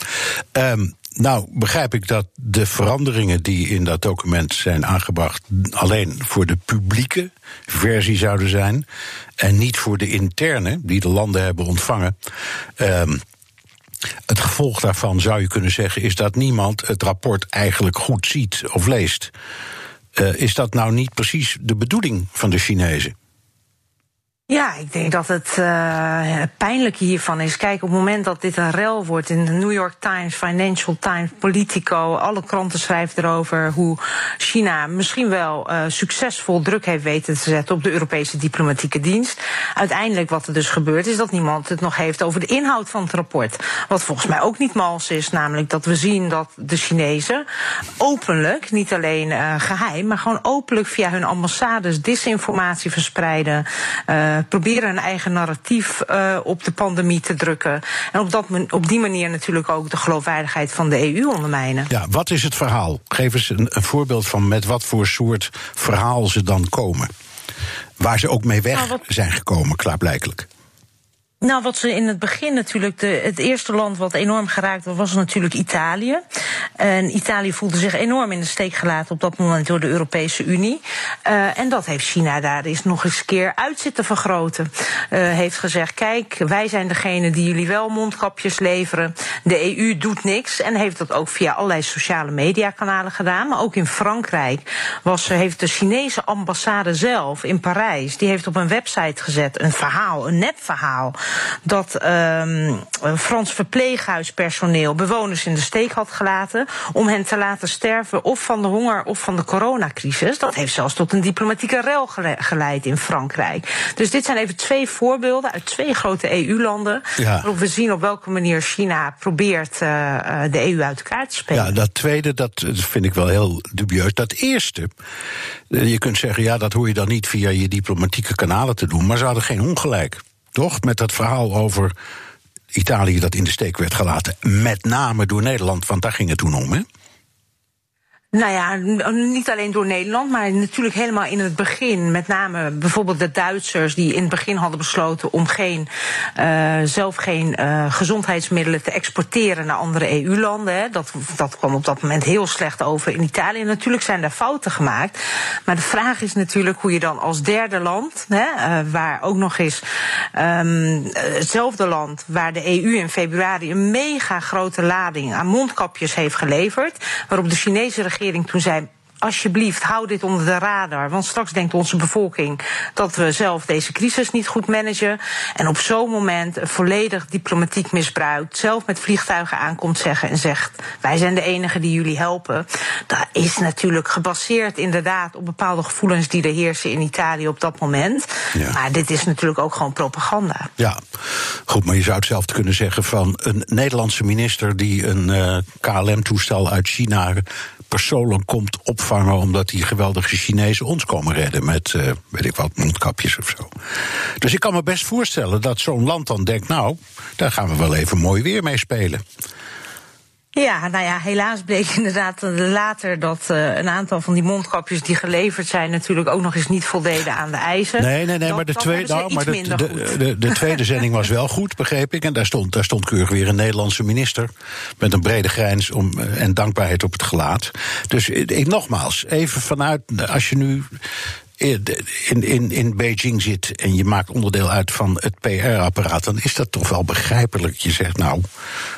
um, 0.51 0.95
nou 1.09 1.45
begrijp 1.51 1.93
ik 1.93 2.07
dat 2.07 2.27
de 2.35 2.65
veranderingen 2.65 3.43
die 3.43 3.67
in 3.67 3.83
dat 3.83 4.01
document 4.01 4.53
zijn 4.53 4.85
aangebracht 4.85 5.43
alleen 5.69 6.15
voor 6.25 6.45
de 6.45 6.57
publieke 6.65 7.31
versie 7.65 8.17
zouden 8.17 8.49
zijn 8.49 8.85
en 9.35 9.57
niet 9.57 9.77
voor 9.77 9.97
de 9.97 10.09
interne 10.09 10.79
die 10.81 10.99
de 10.99 11.07
landen 11.09 11.43
hebben 11.43 11.65
ontvangen. 11.65 12.17
Um, 12.77 13.19
het 14.25 14.39
gevolg 14.39 14.79
daarvan 14.79 15.21
zou 15.21 15.41
je 15.41 15.47
kunnen 15.47 15.71
zeggen 15.71 16.01
is 16.01 16.15
dat 16.15 16.35
niemand 16.35 16.87
het 16.87 17.03
rapport 17.03 17.45
eigenlijk 17.49 17.97
goed 17.97 18.25
ziet 18.25 18.61
of 18.71 18.87
leest. 18.87 19.29
Uh, 20.13 20.33
is 20.33 20.53
dat 20.53 20.73
nou 20.73 20.93
niet 20.93 21.13
precies 21.13 21.57
de 21.61 21.75
bedoeling 21.75 22.27
van 22.31 22.49
de 22.49 22.57
Chinezen? 22.57 23.15
Ja, 24.53 24.75
ik 24.75 24.93
denk 24.93 25.11
dat 25.11 25.27
het 25.27 25.55
uh, 25.59 26.41
pijnlijk 26.57 26.95
hiervan 26.95 27.41
is. 27.41 27.57
Kijk, 27.57 27.83
op 27.83 27.89
het 27.89 27.97
moment 27.97 28.25
dat 28.25 28.41
dit 28.41 28.57
een 28.57 28.71
rel 28.71 29.05
wordt 29.05 29.29
in 29.29 29.45
de 29.45 29.51
New 29.51 29.71
York 29.71 29.93
Times, 29.99 30.35
Financial 30.35 30.97
Times, 30.99 31.29
Politico, 31.39 32.15
alle 32.15 32.43
kranten 32.43 32.79
schrijven 32.79 33.23
erover 33.23 33.71
hoe 33.71 33.97
China 34.37 34.87
misschien 34.87 35.29
wel 35.29 35.71
uh, 35.71 35.81
succesvol 35.87 36.61
druk 36.61 36.85
heeft 36.85 37.03
weten 37.03 37.33
te 37.33 37.49
zetten 37.49 37.75
op 37.75 37.83
de 37.83 37.91
Europese 37.91 38.37
diplomatieke 38.37 38.99
dienst. 38.99 39.41
Uiteindelijk 39.73 40.29
wat 40.29 40.47
er 40.47 40.53
dus 40.53 40.69
gebeurt 40.69 41.07
is 41.07 41.17
dat 41.17 41.31
niemand 41.31 41.69
het 41.69 41.81
nog 41.81 41.95
heeft 41.95 42.23
over 42.23 42.39
de 42.39 42.45
inhoud 42.45 42.89
van 42.89 43.03
het 43.03 43.13
rapport. 43.13 43.55
Wat 43.87 44.03
volgens 44.03 44.27
mij 44.27 44.41
ook 44.41 44.57
niet 44.57 44.73
mals 44.73 45.09
is, 45.09 45.29
namelijk 45.29 45.69
dat 45.69 45.85
we 45.85 45.95
zien 45.95 46.29
dat 46.29 46.51
de 46.55 46.77
Chinezen 46.77 47.45
openlijk, 47.97 48.71
niet 48.71 48.93
alleen 48.93 49.29
uh, 49.29 49.53
geheim, 49.57 50.07
maar 50.07 50.17
gewoon 50.17 50.39
openlijk 50.41 50.87
via 50.87 51.09
hun 51.09 51.23
ambassades 51.23 52.01
disinformatie 52.01 52.91
verspreiden. 52.91 53.65
Uh, 54.38 54.43
proberen 54.49 54.89
een 54.89 54.97
eigen 54.97 55.33
narratief 55.33 56.01
uh, 56.11 56.38
op 56.43 56.63
de 56.63 56.71
pandemie 56.71 57.19
te 57.19 57.35
drukken. 57.35 57.81
En 58.11 58.19
op, 58.19 58.31
dat, 58.31 58.45
op 58.69 58.88
die 58.88 58.99
manier 58.99 59.29
natuurlijk 59.29 59.69
ook 59.69 59.89
de 59.89 59.97
geloofwaardigheid 59.97 60.71
van 60.71 60.89
de 60.89 61.15
EU 61.15 61.27
ondermijnen. 61.27 61.85
Ja, 61.89 62.05
wat 62.09 62.29
is 62.29 62.43
het 62.43 62.55
verhaal? 62.55 62.99
Geef 63.07 63.33
eens 63.33 63.49
een, 63.49 63.67
een 63.69 63.83
voorbeeld 63.83 64.27
van 64.27 64.47
met 64.47 64.65
wat 64.65 64.83
voor 64.83 65.07
soort 65.07 65.49
verhaal 65.73 66.27
ze 66.27 66.43
dan 66.43 66.69
komen. 66.69 67.07
Waar 67.95 68.19
ze 68.19 68.29
ook 68.29 68.43
mee 68.43 68.61
weg 68.61 68.75
nou, 68.75 68.88
wat... 68.88 69.01
zijn 69.07 69.31
gekomen, 69.31 69.75
klaarblijkelijk. 69.75 70.47
Nou, 71.39 71.61
wat 71.61 71.77
ze 71.77 71.91
in 71.91 72.07
het 72.07 72.19
begin 72.19 72.53
natuurlijk, 72.53 72.99
de, 72.99 73.21
het 73.23 73.39
eerste 73.39 73.73
land 73.73 73.97
wat 73.97 74.13
enorm 74.13 74.47
geraakt 74.47 74.85
was, 74.85 74.97
was 74.97 75.13
natuurlijk 75.13 75.53
Italië. 75.53 76.19
En 76.75 77.15
Italië 77.15 77.53
voelde 77.53 77.77
zich 77.77 77.93
enorm 77.93 78.31
in 78.31 78.39
de 78.39 78.45
steek 78.45 78.73
gelaten 78.73 79.11
op 79.11 79.19
dat 79.19 79.38
moment 79.38 79.67
door 79.67 79.79
de 79.79 79.88
Europese 79.88 80.43
Unie. 80.43 80.81
Uh, 81.29 81.59
en 81.59 81.69
dat 81.69 81.85
heeft 81.85 82.05
China 82.05 82.39
daar 82.39 82.65
eens 82.65 82.83
nog 82.83 83.03
eens 83.03 83.25
keer 83.25 83.51
uit 83.55 83.79
zitten 83.79 84.05
vergroten. 84.05 84.71
Uh, 85.09 85.19
heeft 85.19 85.57
gezegd, 85.57 85.93
kijk, 85.93 86.35
wij 86.38 86.67
zijn 86.67 86.88
degene 86.88 87.29
die 87.29 87.47
jullie 87.47 87.67
wel 87.67 87.89
mondkapjes 87.89 88.59
leveren. 88.59 89.15
De 89.43 89.77
EU 89.77 89.97
doet 89.97 90.23
niks 90.23 90.61
en 90.61 90.75
heeft 90.75 90.97
dat 90.97 91.11
ook 91.11 91.27
via 91.27 91.51
allerlei 91.51 91.81
sociale 91.81 92.31
mediakanalen 92.31 93.11
gedaan. 93.11 93.47
Maar 93.47 93.61
ook 93.61 93.75
in 93.75 93.88
Frankrijk 93.88 94.61
was, 95.03 95.27
heeft 95.27 95.59
de 95.59 95.67
Chinese 95.67 96.23
ambassade 96.23 96.93
zelf 96.93 97.43
in 97.43 97.59
Parijs, 97.59 98.17
die 98.17 98.29
heeft 98.29 98.47
op 98.47 98.55
een 98.55 98.67
website 98.67 99.23
gezet 99.23 99.61
een 99.61 99.71
verhaal, 99.71 100.27
een 100.27 100.39
nepverhaal 100.39 101.13
dat 101.61 102.03
um, 102.05 102.80
Frans 103.17 103.53
verpleeghuispersoneel 103.53 104.95
bewoners 104.95 105.45
in 105.45 105.53
de 105.53 105.61
steek 105.61 105.91
had 105.91 106.11
gelaten 106.11 106.67
om 106.93 107.07
hen 107.07 107.23
te 107.23 107.38
laten 107.38 107.67
sterven 107.67 108.23
of 108.23 108.43
van 108.43 108.61
de 108.61 108.67
honger 108.67 109.03
of 109.03 109.19
van 109.19 109.36
de 109.36 109.43
coronacrisis. 109.43 110.39
Dat 110.39 110.55
heeft 110.55 110.73
zelfs 110.73 110.93
tot 110.93 111.13
een 111.13 111.21
diplomatieke 111.21 111.82
rel 111.82 112.07
geleid 112.38 112.86
in 112.86 112.97
Frankrijk. 112.97 113.91
Dus 113.95 114.09
dit 114.09 114.25
zijn 114.25 114.38
even 114.38 114.55
twee 114.55 114.89
voorbeelden 114.89 115.51
uit 115.51 115.65
twee 115.65 115.93
grote 115.93 116.47
EU-landen. 116.47 117.01
Ja. 117.17 117.32
Waarop 117.32 117.57
we 117.57 117.67
zien 117.67 117.93
op 117.93 118.01
welke 118.01 118.30
manier 118.30 118.61
China 118.61 119.15
probeert 119.19 119.73
uh, 119.73 120.41
de 120.51 120.71
EU 120.71 120.82
uit 120.82 120.97
elkaar 120.97 121.28
te 121.28 121.36
spelen. 121.36 121.65
Ja, 121.65 121.71
dat 121.71 121.93
tweede, 121.93 122.34
dat 122.34 122.65
vind 122.73 123.05
ik 123.05 123.13
wel 123.13 123.28
heel 123.28 123.61
dubieus. 123.73 124.13
Dat 124.13 124.32
eerste, 124.32 124.89
je 125.67 125.97
kunt 125.97 126.17
zeggen, 126.17 126.43
ja, 126.43 126.57
dat 126.57 126.73
hoor 126.73 126.88
je 126.88 126.93
dan 126.93 127.07
niet 127.07 127.28
via 127.28 127.49
je 127.49 127.67
diplomatieke 127.67 128.36
kanalen 128.36 128.75
te 128.75 128.88
doen, 128.88 129.05
maar 129.05 129.17
ze 129.17 129.25
hadden 129.25 129.43
geen 129.43 129.61
ongelijk. 129.61 130.17
Toch? 130.57 130.81
Met 130.81 130.97
dat 130.97 131.11
verhaal 131.11 131.55
over 131.55 131.91
Italië 132.71 133.19
dat 133.19 133.35
in 133.35 133.43
de 133.43 133.49
steek 133.49 133.77
werd 133.77 133.93
gelaten. 133.93 134.35
Met 134.41 134.83
name 134.83 135.25
door 135.25 135.41
Nederland, 135.41 135.85
want 135.85 136.01
daar 136.01 136.11
ging 136.11 136.29
het 136.29 136.37
toen 136.37 136.53
om, 136.53 136.71
hè? 136.71 136.79
Nou 138.38 138.51
ja, 138.51 138.75
niet 139.11 139.49
alleen 139.49 139.71
door 139.71 139.85
Nederland, 139.85 140.31
maar 140.31 140.51
natuurlijk 140.51 140.95
helemaal 140.95 141.25
in 141.25 141.39
het 141.39 141.55
begin. 141.55 142.11
Met 142.11 142.27
name 142.27 142.71
bijvoorbeeld 142.71 143.19
de 143.19 143.31
Duitsers 143.31 143.95
die 143.95 144.13
in 144.13 144.21
het 144.21 144.29
begin 144.29 144.55
hadden 144.55 144.77
besloten 144.77 145.31
om 145.31 145.47
geen, 145.47 145.88
uh, 146.39 146.75
zelf 146.83 147.15
geen 147.15 147.55
uh, 147.59 147.93
gezondheidsmiddelen 147.93 148.83
te 148.83 148.91
exporteren 148.91 149.65
naar 149.65 149.75
andere 149.75 150.23
EU-landen. 150.23 150.91
Dat, 150.91 151.13
dat 151.35 151.57
kwam 151.57 151.75
op 151.75 151.85
dat 151.85 152.01
moment 152.01 152.23
heel 152.23 152.47
slecht 152.47 152.83
over 152.83 153.13
in 153.13 153.21
Italië. 153.21 153.63
Natuurlijk 153.63 154.03
zijn 154.03 154.21
daar 154.21 154.29
fouten 154.29 154.71
gemaakt. 154.71 155.23
Maar 155.65 155.75
de 155.75 155.81
vraag 155.81 156.21
is 156.21 156.33
natuurlijk 156.33 156.79
hoe 156.79 156.91
je 156.91 156.99
dan 156.99 157.19
als 157.19 157.41
derde 157.41 157.79
land, 157.79 158.25
hè, 158.29 158.45
uh, 158.55 158.91
waar 158.91 159.21
ook 159.21 159.35
nog 159.35 159.57
eens 159.57 159.81
um, 160.39 161.09
hetzelfde 161.13 161.88
land, 161.88 162.23
waar 162.27 162.53
de 162.53 162.81
EU 162.83 162.95
in 162.95 163.09
februari 163.09 163.71
een 163.71 163.91
mega 163.91 164.39
grote 164.39 164.81
lading 164.81 165.33
aan 165.33 165.47
mondkapjes 165.47 166.15
heeft 166.15 166.35
geleverd, 166.35 167.05
waarop 167.27 167.49
de 167.49 167.55
Chinese 167.55 168.01
regering 168.01 168.25
regering 168.28 168.47
toen 168.47 168.61
zei 168.61 168.88
alsjeblieft, 169.19 169.84
hou 169.84 170.07
dit 170.07 170.23
onder 170.23 170.45
de 170.45 170.57
radar. 170.57 171.09
Want 171.09 171.25
straks 171.25 171.51
denkt 171.51 171.73
onze 171.73 171.95
bevolking 171.95 172.59
dat 172.93 173.15
we 173.15 173.32
zelf 173.32 173.65
deze 173.65 173.91
crisis 173.91 174.32
niet 174.32 174.47
goed 174.47 174.67
managen. 174.67 175.19
En 175.55 175.67
op 175.67 175.78
zo'n 175.78 176.09
moment 176.09 176.57
volledig 176.61 177.25
diplomatiek 177.25 177.91
misbruikt. 177.91 178.57
Zelf 178.57 178.86
met 178.86 178.99
vliegtuigen 178.99 179.57
aankomt 179.57 179.97
zeggen 179.97 180.30
en 180.30 180.38
zegt: 180.38 180.71
Wij 181.01 181.17
zijn 181.17 181.36
de 181.36 181.41
enigen 181.41 181.82
die 181.82 181.91
jullie 181.91 182.17
helpen. 182.17 182.67
Dat 183.07 183.28
is 183.32 183.57
natuurlijk 183.57 184.07
gebaseerd 184.07 184.78
inderdaad 184.78 185.36
op 185.36 185.45
bepaalde 185.45 185.84
gevoelens 185.84 186.28
die 186.28 186.43
er 186.43 186.53
heersen 186.53 186.91
in 186.91 187.01
Italië 187.01 187.47
op 187.47 187.59
dat 187.59 187.80
moment. 187.80 188.25
Ja. 188.53 188.71
Maar 188.71 188.91
dit 188.91 189.09
is 189.09 189.23
natuurlijk 189.23 189.59
ook 189.59 189.75
gewoon 189.75 189.93
propaganda. 189.93 190.69
Ja, 190.75 190.97
goed, 191.65 191.86
maar 191.86 191.95
je 191.95 192.01
zou 192.01 192.15
hetzelfde 192.15 192.53
kunnen 192.53 192.73
zeggen 192.73 193.03
van 193.03 193.34
een 193.43 193.63
Nederlandse 193.65 194.23
minister 194.23 194.78
die 194.78 195.07
een 195.07 195.30
uh, 195.30 195.57
KLM-toestel 195.80 196.69
uit 196.69 196.88
China 196.88 197.34
persoonlijk 197.88 198.45
komt 198.45 198.77
opvangen 198.83 199.33
omdat 199.33 199.69
die 199.69 199.83
geweldige 199.83 200.35
Chinezen 200.35 200.85
ons 200.85 201.05
komen 201.05 201.33
redden 201.33 201.65
met, 201.65 201.93
uh, 201.95 202.11
weet 202.29 202.45
ik 202.45 202.55
wat, 202.55 202.77
mondkapjes 202.77 203.38
of 203.38 203.53
zo. 203.57 203.69
Dus 204.38 204.53
ik 204.53 204.59
kan 204.59 204.73
me 204.73 204.83
best 204.83 205.05
voorstellen 205.05 205.61
dat 205.61 205.79
zo'n 205.79 206.03
land 206.03 206.27
dan 206.27 206.43
denkt, 206.43 206.67
nou, 206.67 206.97
daar 207.35 207.51
gaan 207.51 207.69
we 207.69 207.75
wel 207.75 207.95
even 207.95 208.17
mooi 208.17 208.41
weer 208.41 208.63
mee 208.63 208.77
spelen. 208.77 209.21
Ja, 210.61 210.87
nou 210.87 211.03
ja, 211.03 211.19
helaas 211.19 211.61
bleek 211.61 211.87
inderdaad 211.87 212.41
later 212.57 213.19
dat 213.19 213.47
uh, 213.51 213.77
een 213.77 213.89
aantal 213.89 214.21
van 214.21 214.33
die 214.33 214.43
mondkapjes 214.43 215.01
die 215.01 215.15
geleverd 215.15 215.67
zijn 215.67 215.91
natuurlijk 215.91 216.29
ook 216.29 216.41
nog 216.41 216.55
eens 216.55 216.67
niet 216.67 216.85
voldeden 216.85 217.35
aan 217.35 217.51
de 217.51 217.57
eisen. 217.57 218.01
Nee, 218.01 218.25
nee, 218.25 218.37
nee, 218.37 218.47
dat, 218.47 218.55
maar, 218.55 218.65
de, 218.65 218.73
tweede, 218.73 219.13
nou, 219.13 219.33
maar 219.33 219.45
de, 219.45 219.61
de, 219.61 220.17
de, 220.17 220.37
de, 220.37 220.51
tweede 220.51 220.83
zending 220.83 221.13
was 221.13 221.27
wel 221.27 221.47
goed, 221.47 221.75
begreep 221.75 222.13
ik. 222.13 222.25
En 222.25 222.33
daar 222.33 222.45
stond, 222.45 222.73
daar 222.73 222.83
stond 222.83 223.05
keurig 223.05 223.29
weer 223.29 223.47
een 223.47 223.55
Nederlandse 223.55 224.03
minister 224.03 224.49
met 224.97 225.13
een 225.13 225.21
brede 225.21 225.49
grijns 225.49 225.91
om, 225.91 226.19
en 226.19 226.53
dankbaarheid 226.53 227.03
op 227.03 227.11
het 227.11 227.23
gelaat. 227.23 227.71
Dus 228.07 228.29
ik, 228.29 228.67
nogmaals, 228.67 229.25
even 229.25 229.61
vanuit, 229.61 230.01
als 230.27 230.49
je 230.49 230.55
nu 230.55 230.83
in, 231.57 232.43
in, 232.43 232.71
in 232.71 232.95
Beijing 232.95 233.41
zit 233.41 233.75
en 233.75 233.95
je 233.95 234.03
maakt 234.03 234.29
onderdeel 234.29 234.69
uit 234.69 234.91
van 234.91 235.19
het 235.21 235.39
PR-apparaat, 235.39 236.23
dan 236.23 236.39
is 236.39 236.53
dat 236.55 236.71
toch 236.71 236.89
wel 236.89 237.03
begrijpelijk. 237.03 237.75
Je 237.75 237.91
zegt, 237.91 238.17
nou, 238.17 238.41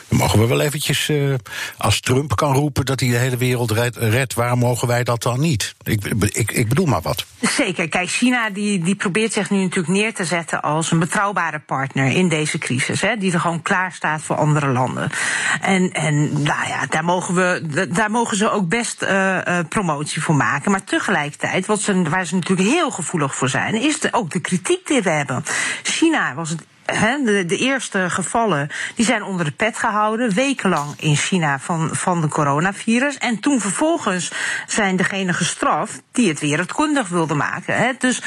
mogen 0.10 0.40
we 0.40 0.48
wel 0.48 0.60
eventjes, 0.60 1.10
uh, 1.10 1.34
als 1.78 2.00
Trump 2.00 2.36
kan 2.36 2.54
roepen 2.54 2.86
dat 2.86 3.00
hij 3.00 3.10
de 3.10 3.16
hele 3.16 3.38
wereld 3.38 3.72
redt, 3.72 3.98
red, 3.98 4.34
waarom 4.34 4.60
mogen 4.60 4.88
wij 4.88 5.04
dat 5.04 5.24
dan 5.24 5.40
niet? 5.40 5.76
Ik, 5.84 6.06
ik, 6.32 6.52
ik 6.52 6.70
bedoel 6.70 6.86
maar 6.86 7.02
wat. 7.02 7.26
Zeker. 7.42 7.90
Kijk, 7.90 8.10
China 8.10 8.50
die, 8.50 8.80
die 8.84 8.96
probeert 8.96 9.34
zich 9.34 9.50
nu 9.50 9.62
natuurlijk 9.62 9.94
neer 9.94 10.14
te 10.14 10.26
zetten 10.26 10.62
als 10.62 10.92
een 10.92 11.00
betrouwbare 11.00 11.60
partner 11.60 12.08
in 12.12 12.30
deze 12.30 12.58
crisis. 12.58 13.02
Hè, 13.02 13.18
die 13.18 13.34
er 13.34 13.40
gewoon 13.40 13.62
klaar 13.62 13.92
staat 13.92 14.22
voor 14.22 14.36
andere 14.36 14.68
landen. 14.68 15.10
En, 15.62 15.92
en 15.92 16.32
nou 16.32 16.68
ja, 16.68 16.86
daar 16.90 17.04
mogen, 17.04 17.36
we, 17.36 17.88
daar 17.94 18.12
mogen 18.12 18.38
ze 18.38 18.52
ook 18.52 18.68
best 18.70 19.04
uh, 19.04 19.10
uh, 19.10 19.60
promotie 19.70 20.22
voor 20.22 20.36
maken. 20.36 20.72
Maar 20.72 20.84
tegelijkertijd, 20.84 21.66
wat 21.66 21.82
ze, 21.82 22.10
waar 22.10 22.26
ze 22.26 22.36
natuurlijk 22.36 22.70
heel 22.70 22.92
gevoelig 22.92 23.36
voor 23.36 23.50
zijn, 23.50 23.76
is 23.76 24.14
ook 24.14 24.32
de 24.32 24.40
kritiek 24.40 24.88
die 24.88 25.02
we 25.02 25.10
hebben. 25.10 25.44
China 25.84 26.34
was 26.34 26.50
het 26.50 26.66
de, 27.26 27.44
de, 27.48 27.58
eerste 27.58 28.10
gevallen 28.10 28.70
die 28.96 29.06
zijn 29.06 29.24
onder 29.24 29.46
de 29.46 29.52
pet 29.52 29.78
gehouden, 29.78 30.34
wekenlang 30.34 30.94
in 30.98 31.16
China 31.16 31.60
van, 31.60 31.90
van 31.92 32.22
de 32.22 32.28
coronavirus. 32.28 33.18
En 33.18 33.40
toen 33.40 33.62
vervolgens 33.62 34.32
zijn 34.68 34.96
degenen 34.96 35.34
gestraft 35.34 36.02
die 36.12 36.28
het 36.28 36.40
wereldkundig 36.40 37.08
wilden 37.08 37.38
maken. 37.38 37.96
Dus 38.00 38.22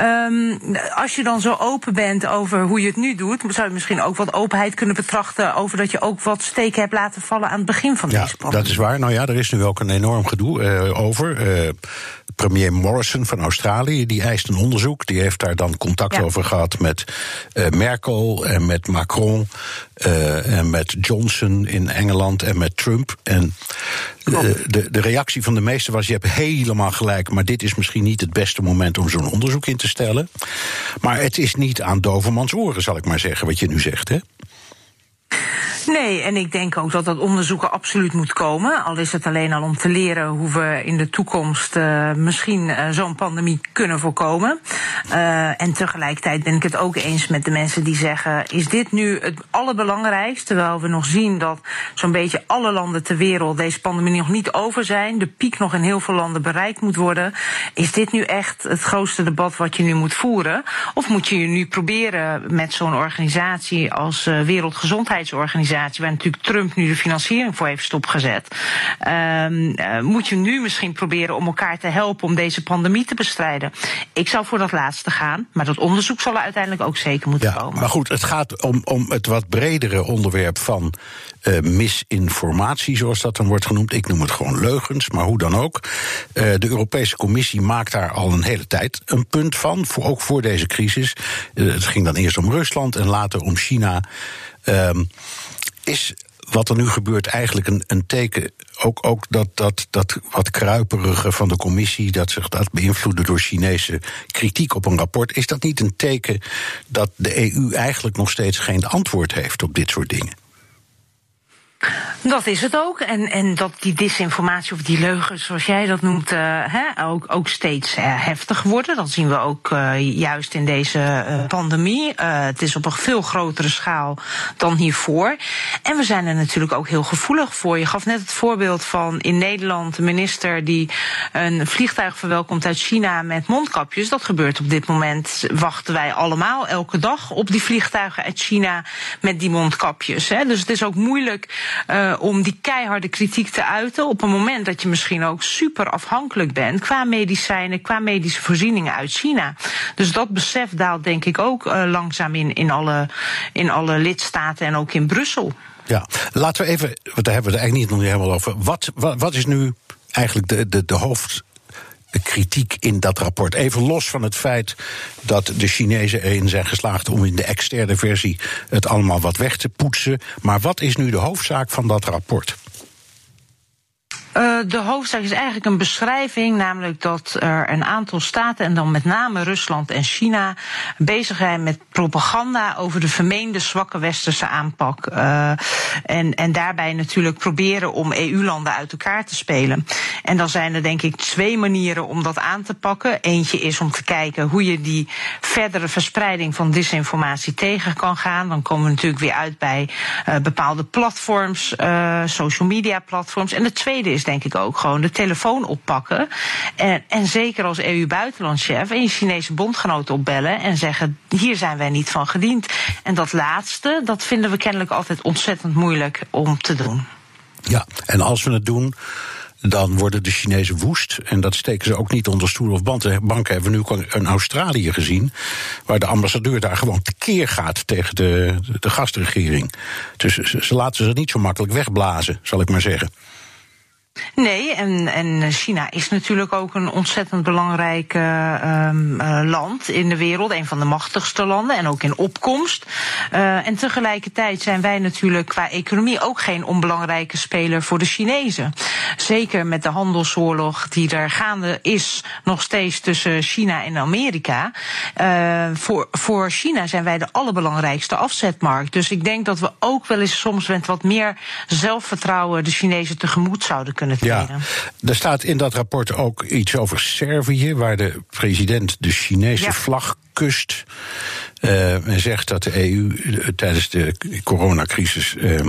um, 0.00 0.58
als 0.94 1.16
je 1.16 1.22
dan 1.22 1.40
zo 1.40 1.56
open 1.58 1.94
bent 1.94 2.26
over 2.26 2.62
hoe 2.62 2.80
je 2.80 2.86
het 2.86 2.96
nu 2.96 3.14
doet, 3.14 3.42
zou 3.48 3.68
je 3.68 3.72
misschien 3.74 4.02
ook 4.02 4.16
wat 4.16 4.32
openheid 4.32 4.74
kunnen 4.74 4.94
betrachten 4.94 5.54
over 5.54 5.76
dat 5.76 5.90
je 5.90 6.00
ook 6.00 6.20
wat 6.20 6.42
steken 6.42 6.80
hebt 6.80 6.92
laten 6.92 7.22
vallen 7.22 7.48
aan 7.48 7.56
het 7.56 7.66
begin 7.66 7.96
van 7.96 8.10
ja, 8.10 8.22
deze 8.22 8.36
pandemie. 8.36 8.64
Dat 8.64 8.72
is 8.72 8.78
waar. 8.78 8.98
Nou 8.98 9.12
ja, 9.12 9.26
er 9.26 9.36
is 9.36 9.50
nu 9.50 9.64
ook 9.64 9.80
een 9.80 9.90
enorm 9.90 10.26
gedoe 10.26 10.62
uh, 10.62 11.00
over. 11.00 11.64
Uh, 11.64 11.70
premier 12.34 12.72
Morrison 12.72 13.26
van 13.26 13.40
Australië, 13.40 14.06
die 14.06 14.22
eist 14.22 14.48
een 14.48 14.56
onderzoek. 14.56 15.06
Die 15.06 15.20
heeft 15.20 15.40
daar 15.40 15.56
dan 15.56 15.76
contact 15.76 16.14
ja. 16.14 16.22
over 16.22 16.44
gehad 16.44 16.78
met 16.78 17.04
uh, 17.54 17.68
Merkel 17.68 18.05
en 18.06 18.66
met 18.66 18.88
Macron 18.88 19.48
uh, 20.06 20.58
en 20.58 20.70
met 20.70 20.96
Johnson 21.00 21.66
in 21.66 21.88
Engeland 21.88 22.42
en 22.42 22.58
met 22.58 22.76
Trump. 22.76 23.16
En 23.22 23.54
uh, 24.24 24.40
de, 24.66 24.90
de 24.90 25.00
reactie 25.00 25.42
van 25.42 25.54
de 25.54 25.60
meesten 25.60 25.92
was: 25.92 26.06
je 26.06 26.12
hebt 26.12 26.28
helemaal 26.28 26.90
gelijk, 26.90 27.30
maar 27.30 27.44
dit 27.44 27.62
is 27.62 27.74
misschien 27.74 28.04
niet 28.04 28.20
het 28.20 28.32
beste 28.32 28.62
moment 28.62 28.98
om 28.98 29.08
zo'n 29.08 29.30
onderzoek 29.30 29.66
in 29.66 29.76
te 29.76 29.88
stellen. 29.88 30.28
Maar 31.00 31.20
het 31.20 31.38
is 31.38 31.54
niet 31.54 31.82
aan 31.82 32.00
dovermans 32.00 32.52
oren, 32.52 32.82
zal 32.82 32.96
ik 32.96 33.04
maar 33.04 33.20
zeggen, 33.20 33.46
wat 33.46 33.58
je 33.58 33.68
nu 33.68 33.80
zegt, 33.80 34.08
hè? 34.08 34.18
Nee, 35.86 36.22
en 36.22 36.36
ik 36.36 36.52
denk 36.52 36.76
ook 36.76 36.90
dat 36.90 37.04
dat 37.04 37.18
onderzoek 37.18 37.62
er 37.62 37.68
absoluut 37.68 38.12
moet 38.12 38.32
komen. 38.32 38.84
Al 38.84 38.96
is 38.96 39.12
het 39.12 39.26
alleen 39.26 39.52
al 39.52 39.62
om 39.62 39.76
te 39.76 39.88
leren 39.88 40.26
hoe 40.26 40.50
we 40.50 40.82
in 40.84 40.96
de 40.96 41.10
toekomst 41.10 41.76
uh, 41.76 42.12
misschien 42.12 42.68
uh, 42.68 42.88
zo'n 42.90 43.14
pandemie 43.14 43.60
kunnen 43.72 43.98
voorkomen. 43.98 44.60
Uh, 45.10 45.62
en 45.62 45.72
tegelijkertijd 45.72 46.42
ben 46.42 46.54
ik 46.54 46.62
het 46.62 46.76
ook 46.76 46.96
eens 46.96 47.26
met 47.26 47.44
de 47.44 47.50
mensen 47.50 47.84
die 47.84 47.96
zeggen: 47.96 48.46
is 48.46 48.68
dit 48.68 48.92
nu 48.92 49.18
het 49.20 49.40
allerbelangrijkste? 49.50 50.44
Terwijl 50.46 50.80
we 50.80 50.88
nog 50.88 51.04
zien 51.04 51.38
dat 51.38 51.60
zo'n 51.94 52.12
beetje 52.12 52.42
alle 52.46 52.72
landen 52.72 53.02
ter 53.02 53.16
wereld 53.16 53.56
deze 53.56 53.80
pandemie 53.80 54.16
nog 54.16 54.28
niet 54.28 54.52
over 54.52 54.84
zijn. 54.84 55.18
De 55.18 55.26
piek 55.26 55.58
nog 55.58 55.74
in 55.74 55.82
heel 55.82 56.00
veel 56.00 56.14
landen 56.14 56.42
bereikt 56.42 56.80
moet 56.80 56.96
worden. 56.96 57.34
Is 57.74 57.92
dit 57.92 58.12
nu 58.12 58.20
echt 58.20 58.62
het 58.62 58.80
grootste 58.80 59.22
debat 59.22 59.56
wat 59.56 59.76
je 59.76 59.82
nu 59.82 59.94
moet 59.94 60.14
voeren? 60.14 60.62
Of 60.94 61.08
moet 61.08 61.28
je 61.28 61.38
je 61.38 61.46
nu 61.46 61.66
proberen 61.66 62.54
met 62.54 62.72
zo'n 62.72 62.94
organisatie 62.94 63.92
als 63.92 64.24
Wereldgezondheidsorganisatie 64.24 65.74
waar 65.76 66.10
natuurlijk 66.10 66.42
Trump 66.42 66.74
nu 66.74 66.86
de 66.86 66.96
financiering 66.96 67.56
voor 67.56 67.66
heeft 67.66 67.84
stopgezet. 67.84 68.56
Um, 69.08 69.78
uh, 69.78 70.00
moet 70.00 70.28
je 70.28 70.36
nu 70.36 70.60
misschien 70.60 70.92
proberen 70.92 71.36
om 71.36 71.46
elkaar 71.46 71.78
te 71.78 71.86
helpen 71.86 72.28
om 72.28 72.34
deze 72.34 72.62
pandemie 72.62 73.04
te 73.04 73.14
bestrijden? 73.14 73.72
Ik 74.12 74.28
zou 74.28 74.46
voor 74.46 74.58
dat 74.58 74.72
laatste 74.72 75.10
gaan, 75.10 75.48
maar 75.52 75.64
dat 75.64 75.78
onderzoek 75.78 76.20
zal 76.20 76.34
er 76.34 76.40
uiteindelijk 76.40 76.82
ook 76.82 76.96
zeker 76.96 77.28
moeten 77.28 77.48
ja, 77.48 77.54
komen. 77.54 77.80
Maar 77.80 77.88
goed, 77.88 78.08
het 78.08 78.24
gaat 78.24 78.62
om, 78.62 78.80
om 78.84 79.10
het 79.10 79.26
wat 79.26 79.48
bredere 79.48 80.02
onderwerp 80.04 80.58
van 80.58 80.94
uh, 81.42 81.60
misinformatie, 81.60 82.96
zoals 82.96 83.20
dat 83.20 83.36
dan 83.36 83.46
wordt 83.46 83.66
genoemd. 83.66 83.92
Ik 83.92 84.06
noem 84.06 84.20
het 84.20 84.30
gewoon 84.30 84.60
leugens, 84.60 85.10
maar 85.10 85.24
hoe 85.24 85.38
dan 85.38 85.54
ook. 85.54 85.80
Uh, 85.82 86.42
de 86.58 86.68
Europese 86.68 87.16
Commissie 87.16 87.60
maakt 87.60 87.92
daar 87.92 88.10
al 88.10 88.32
een 88.32 88.44
hele 88.44 88.66
tijd 88.66 89.00
een 89.04 89.26
punt 89.26 89.56
van, 89.56 89.86
voor, 89.86 90.04
ook 90.04 90.20
voor 90.20 90.42
deze 90.42 90.66
crisis. 90.66 91.12
Uh, 91.54 91.72
het 91.72 91.84
ging 91.84 92.04
dan 92.04 92.14
eerst 92.14 92.38
om 92.38 92.50
Rusland 92.50 92.96
en 92.96 93.06
later 93.06 93.40
om 93.40 93.56
China. 93.56 94.02
Um, 94.64 95.08
is 95.88 96.14
wat 96.50 96.68
er 96.68 96.76
nu 96.76 96.88
gebeurt 96.88 97.26
eigenlijk 97.26 97.66
een, 97.66 97.82
een 97.86 98.06
teken. 98.06 98.52
Ook, 98.82 99.06
ook 99.06 99.26
dat, 99.28 99.48
dat, 99.54 99.86
dat 99.90 100.18
wat 100.30 100.50
kruiperige 100.50 101.32
van 101.32 101.48
de 101.48 101.56
commissie, 101.56 102.12
dat 102.12 102.30
zich 102.30 102.48
dat 102.48 102.72
beïnvloeden 102.72 103.24
door 103.24 103.38
Chinese 103.38 104.00
kritiek 104.26 104.74
op 104.74 104.86
een 104.86 104.98
rapport. 104.98 105.36
Is 105.36 105.46
dat 105.46 105.62
niet 105.62 105.80
een 105.80 105.96
teken 105.96 106.40
dat 106.86 107.10
de 107.16 107.54
EU 107.54 107.72
eigenlijk 107.72 108.16
nog 108.16 108.30
steeds 108.30 108.58
geen 108.58 108.86
antwoord 108.86 109.34
heeft 109.34 109.62
op 109.62 109.74
dit 109.74 109.90
soort 109.90 110.08
dingen? 110.08 110.45
Dat 112.22 112.46
is 112.46 112.60
het 112.60 112.76
ook. 112.76 113.00
En, 113.00 113.30
en 113.30 113.54
dat 113.54 113.72
die 113.78 113.94
disinformatie 113.94 114.72
of 114.72 114.82
die 114.82 114.98
leugens, 114.98 115.44
zoals 115.44 115.66
jij 115.66 115.86
dat 115.86 116.00
noemt, 116.00 116.30
hè, 116.30 117.04
ook, 117.04 117.24
ook 117.28 117.48
steeds 117.48 117.96
uh, 117.98 118.04
heftiger 118.24 118.70
worden. 118.70 118.96
Dat 118.96 119.10
zien 119.10 119.28
we 119.28 119.38
ook 119.38 119.70
uh, 119.70 120.18
juist 120.18 120.54
in 120.54 120.64
deze 120.64 121.24
pandemie. 121.48 122.12
het 122.16 122.62
is 122.62 122.76
op 122.76 122.84
een 122.84 122.92
veel 122.92 123.22
grotere 123.22 123.68
schaal 123.68 124.18
dan 124.56 124.74
hiervoor. 124.74 125.36
En 125.82 125.96
we 125.96 126.04
zijn 126.04 126.26
er 126.26 126.34
natuurlijk 126.34 126.72
ook 126.72 126.88
heel 126.88 127.02
gevoelig 127.02 127.56
voor. 127.56 127.78
Je 127.78 127.86
gaf 127.86 128.06
net 128.06 128.20
het 128.20 128.32
voorbeeld 128.32 128.84
van 128.84 129.18
in 129.18 129.38
Nederland 129.38 129.96
de 129.96 130.02
minister 130.02 130.64
die 130.64 130.90
een 131.32 131.66
vliegtuig 131.66 132.18
verwelkomt 132.18 132.66
uit 132.66 132.78
China 132.78 133.22
met 133.22 133.46
mondkapjes. 133.46 134.08
Dat 134.08 134.24
gebeurt 134.24 134.60
op 134.60 134.70
dit 134.70 134.86
moment. 134.86 135.44
Wachten 135.52 135.94
wij 135.94 136.12
allemaal 136.12 136.66
elke 136.66 136.98
dag 136.98 137.30
op 137.30 137.50
die 137.50 137.62
vliegtuigen 137.62 138.22
uit 138.22 138.38
China 138.38 138.84
met 139.20 139.40
die 139.40 139.50
mondkapjes. 139.50 140.28
Dus 140.28 140.60
het 140.60 140.70
is 140.70 140.82
ook 140.82 140.94
moeilijk 140.94 141.48
uh, 141.90 142.14
om 142.18 142.42
die 142.42 142.58
keiharde 142.60 143.08
kritiek 143.08 143.48
te 143.48 143.64
uiten 143.64 144.08
op 144.08 144.22
een 144.22 144.28
moment 144.28 144.66
dat 144.66 144.82
je 144.82 144.88
misschien 144.88 145.24
ook 145.24 145.42
super 145.42 145.90
afhankelijk 145.90 146.52
bent 146.52 146.80
qua 146.80 147.04
medicijnen, 147.04 147.80
qua 147.80 147.98
medische 147.98 148.42
voorzieningen 148.42 148.94
uit 148.94 149.10
China. 149.10 149.54
Dus 149.94 150.12
dat 150.12 150.28
besef 150.28 150.70
daalt 150.70 151.04
denk 151.04 151.24
ik 151.24 151.38
ook 151.38 151.66
uh, 151.66 151.82
langzaam 151.86 152.34
in, 152.34 152.52
in, 152.52 152.70
alle, 152.70 153.08
in 153.52 153.70
alle 153.70 153.98
lidstaten 153.98 154.66
en 154.66 154.76
ook 154.76 154.92
in 154.92 155.06
Brussel. 155.06 155.52
Ja, 155.86 156.06
laten 156.32 156.64
we 156.64 156.70
even, 156.70 156.98
want 157.04 157.24
daar 157.24 157.34
hebben 157.34 157.52
we 157.52 157.58
het 157.58 157.60
eigenlijk 157.60 157.90
niet 157.90 157.90
nog 157.90 158.00
helemaal 158.00 158.32
over. 158.32 158.54
Wat, 158.56 158.90
wat, 158.94 159.18
wat 159.18 159.34
is 159.34 159.46
nu 159.46 159.72
eigenlijk 160.10 160.48
de, 160.48 160.68
de, 160.68 160.84
de 160.84 160.94
hoofd 160.94 161.44
kritiek 162.22 162.76
in 162.78 163.00
dat 163.00 163.18
rapport. 163.18 163.54
Even 163.54 163.82
los 163.82 164.10
van 164.10 164.22
het 164.22 164.34
feit 164.34 164.76
dat 165.20 165.52
de 165.56 165.66
Chinezen 165.66 166.22
erin 166.22 166.48
zijn 166.48 166.66
geslaagd 166.66 167.08
om 167.08 167.24
in 167.24 167.36
de 167.36 167.44
externe 167.44 167.96
versie 167.96 168.38
het 168.68 168.86
allemaal 168.86 169.20
wat 169.20 169.36
weg 169.36 169.56
te 169.56 169.68
poetsen. 169.68 170.20
Maar 170.42 170.60
wat 170.60 170.80
is 170.80 170.96
nu 170.96 171.10
de 171.10 171.16
hoofdzaak 171.16 171.70
van 171.70 171.86
dat 171.86 172.04
rapport? 172.04 172.56
Uh, 174.36 174.58
de 174.66 174.78
hoofdzaak 174.78 175.20
is 175.20 175.30
eigenlijk 175.30 175.66
een 175.66 175.78
beschrijving, 175.78 176.56
namelijk 176.56 177.00
dat 177.00 177.36
er 177.40 177.70
een 177.70 177.84
aantal 177.84 178.20
staten, 178.20 178.64
en 178.64 178.74
dan 178.74 178.90
met 178.90 179.04
name 179.04 179.42
Rusland 179.42 179.90
en 179.90 180.02
China, 180.02 180.56
bezig 180.98 181.36
zijn 181.36 181.62
met 181.62 181.78
propaganda 181.92 182.74
over 182.78 183.00
de 183.00 183.08
vermeende 183.08 183.58
zwakke 183.58 183.98
westerse 183.98 184.46
aanpak. 184.46 185.10
Uh, 185.12 185.50
en, 186.04 186.34
en 186.34 186.52
daarbij 186.52 186.92
natuurlijk 186.92 187.38
proberen 187.38 187.92
om 187.92 188.12
EU-landen 188.12 188.72
uit 188.72 188.92
elkaar 188.92 189.24
te 189.24 189.34
spelen. 189.34 189.86
En 190.22 190.36
dan 190.36 190.48
zijn 190.48 190.74
er 190.74 190.82
denk 190.82 191.02
ik 191.02 191.16
twee 191.16 191.58
manieren 191.58 192.06
om 192.06 192.22
dat 192.22 192.38
aan 192.38 192.62
te 192.62 192.74
pakken. 192.74 193.20
Eentje 193.20 193.58
is 193.58 193.80
om 193.80 193.90
te 193.90 194.04
kijken 194.04 194.48
hoe 194.48 194.64
je 194.64 194.80
die 194.80 195.08
verdere 195.40 195.88
verspreiding 195.88 196.54
van 196.54 196.70
disinformatie 196.70 197.54
tegen 197.54 197.94
kan 197.94 198.16
gaan. 198.16 198.48
Dan 198.48 198.62
komen 198.62 198.84
we 198.84 198.90
natuurlijk 198.90 199.20
weer 199.20 199.32
uit 199.32 199.58
bij 199.58 199.88
uh, 200.28 200.36
bepaalde 200.36 200.84
platforms, 200.84 201.74
social 202.24 202.68
media 202.68 202.98
platforms. 202.98 203.52
En 203.52 203.62
de 203.62 203.72
tweede 203.72 204.12
is 204.12 204.24
denk 204.26 204.44
ik 204.44 204.54
ook 204.54 204.78
gewoon 204.78 205.00
de 205.00 205.10
telefoon 205.10 205.64
oppakken. 205.64 206.28
En, 206.76 207.02
en 207.08 207.26
zeker 207.26 207.64
als 207.64 207.78
EU-buitenlandchef 207.78 208.90
en 208.90 209.02
je 209.02 209.08
Chinese 209.08 209.52
bondgenoten 209.52 210.14
opbellen 210.14 210.60
en 210.60 210.76
zeggen: 210.76 211.18
hier 211.28 211.56
zijn 211.56 211.78
wij 211.78 211.90
niet 211.90 212.10
van 212.10 212.26
gediend. 212.26 212.66
En 213.02 213.14
dat 213.14 213.32
laatste, 213.32 214.00
dat 214.04 214.22
vinden 214.22 214.50
we 214.50 214.56
kennelijk 214.56 214.90
altijd 214.90 215.22
ontzettend 215.22 215.74
moeilijk 215.74 216.20
om 216.30 216.58
te 216.58 216.74
doen. 216.74 217.04
Ja, 217.62 217.86
en 218.06 218.20
als 218.20 218.42
we 218.42 218.52
het 218.52 218.66
doen. 218.66 218.94
dan 219.60 219.98
worden 219.98 220.22
de 220.22 220.30
Chinezen 220.30 220.78
woest. 220.78 221.18
En 221.24 221.40
dat 221.40 221.54
steken 221.54 221.86
ze 221.86 221.96
ook 221.96 222.12
niet 222.12 222.28
onder 222.28 222.48
stoel 222.48 222.72
of 222.72 222.82
banken. 222.82 223.26
Banken 223.26 223.54
hebben 223.54 223.72
we 223.72 223.94
nu 223.96 224.06
in 224.12 224.26
Australië 224.26 224.92
gezien, 224.92 225.32
waar 225.84 225.98
de 225.98 226.06
ambassadeur 226.06 226.60
daar 226.60 226.76
gewoon 226.76 227.02
tekeer 227.02 227.48
gaat 227.48 227.86
tegen 227.86 228.14
de, 228.14 228.54
de 228.80 228.90
gastregering. 228.90 229.72
Dus 230.16 230.34
ze 230.36 230.74
laten 230.74 231.04
ze 231.04 231.10
niet 231.10 231.30
zo 231.30 231.38
makkelijk 231.38 231.72
wegblazen, 231.72 232.38
zal 232.42 232.60
ik 232.60 232.68
maar 232.68 232.80
zeggen. 232.80 233.10
Nee, 234.34 234.74
en, 234.74 235.08
en 235.08 235.52
China 235.52 235.90
is 235.90 236.08
natuurlijk 236.08 236.52
ook 236.52 236.74
een 236.74 236.90
ontzettend 236.90 237.42
belangrijk 237.42 238.14
uh, 238.14 238.22
uh, 238.22 239.40
land 239.44 239.88
in 239.88 240.08
de 240.08 240.16
wereld. 240.16 240.52
Een 240.52 240.66
van 240.66 240.78
de 240.78 240.84
machtigste 240.84 241.44
landen 241.44 241.76
en 241.76 241.88
ook 241.88 242.02
in 242.02 242.16
opkomst. 242.16 242.86
Uh, 243.32 243.66
en 243.66 243.76
tegelijkertijd 243.76 244.62
zijn 244.62 244.80
wij 244.80 244.98
natuurlijk 244.98 245.48
qua 245.48 245.70
economie 245.70 246.20
ook 246.20 246.40
geen 246.40 246.64
onbelangrijke 246.64 247.36
speler 247.36 247.82
voor 247.82 247.98
de 247.98 248.04
Chinezen. 248.04 248.72
Zeker 249.16 249.66
met 249.66 249.82
de 249.82 249.88
handelsoorlog 249.88 250.88
die 250.88 251.10
er 251.10 251.30
gaande 251.30 251.78
is 251.82 252.24
nog 252.44 252.62
steeds 252.62 253.00
tussen 253.00 253.42
China 253.42 253.84
en 253.84 253.96
Amerika. 253.96 254.72
voor, 255.74 256.08
voor 256.10 256.50
China 256.50 256.86
zijn 256.86 257.04
wij 257.04 257.18
de 257.18 257.28
allerbelangrijkste 257.32 258.16
afzetmarkt. 258.16 258.92
Dus 258.92 259.10
ik 259.10 259.24
denk 259.24 259.44
dat 259.44 259.58
we 259.58 259.72
ook 259.78 260.06
wel 260.06 260.20
eens 260.20 260.38
soms 260.38 260.66
met 260.66 260.86
wat 260.86 261.02
meer 261.02 261.38
zelfvertrouwen 261.66 262.64
de 262.64 262.70
Chinezen 262.70 263.18
tegemoet 263.18 263.64
zouden 263.64 263.94
kunnen 263.94 264.05
ja, 264.20 264.48
er 265.06 265.14
staat 265.14 265.42
in 265.42 265.56
dat 265.56 265.74
rapport 265.74 266.14
ook 266.14 266.42
iets 266.42 266.76
over 266.76 267.00
Servië, 267.00 267.74
waar 267.74 267.96
de 267.96 268.22
president 268.30 268.96
de 268.98 269.10
Chinese 269.10 269.72
vlag 269.72 270.16
kust. 270.32 270.84
Uh, 271.60 272.06
en 272.08 272.20
zegt 272.20 272.48
dat 272.48 272.62
de 272.62 272.90
EU 272.90 273.12
uh, 273.24 273.48
tijdens 273.56 273.88
de 273.88 274.14
coronacrisis. 274.44 275.34
Uh, 275.38 275.60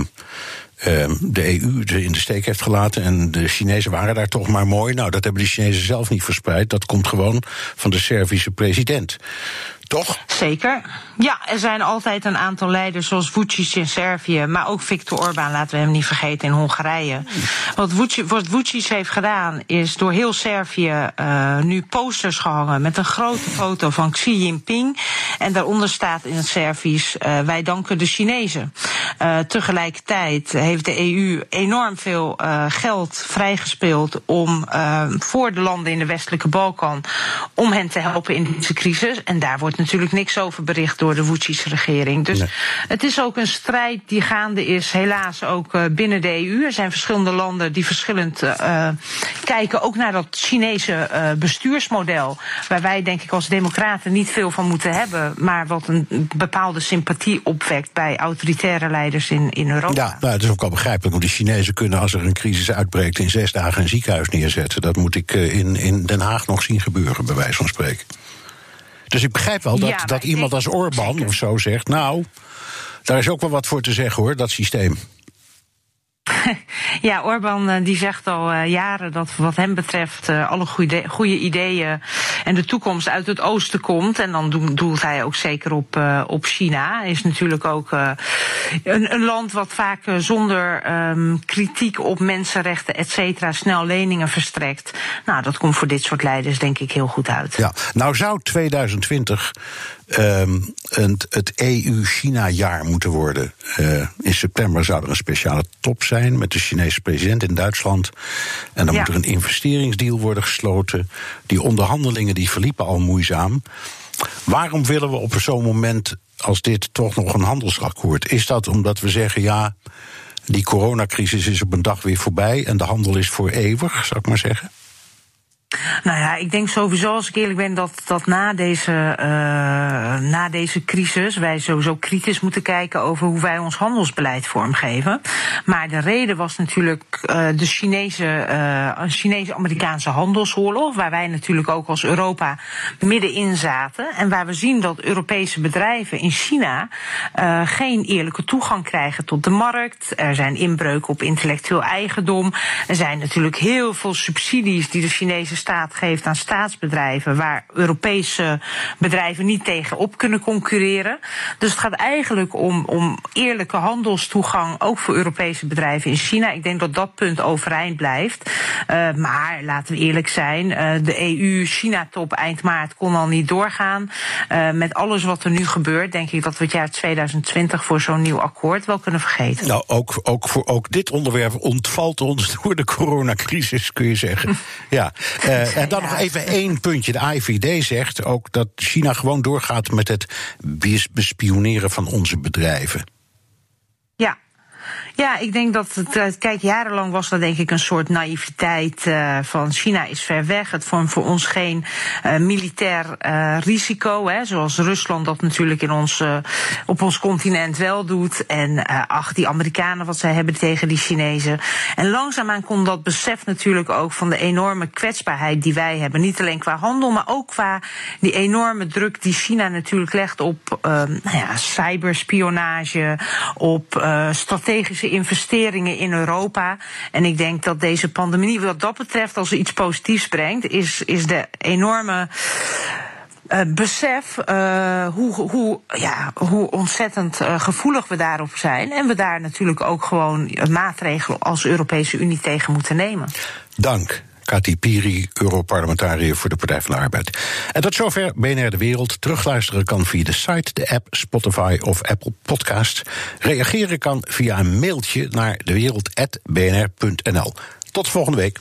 de 1.20 1.60
EU 1.60 1.82
in 1.84 2.12
de 2.12 2.18
steek 2.18 2.46
heeft 2.46 2.62
gelaten. 2.62 3.02
En 3.02 3.30
de 3.30 3.48
Chinezen 3.48 3.90
waren 3.90 4.14
daar 4.14 4.28
toch 4.28 4.48
maar 4.48 4.66
mooi. 4.66 4.94
Nou, 4.94 5.10
dat 5.10 5.24
hebben 5.24 5.42
de 5.42 5.48
Chinezen 5.48 5.84
zelf 5.84 6.10
niet 6.10 6.22
verspreid. 6.22 6.70
Dat 6.70 6.86
komt 6.86 7.06
gewoon 7.06 7.42
van 7.74 7.90
de 7.90 7.98
Servische 7.98 8.50
president. 8.50 9.16
Toch? 9.88 10.18
Zeker. 10.26 10.82
Ja, 11.18 11.38
er 11.46 11.58
zijn 11.58 11.82
altijd 11.82 12.24
een 12.24 12.36
aantal 12.36 12.68
leiders 12.68 13.08
zoals 13.08 13.30
Vucic 13.30 13.74
in 13.74 13.86
Servië, 13.86 14.46
maar 14.46 14.68
ook 14.68 14.80
Viktor 14.80 15.18
Orbán, 15.18 15.52
laten 15.52 15.70
we 15.70 15.82
hem 15.82 15.90
niet 15.90 16.06
vergeten, 16.06 16.48
in 16.48 16.54
Hongarije. 16.54 17.22
Wat 17.74 17.92
Vucic, 18.50 18.84
heeft 18.86 19.10
gedaan, 19.10 19.62
is 19.66 19.94
door 19.94 20.12
heel 20.12 20.32
Servië 20.32 21.10
uh, 21.20 21.58
nu 21.58 21.82
posters 21.82 22.38
gehangen 22.38 22.82
met 22.82 22.96
een 22.96 23.04
grote 23.04 23.50
foto 23.50 23.90
van 23.90 24.10
Xi 24.10 24.44
Jinping. 24.44 24.98
En 25.38 25.52
daaronder 25.52 25.88
staat 25.88 26.24
in 26.24 26.36
het 26.36 26.46
Servisch, 26.46 27.16
uh, 27.26 27.40
wij 27.40 27.62
danken 27.62 27.98
de 27.98 28.06
Chinezen. 28.06 28.74
Uh, 29.22 29.38
tegelijkertijd 29.38 30.52
heeft 30.52 30.84
de 30.84 30.98
EU 30.98 31.42
enorm 31.48 31.96
veel 31.98 32.38
geld 32.68 33.24
vrijgespeeld 33.26 34.20
om 34.24 34.64
voor 35.18 35.52
de 35.52 35.60
landen 35.60 35.92
in 35.92 35.98
de 35.98 36.06
westelijke 36.06 36.48
Balkan, 36.48 37.04
om 37.54 37.72
hen 37.72 37.88
te 37.88 37.98
helpen 37.98 38.34
in 38.34 38.54
deze 38.58 38.72
crisis. 38.72 39.24
En 39.24 39.38
daar 39.38 39.58
wordt 39.58 39.77
natuurlijk 39.78 40.12
niks 40.12 40.38
over 40.38 40.64
bericht 40.64 40.98
door 40.98 41.14
de 41.14 41.24
Vucic's 41.24 41.64
regering. 41.64 42.24
Dus 42.24 42.42
het 42.88 43.02
is 43.02 43.20
ook 43.20 43.36
een 43.36 43.46
strijd 43.46 44.00
die 44.06 44.20
gaande 44.20 44.66
is, 44.66 44.90
helaas 44.90 45.44
ook 45.44 45.74
uh, 45.74 45.84
binnen 45.90 46.20
de 46.20 46.28
EU. 46.28 46.64
Er 46.64 46.72
zijn 46.72 46.90
verschillende 46.90 47.30
landen 47.30 47.72
die 47.72 47.86
verschillend 47.86 48.42
uh, 48.42 48.88
kijken, 49.44 49.82
ook 49.82 49.96
naar 49.96 50.12
dat 50.12 50.26
Chinese 50.30 51.08
uh, 51.12 51.32
bestuursmodel. 51.32 52.36
Waar 52.68 52.80
wij, 52.80 53.02
denk 53.02 53.22
ik, 53.22 53.30
als 53.30 53.48
democraten 53.48 54.12
niet 54.12 54.28
veel 54.28 54.50
van 54.50 54.68
moeten 54.68 54.92
hebben, 54.94 55.34
maar 55.36 55.66
wat 55.66 55.88
een 55.88 56.06
bepaalde 56.36 56.80
sympathie 56.80 57.40
opwekt 57.44 57.92
bij 57.92 58.16
autoritaire 58.16 58.90
leiders 58.90 59.30
in, 59.30 59.50
in 59.50 59.70
Europa. 59.70 60.02
Ja, 60.02 60.16
nou, 60.20 60.32
het 60.32 60.42
is 60.42 60.50
ook 60.50 60.60
wel 60.60 60.70
begrijpelijk, 60.70 61.10
want 61.10 61.22
die 61.22 61.32
Chinezen 61.32 61.74
kunnen, 61.74 61.98
als 61.98 62.14
er 62.14 62.24
een 62.24 62.32
crisis 62.32 62.70
uitbreekt, 62.72 63.18
in 63.18 63.30
zes 63.30 63.52
dagen 63.52 63.82
een 63.82 63.88
ziekenhuis 63.88 64.28
neerzetten. 64.28 64.80
Dat 64.80 64.96
moet 64.96 65.14
ik 65.14 65.32
in, 65.32 65.76
in 65.76 66.06
Den 66.06 66.20
Haag 66.20 66.46
nog 66.46 66.62
zien 66.62 66.80
gebeuren, 66.80 67.24
bij 67.24 67.34
wijze 67.34 67.56
van 67.56 67.68
spreken. 67.68 68.06
Dus 69.08 69.22
ik 69.22 69.32
begrijp 69.32 69.62
wel 69.62 69.78
dat, 69.78 70.02
dat 70.06 70.24
iemand 70.24 70.54
als 70.54 70.66
Orbán 70.66 71.24
of 71.26 71.34
zo 71.34 71.56
zegt. 71.56 71.88
Nou, 71.88 72.24
daar 73.02 73.18
is 73.18 73.28
ook 73.28 73.40
wel 73.40 73.50
wat 73.50 73.66
voor 73.66 73.80
te 73.80 73.92
zeggen 73.92 74.22
hoor, 74.22 74.36
dat 74.36 74.50
systeem. 74.50 74.98
Ja, 77.00 77.22
Orbán 77.22 77.68
eh, 77.68 77.84
die 77.84 77.96
zegt 77.96 78.26
al 78.26 78.52
uh, 78.52 78.66
jaren 78.66 79.12
dat 79.12 79.36
wat 79.36 79.56
hem 79.56 79.74
betreft 79.74 80.28
uh, 80.28 80.50
alle 80.50 80.66
goede, 80.66 81.02
goede 81.08 81.38
ideeën 81.38 82.00
en 82.44 82.54
de 82.54 82.64
toekomst 82.64 83.08
uit 83.08 83.26
het 83.26 83.40
oosten 83.40 83.80
komt. 83.80 84.18
En 84.18 84.32
dan 84.32 84.50
doelt 84.74 85.02
hij 85.02 85.24
ook 85.24 85.34
zeker 85.34 85.72
op, 85.72 86.00
op 86.26 86.44
China. 86.44 87.02
Is 87.02 87.22
natuurlijk 87.22 87.64
ook 87.64 87.92
een, 87.92 89.12
een, 89.14 89.24
land 89.24 89.52
wat 89.52 89.72
vaak 89.72 90.00
zonder 90.18 90.92
um, 91.10 91.44
kritiek 91.44 92.00
op 92.00 92.18
mensenrechten, 92.18 92.94
et 92.94 93.10
cetera, 93.10 93.52
snel 93.52 93.86
leningen 93.86 94.28
verstrekt. 94.28 94.98
Nou, 95.24 95.42
dat 95.42 95.58
komt 95.58 95.76
voor 95.76 95.88
dit 95.88 96.02
soort 96.02 96.22
leiders 96.22 96.58
denk 96.58 96.78
ik 96.78 96.92
heel 96.92 97.06
goed 97.06 97.28
uit. 97.28 97.54
Ja, 97.56 97.72
nou 97.92 98.16
zou 98.16 98.40
2020 98.42 99.52
um, 100.16 100.74
het 101.28 101.52
EU-China-jaar 101.54 102.84
moeten 102.84 103.10
worden. 103.10 103.52
Uh, 103.80 104.06
in 104.20 104.34
september 104.34 104.84
zou 104.84 105.02
er 105.02 105.08
een 105.08 105.16
speciale 105.16 105.64
top 105.80 106.02
zijn 106.02 106.38
met 106.38 106.50
de 106.50 106.58
Chinese 106.58 107.00
president 107.00 107.42
in 107.42 107.54
Duitsland. 107.54 108.10
En 108.72 108.86
dan 108.86 108.94
ja. 108.94 109.00
moet 109.00 109.08
er 109.08 109.14
een 109.14 109.22
investeringsdeal 109.22 110.20
worden 110.20 110.42
gesloten. 110.42 111.08
Die 111.46 111.62
onderhandelingen 111.62 112.34
die 112.34 112.50
verliepen 112.50 112.86
al 112.86 112.98
moeizaam. 112.98 113.62
Waarom 114.44 114.84
willen 114.84 115.10
we 115.10 115.16
op 115.16 115.40
zo'n 115.40 115.64
moment 115.64 116.14
als 116.36 116.60
dit 116.60 116.88
toch 116.92 117.14
nog 117.16 117.34
een 117.34 117.42
handelsakkoord? 117.42 118.32
Is 118.32 118.46
dat 118.46 118.68
omdat 118.68 119.00
we 119.00 119.08
zeggen, 119.08 119.42
ja, 119.42 119.74
die 120.44 120.62
coronacrisis 120.62 121.46
is 121.46 121.62
op 121.62 121.72
een 121.72 121.82
dag 121.82 122.02
weer 122.02 122.16
voorbij 122.16 122.64
en 122.64 122.76
de 122.76 122.84
handel 122.84 123.16
is 123.16 123.28
voor 123.28 123.48
eeuwig, 123.48 124.04
zou 124.06 124.20
ik 124.20 124.26
maar 124.26 124.38
zeggen? 124.38 124.70
Nou 126.02 126.18
ja, 126.18 126.34
ik 126.34 126.50
denk 126.50 126.68
sowieso, 126.68 127.14
als 127.14 127.28
ik 127.28 127.34
eerlijk 127.34 127.56
ben, 127.56 127.74
dat, 127.74 128.02
dat 128.06 128.26
na, 128.26 128.52
deze, 128.52 129.16
uh, 129.20 129.26
na 130.30 130.48
deze 130.50 130.84
crisis 130.84 131.36
wij 131.36 131.58
sowieso 131.58 131.96
kritisch 131.96 132.40
moeten 132.40 132.62
kijken 132.62 133.00
over 133.00 133.26
hoe 133.26 133.40
wij 133.40 133.58
ons 133.58 133.76
handelsbeleid 133.76 134.46
vormgeven. 134.46 135.20
Maar 135.64 135.88
de 135.88 135.98
reden 135.98 136.36
was 136.36 136.56
natuurlijk 136.56 137.20
uh, 137.30 137.48
de 137.54 137.66
Chinese, 137.66 138.46
uh, 138.50 139.02
Chinese-Amerikaanse 139.06 140.10
handelsoorlog, 140.10 140.94
waar 140.94 141.10
wij 141.10 141.26
natuurlijk 141.26 141.68
ook 141.68 141.88
als 141.88 142.04
Europa 142.04 142.58
middenin 143.00 143.56
zaten. 143.56 144.06
En 144.16 144.28
waar 144.28 144.46
we 144.46 144.52
zien 144.52 144.80
dat 144.80 145.00
Europese 145.00 145.60
bedrijven 145.60 146.18
in 146.18 146.30
China 146.30 146.88
geen 147.64 148.02
eerlijke 148.02 148.44
toegang 148.44 148.84
krijgen 148.84 149.24
tot 149.24 149.44
de 149.44 149.50
markt. 149.50 150.12
Er 150.16 150.34
zijn 150.34 150.56
inbreuken 150.56 151.08
op 151.08 151.22
intellectueel 151.22 151.82
eigendom. 151.82 152.52
Er 152.86 152.94
zijn 152.96 153.18
natuurlijk 153.18 153.56
heel 153.56 153.94
veel 153.94 154.14
subsidies 154.14 154.90
die 154.90 155.02
de 155.02 155.08
Chinese 155.08 155.56
staat 155.58 155.94
geeft 155.94 156.26
aan 156.26 156.36
staatsbedrijven 156.36 157.36
waar 157.36 157.64
Europese 157.72 158.60
bedrijven 158.98 159.46
niet 159.46 159.64
tegen 159.64 159.96
op 159.96 160.16
kunnen 160.18 160.40
concurreren. 160.40 161.18
Dus 161.58 161.70
het 161.70 161.78
gaat 161.78 161.92
eigenlijk 161.92 162.54
om, 162.54 162.84
om 162.84 163.18
eerlijke 163.32 163.76
handelstoegang, 163.76 164.80
ook 164.80 164.98
voor 164.98 165.14
Europese 165.14 165.66
bedrijven 165.66 166.10
in 166.10 166.16
China. 166.16 166.50
Ik 166.50 166.62
denk 166.62 166.80
dat 166.80 166.94
dat 166.94 167.14
punt 167.14 167.40
overeind 167.40 167.96
blijft. 167.96 168.50
Uh, 168.90 169.12
maar 169.14 169.58
laten 169.62 169.94
we 169.94 170.00
eerlijk 170.00 170.28
zijn, 170.28 170.66
uh, 170.70 171.04
de 171.04 171.20
EU-China-top 171.20 172.32
eind 172.32 172.62
maart 172.62 172.94
kon 172.94 173.14
al 173.14 173.26
niet 173.26 173.48
doorgaan. 173.48 174.10
Uh, 174.52 174.70
met 174.70 174.94
alles 174.94 175.24
wat 175.24 175.44
er 175.44 175.50
nu 175.50 175.66
gebeurt, 175.66 176.12
denk 176.12 176.30
ik 176.30 176.42
dat 176.42 176.58
we 176.58 176.64
het 176.64 176.72
jaar 176.72 176.90
2020 176.90 177.84
voor 177.84 178.00
zo'n 178.00 178.22
nieuw 178.22 178.40
akkoord 178.40 178.84
wel 178.84 178.98
kunnen 178.98 179.20
vergeten. 179.20 179.66
Nou, 179.68 179.82
ook, 179.86 180.20
ook, 180.22 180.48
voor, 180.48 180.66
ook 180.66 180.90
dit 180.90 181.10
onderwerp 181.10 181.54
ontvalt 181.88 182.20
ons 182.20 182.56
door 182.62 182.74
de 182.74 182.84
coronacrisis, 182.84 183.92
kun 183.92 184.06
je 184.06 184.14
zeggen. 184.14 184.56
ja. 184.90 185.12
Uh, 185.44 185.76
en 185.76 185.88
dan 185.88 186.02
nog 186.02 186.18
even 186.18 186.46
één 186.46 186.80
puntje. 186.80 187.12
De 187.12 187.18
AIVD 187.18 187.84
zegt 187.84 188.24
ook 188.24 188.52
dat 188.52 188.68
China 188.74 189.12
gewoon 189.12 189.42
doorgaat 189.42 189.90
met 189.90 190.08
het 190.08 190.26
bespioneren 191.12 191.90
van 191.90 192.06
onze 192.06 192.38
bedrijven. 192.38 193.04
Ja, 194.16 194.38
ja, 195.18 195.38
ik 195.38 195.52
denk 195.52 195.72
dat 195.72 195.94
het. 195.94 196.16
Eh, 196.16 196.26
kijk, 196.38 196.60
jarenlang 196.60 197.12
was 197.12 197.28
dat 197.28 197.40
denk 197.40 197.58
ik 197.58 197.70
een 197.70 197.78
soort 197.78 198.08
naïviteit 198.08 199.06
uh, 199.06 199.38
van 199.42 199.72
China 199.72 200.04
is 200.04 200.22
ver 200.22 200.46
weg. 200.46 200.70
Het 200.70 200.84
vormt 200.84 201.10
voor 201.10 201.24
ons 201.24 201.46
geen 201.46 201.84
uh, 202.26 202.36
militair 202.36 203.06
risico, 203.64 204.28
hè, 204.28 204.44
zoals 204.44 204.78
Rusland 204.78 205.24
dat 205.24 205.40
natuurlijk 205.40 205.82
in 205.82 205.90
ons, 205.90 206.22
op 206.86 207.02
ons 207.02 207.18
continent 207.18 207.76
wel 207.76 208.04
doet. 208.04 208.46
En 208.46 208.86
ach, 209.06 209.32
die 209.32 209.48
Amerikanen 209.48 210.06
wat 210.06 210.18
zij 210.18 210.32
hebben 210.32 210.54
tegen 210.54 210.88
die 210.88 210.96
Chinezen. 210.96 211.60
En 211.96 212.10
langzaamaan 212.10 212.62
komt 212.62 212.86
dat 212.86 213.02
besef 213.02 213.46
natuurlijk 213.46 213.90
ook 213.90 214.12
van 214.12 214.30
de 214.30 214.38
enorme 214.38 214.86
kwetsbaarheid 214.86 215.62
die 215.62 215.74
wij 215.74 215.98
hebben. 215.98 216.20
Niet 216.20 216.40
alleen 216.40 216.58
qua 216.58 216.76
handel, 216.76 217.10
maar 217.10 217.26
ook 217.26 217.46
qua 217.46 217.82
die 218.20 218.32
enorme 218.32 218.86
druk 218.86 219.22
die 219.22 219.32
China 219.32 219.68
natuurlijk 219.68 220.12
legt 220.12 220.40
op 220.40 220.78
nou 220.82 221.18
ja, 221.22 221.56
cyberspionage, 221.56 223.18
op 223.54 224.06
strategische 224.30 225.07
investeringen 225.10 225.96
in 225.96 226.12
Europa. 226.12 226.76
En 227.10 227.24
ik 227.24 227.38
denk 227.38 227.62
dat 227.62 227.80
deze 227.80 228.12
pandemie, 228.12 228.60
wat 228.60 228.80
dat 228.80 228.96
betreft, 228.96 229.36
als 229.36 229.52
iets 229.52 229.72
positiefs 229.72 230.28
brengt, 230.28 230.68
is, 230.68 231.02
is 231.04 231.26
de 231.26 231.44
enorme 231.58 232.28
uh, 233.48 233.60
besef 233.66 234.36
uh, 234.48 235.06
hoe, 235.06 235.34
hoe, 235.34 235.80
ja, 235.86 236.32
hoe 236.34 236.70
ontzettend 236.70 237.40
uh, 237.40 237.60
gevoelig 237.60 238.08
we 238.08 238.16
daarop 238.16 238.56
zijn. 238.56 238.92
En 238.92 239.06
we 239.06 239.14
daar 239.14 239.40
natuurlijk 239.40 239.80
ook 239.80 240.04
gewoon 240.04 240.58
maatregelen 240.70 241.38
als 241.38 241.64
Europese 241.64 242.18
Unie 242.18 242.40
tegen 242.40 242.72
moeten 242.72 242.96
nemen. 242.96 243.28
Dank. 243.76 244.22
Kati 244.48 244.76
Piri, 244.76 245.28
Europarlementariër 245.32 246.36
voor 246.36 246.50
de 246.50 246.56
Partij 246.56 246.80
van 246.80 246.94
de 246.94 247.00
Arbeid. 247.00 247.38
En 247.72 247.80
tot 247.80 247.94
zover 247.94 248.32
BNR 248.34 248.70
De 248.70 248.76
Wereld. 248.76 249.20
Terugluisteren 249.20 249.84
kan 249.84 250.06
via 250.06 250.24
de 250.24 250.32
site, 250.32 250.70
de 250.72 250.88
app, 250.88 251.06
Spotify 251.10 251.78
of 251.80 252.02
Apple 252.02 252.32
Podcasts. 252.42 253.02
Reageren 253.38 253.98
kan 253.98 254.24
via 254.28 254.58
een 254.58 254.78
mailtje 254.78 255.26
naar 255.30 255.60
dewereld.bnr.nl. 255.64 257.54
Tot 257.90 258.08
volgende 258.08 258.38
week. 258.38 258.58